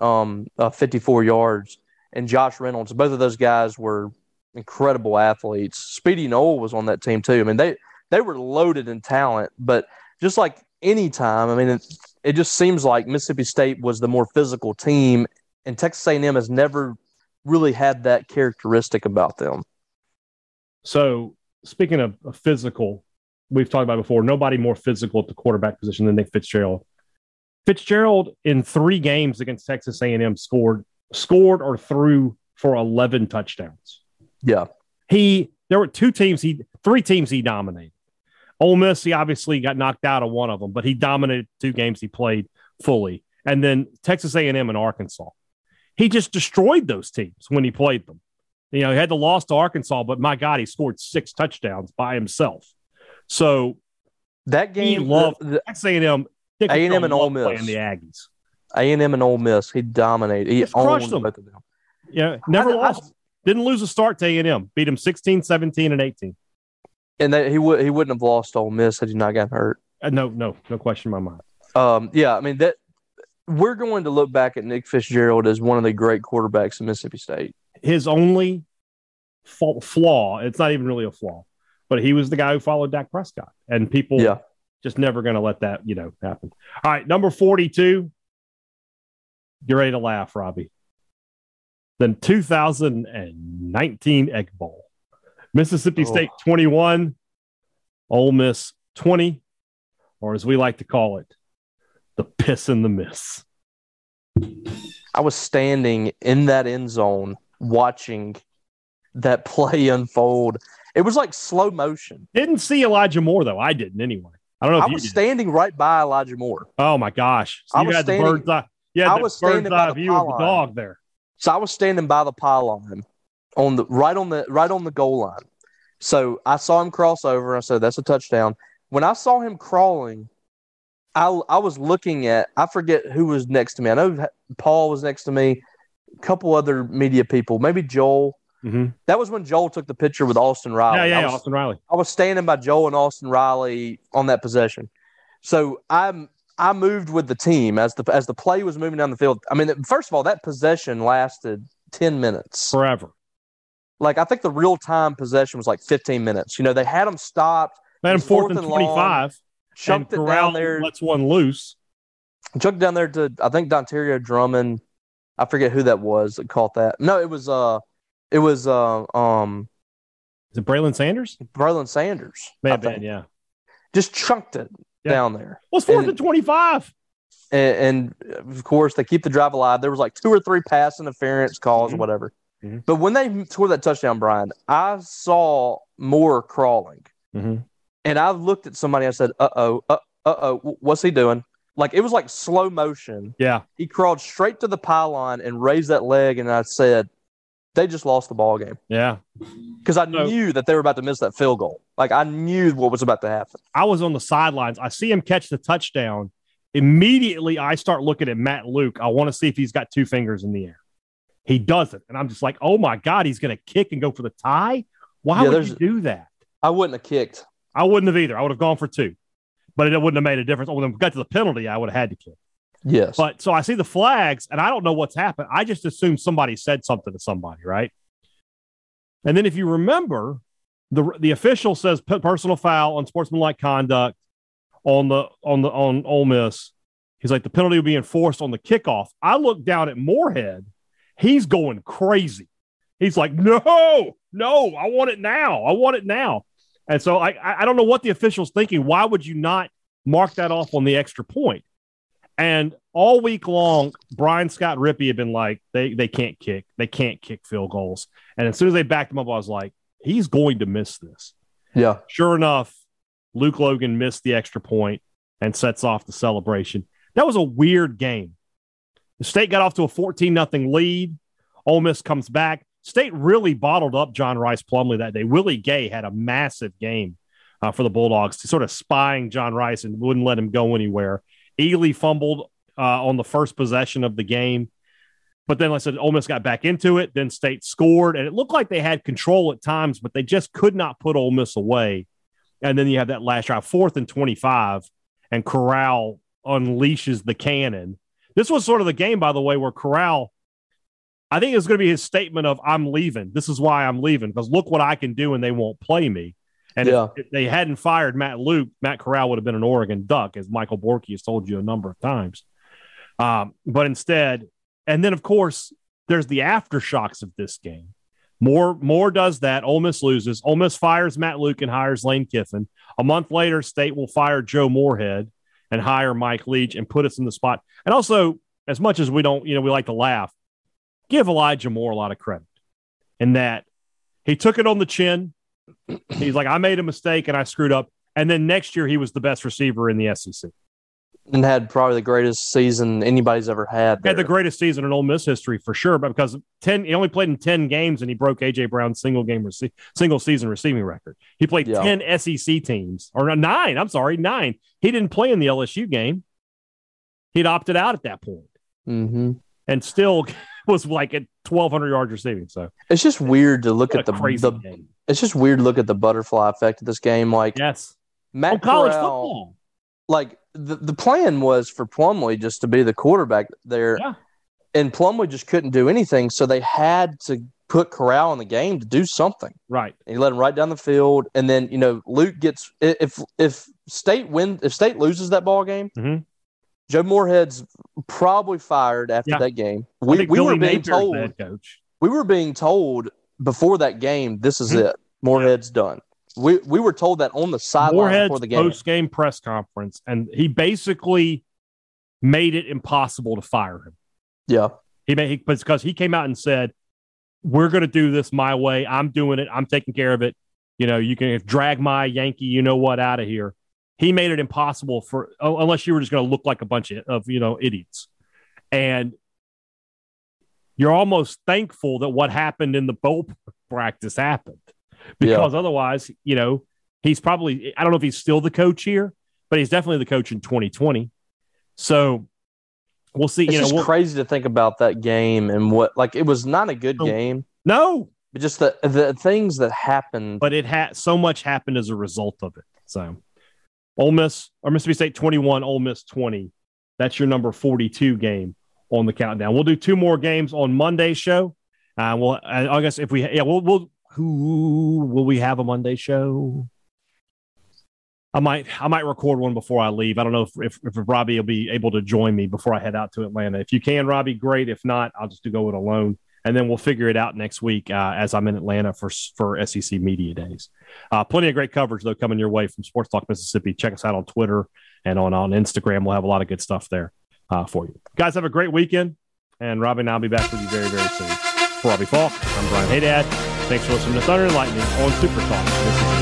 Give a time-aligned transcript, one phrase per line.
[0.00, 1.78] um, uh, 54 yards.
[2.12, 4.10] And Josh Reynolds, both of those guys were
[4.56, 5.78] incredible athletes.
[5.78, 7.38] Speedy Noil was on that team too.
[7.38, 7.76] I mean, they
[8.10, 9.86] they were loaded in talent, but
[10.20, 11.86] just like any time, I mean, it,
[12.24, 15.28] it just seems like Mississippi State was the more physical team,
[15.64, 16.96] and Texas A&M has never
[17.44, 19.62] really had that characteristic about them.
[20.82, 23.04] So, speaking of, physical,
[23.52, 24.22] we've talked about before.
[24.22, 26.84] Nobody more physical at the quarterback position than Nick Fitzgerald.
[27.66, 34.00] Fitzgerald in three games against Texas A&M scored scored or threw for 11 touchdowns.
[34.42, 34.66] Yeah.
[35.08, 37.92] He there were two teams he three teams he dominated.
[38.58, 41.72] Ole Miss, he obviously got knocked out of one of them, but he dominated two
[41.72, 42.48] games he played
[42.82, 43.24] fully.
[43.44, 45.30] And then Texas A&M and Arkansas.
[45.96, 48.20] He just destroyed those teams when he played them.
[48.70, 51.92] You know, he had the loss to Arkansas, but my God, he scored six touchdowns
[51.92, 52.66] by himself.
[53.32, 53.78] So
[54.46, 56.26] that game, he loved the, the, Texas A&M.
[56.60, 58.28] A&M and Ole Miss playing the Aggies.
[58.74, 60.52] A&M and Ole Miss, he dominated.
[60.52, 61.22] He Just crushed them.
[61.22, 61.60] Both of them.
[62.10, 63.04] Yeah, never I, lost.
[63.04, 63.10] I,
[63.44, 64.70] Didn't lose a start to A&M.
[64.74, 66.36] Beat him 16, 17, and 18
[67.22, 69.80] and that he would he wouldn't have lost Ole Miss had he not gotten hurt.
[70.02, 71.40] Uh, no, no, no question in my mind.
[71.74, 72.76] Um, yeah, I mean that
[73.46, 76.86] we're going to look back at Nick Fitzgerald as one of the great quarterbacks in
[76.86, 77.54] Mississippi State.
[77.82, 78.64] His only
[79.44, 81.44] flaw, it's not even really a flaw,
[81.92, 84.38] but he was the guy who followed Dak Prescott, and people yeah.
[84.82, 86.50] just never going to let that you know happen.
[86.82, 88.10] All right, number forty-two.
[89.66, 90.70] You're ready to laugh, Robbie.
[91.98, 94.86] Then 2019 Egg Bowl.
[95.52, 96.10] Mississippi oh.
[96.10, 97.14] State 21,
[98.08, 99.42] Ole Miss 20,
[100.22, 101.34] or as we like to call it,
[102.16, 103.44] the piss and the miss.
[105.14, 108.36] I was standing in that end zone watching
[109.12, 110.56] that play unfold.
[110.94, 112.28] It was like slow motion.
[112.34, 113.58] Didn't see Elijah Moore though.
[113.58, 114.32] I didn't anyway.
[114.60, 114.86] I don't know.
[114.86, 116.68] I was standing right by Elijah Moore.
[116.78, 117.62] Oh my gosh!
[117.66, 118.66] So I you had standing, the bird's eye.
[118.94, 120.98] Yeah, I was standing by the view of the dog there.
[121.36, 123.04] So I was standing by the pylon
[123.56, 125.42] on the right on the right on the goal line.
[125.98, 127.56] So I saw him cross over.
[127.56, 128.54] I said, "That's a touchdown."
[128.90, 130.28] When I saw him crawling,
[131.14, 133.90] I I was looking at I forget who was next to me.
[133.90, 134.26] I know
[134.58, 135.62] Paul was next to me,
[136.14, 138.38] a couple other media people, maybe Joel.
[138.64, 138.86] Mm-hmm.
[139.06, 141.08] That was when Joel took the picture with Austin Riley.
[141.08, 141.78] Yeah, yeah, was, Austin Riley.
[141.90, 144.88] I was standing by Joel and Austin Riley on that possession.
[145.42, 149.10] So I'm I moved with the team as the as the play was moving down
[149.10, 149.42] the field.
[149.50, 153.10] I mean, first of all, that possession lasted ten minutes, forever.
[154.02, 156.58] Like I think the real time possession was like 15 minutes.
[156.58, 157.78] You know, they had them stopped.
[158.02, 159.38] They had them fourth, and 25.
[159.76, 160.80] chucked it down there.
[160.82, 161.76] Lets one loose.
[162.60, 164.80] Chucked down there to I think Dontario Drummond.
[165.38, 166.96] I forget who that was that caught that.
[166.98, 167.78] No, it was uh
[168.32, 169.68] it was uh um
[170.52, 171.38] is it Braylon Sanders?
[171.54, 172.50] Braylon Sanders.
[172.62, 173.22] May been, yeah.
[173.94, 174.70] Just chunked it
[175.04, 175.12] yeah.
[175.12, 175.60] down there.
[175.70, 176.92] Well, it's fourth and, 25.
[177.50, 179.80] And, and, of course, they keep the drive alive.
[179.80, 181.96] There was like two or three pass interference calls mm-hmm.
[181.96, 182.32] or whatever.
[182.62, 182.78] Mm-hmm.
[182.86, 187.04] But when they scored that touchdown, Brian, I saw Moore crawling.
[187.34, 187.56] Mm-hmm.
[188.04, 189.06] And I looked at somebody.
[189.06, 191.44] I said, "Uh oh, uh oh, what's he doing?"
[191.76, 193.34] Like it was like slow motion.
[193.38, 197.08] Yeah, he crawled straight to the pylon and raised that leg, and I said,
[197.74, 199.16] "They just lost the ball game." Yeah,
[199.78, 201.80] because I so, knew that they were about to miss that field goal.
[201.96, 203.60] Like I knew what was about to happen.
[203.74, 204.78] I was on the sidelines.
[204.78, 206.30] I see him catch the touchdown.
[206.74, 208.98] Immediately, I start looking at Matt Luke.
[209.00, 210.78] I want to see if he's got two fingers in the air.
[211.44, 212.02] He doesn't.
[212.08, 214.30] And I'm just like, oh my God, he's going to kick and go for the
[214.30, 214.84] tie.
[215.22, 216.28] Why yeah, would you do that?
[216.62, 217.44] I wouldn't have kicked.
[217.74, 218.38] I wouldn't have either.
[218.38, 219.16] I would have gone for two,
[219.76, 220.70] but it wouldn't have made a difference.
[220.70, 222.34] When we got to the penalty, I would have had to kick.
[222.84, 223.16] Yes.
[223.16, 225.48] But so I see the flags and I don't know what's happened.
[225.52, 227.92] I just assume somebody said something to somebody, right?
[229.24, 230.38] And then if you remember,
[230.90, 234.16] the the official says personal foul on sportsmanlike conduct
[234.84, 236.72] on the on the on Ole Miss.
[237.20, 239.06] He's like the penalty will be enforced on the kickoff.
[239.22, 240.66] I look down at Moorhead
[241.18, 242.48] He's going crazy.
[242.98, 245.64] He's like, no, no, I want it now.
[245.64, 246.44] I want it now.
[246.88, 248.84] And so I, I don't know what the official's thinking.
[248.84, 249.70] Why would you not
[250.04, 251.64] mark that off on the extra point?
[252.38, 256.66] And all week long, Brian Scott Rippey had been like, they, they can't kick.
[256.78, 258.08] They can't kick field goals.
[258.36, 259.72] And as soon as they backed him up, I was like,
[260.02, 261.34] he's going to miss this.
[261.74, 261.98] Yeah.
[262.08, 262.74] Sure enough,
[263.34, 265.02] Luke Logan missed the extra point
[265.40, 266.86] and sets off the celebration.
[267.14, 268.36] That was a weird game.
[269.18, 271.18] The state got off to a 14 nothing lead.
[271.64, 272.64] Ole Miss comes back.
[272.82, 275.22] State really bottled up John Rice Plumlee that day.
[275.24, 277.16] Willie Gay had a massive game
[277.62, 281.22] uh, for the Bulldogs, sort of spying John Rice and wouldn't let him go anywhere.
[281.70, 284.70] Ealy fumbled uh, on the first possession of the game.
[285.48, 287.12] But then, like I said, Ole Miss got back into it.
[287.14, 290.52] Then State scored, and it looked like they had control at times, but they just
[290.52, 292.06] could not put Ole Miss away.
[292.62, 294.88] and then you have that last drive, fourth and 25,
[295.32, 297.98] and Corral unleashes the cannon.
[298.36, 300.32] This was sort of the game, by the way, where Corral,
[301.30, 303.32] I think it's going to be his statement of, I'm leaving.
[303.34, 306.08] This is why I'm leaving, because look what I can do and they won't play
[306.08, 306.36] me.
[306.76, 307.04] And yeah.
[307.16, 310.36] if, if, they hadn't fired Matt Luke, Matt Corral would have been an Oregon Duck,
[310.36, 312.44] as Michael Borky has told you a number of times.
[313.18, 314.48] Um, but instead,
[314.86, 315.72] and then of course,
[316.08, 317.88] there's the aftershocks of this game.
[318.40, 319.62] More, more does that.
[319.62, 320.42] Ole Miss loses.
[320.44, 322.68] Ole Miss fires Matt Luke and hires Lane Kiffin.
[322.98, 325.30] A month later, State will fire Joe Moorhead
[325.70, 327.60] and hire Mike Leach and put us in the spot.
[327.86, 330.32] And also, as much as we don't, you know, we like to laugh,
[331.08, 332.46] give Elijah Moore a lot of credit
[333.20, 333.64] in that
[334.24, 335.32] he took it on the chin.
[336.10, 337.88] He's like, I made a mistake and I screwed up.
[338.14, 340.50] And then next year, he was the best receiver in the SEC
[341.30, 344.02] and had probably the greatest season anybody's ever had.
[344.02, 344.10] There.
[344.10, 347.08] Had the greatest season in Ole Miss history for sure, but because ten, he only
[347.08, 350.82] played in ten games and he broke AJ Brown's single game rece- single season receiving
[350.82, 351.16] record.
[351.38, 351.82] He played yeah.
[351.82, 353.78] ten SEC teams or nine.
[353.78, 354.56] I'm sorry, nine.
[354.80, 356.24] He didn't play in the LSU game.
[357.32, 358.50] He'd opted out at that point,
[358.88, 359.32] mm-hmm.
[359.68, 360.26] and still
[360.66, 362.48] was like at 1,200 yards receiving.
[362.48, 364.88] So it's just weird to look at the crazy the, game.
[365.08, 367.32] It's just weird to look at the butterfly effect of this game.
[367.32, 367.96] Like yes,
[368.32, 369.56] Matt oh, college football.
[370.08, 373.98] Like the, the plan was for Plumlee just to be the quarterback there.
[374.00, 374.14] Yeah.
[374.74, 376.30] And Plumlee just couldn't do anything.
[376.30, 379.52] So they had to put Corral in the game to do something.
[379.68, 379.94] Right.
[380.06, 381.28] And he let him right down the field.
[381.34, 385.64] And then, you know, Luke gets if if State win if State loses that ball
[385.64, 386.22] game, mm-hmm.
[386.90, 387.64] Joe Moorhead's
[388.06, 389.38] probably fired after yeah.
[389.38, 389.86] that game.
[390.00, 391.80] We, we were being told coach.
[392.00, 393.08] We were being told
[393.42, 394.86] before that game, this is mm-hmm.
[394.86, 394.96] it.
[395.22, 396.00] Moorhead's done.
[396.36, 398.62] We we were told that on the sideline before the game.
[398.62, 401.44] Post game press conference, and he basically
[402.22, 403.96] made it impossible to fire him.
[404.48, 404.68] Yeah,
[405.06, 406.72] he made because he came out and said,
[407.42, 408.86] "We're going to do this my way.
[408.86, 409.48] I'm doing it.
[409.52, 410.34] I'm taking care of it.
[410.78, 413.54] You know, you can drag my Yankee, you know what, out of here."
[413.98, 416.66] He made it impossible for oh, unless you were just going to look like a
[416.66, 418.08] bunch of, of you know idiots,
[418.72, 419.12] and
[420.82, 423.28] you're almost thankful that what happened in the bowl
[423.70, 424.58] practice happened
[425.20, 425.58] because yeah.
[425.58, 426.64] otherwise, you know,
[427.04, 429.14] he's probably, I don't know if he's still the coach here,
[429.48, 431.08] but he's definitely the coach in 2020.
[431.76, 432.26] So
[433.14, 433.44] we'll see.
[433.44, 436.26] It's you know, just we'll, crazy to think about that game and what, like, it
[436.26, 437.44] was not a good oh, game.
[437.64, 440.40] No, but just the the things that happened.
[440.40, 442.64] But it had so much happened as a result of it.
[442.86, 443.18] So,
[443.96, 446.50] Ole Miss or Mississippi State 21, Ole Miss 20.
[446.98, 448.56] That's your number 42 game
[448.92, 449.54] on the countdown.
[449.54, 451.56] We'll do two more games on Monday's show.
[451.96, 455.96] Uh, well, I guess if we, yeah, we'll, we'll who will we have a Monday
[455.96, 456.68] show?
[458.34, 460.18] I might I might record one before I leave.
[460.18, 462.78] I don't know if, if, if Robbie will be able to join me before I
[462.78, 463.58] head out to Atlanta.
[463.58, 464.68] If you can, Robbie, great.
[464.68, 467.90] If not, I'll just go it alone, and then we'll figure it out next week
[467.90, 470.70] uh, as I'm in Atlanta for for SEC Media Days.
[471.10, 473.74] Uh, plenty of great coverage though coming your way from Super Talk Mississippi.
[473.74, 474.66] Check us out on Twitter
[475.04, 476.04] and on on Instagram.
[476.04, 477.12] We'll have a lot of good stuff there
[477.52, 478.34] uh, for you guys.
[478.34, 479.16] Have a great weekend,
[479.60, 481.28] and Robbie and I'll be back with you very very soon.
[481.80, 483.26] For Robbie Faulk, I'm Brian Hadad.
[483.68, 486.21] Thanks for listening to Thunder and Lightning on Super Talk.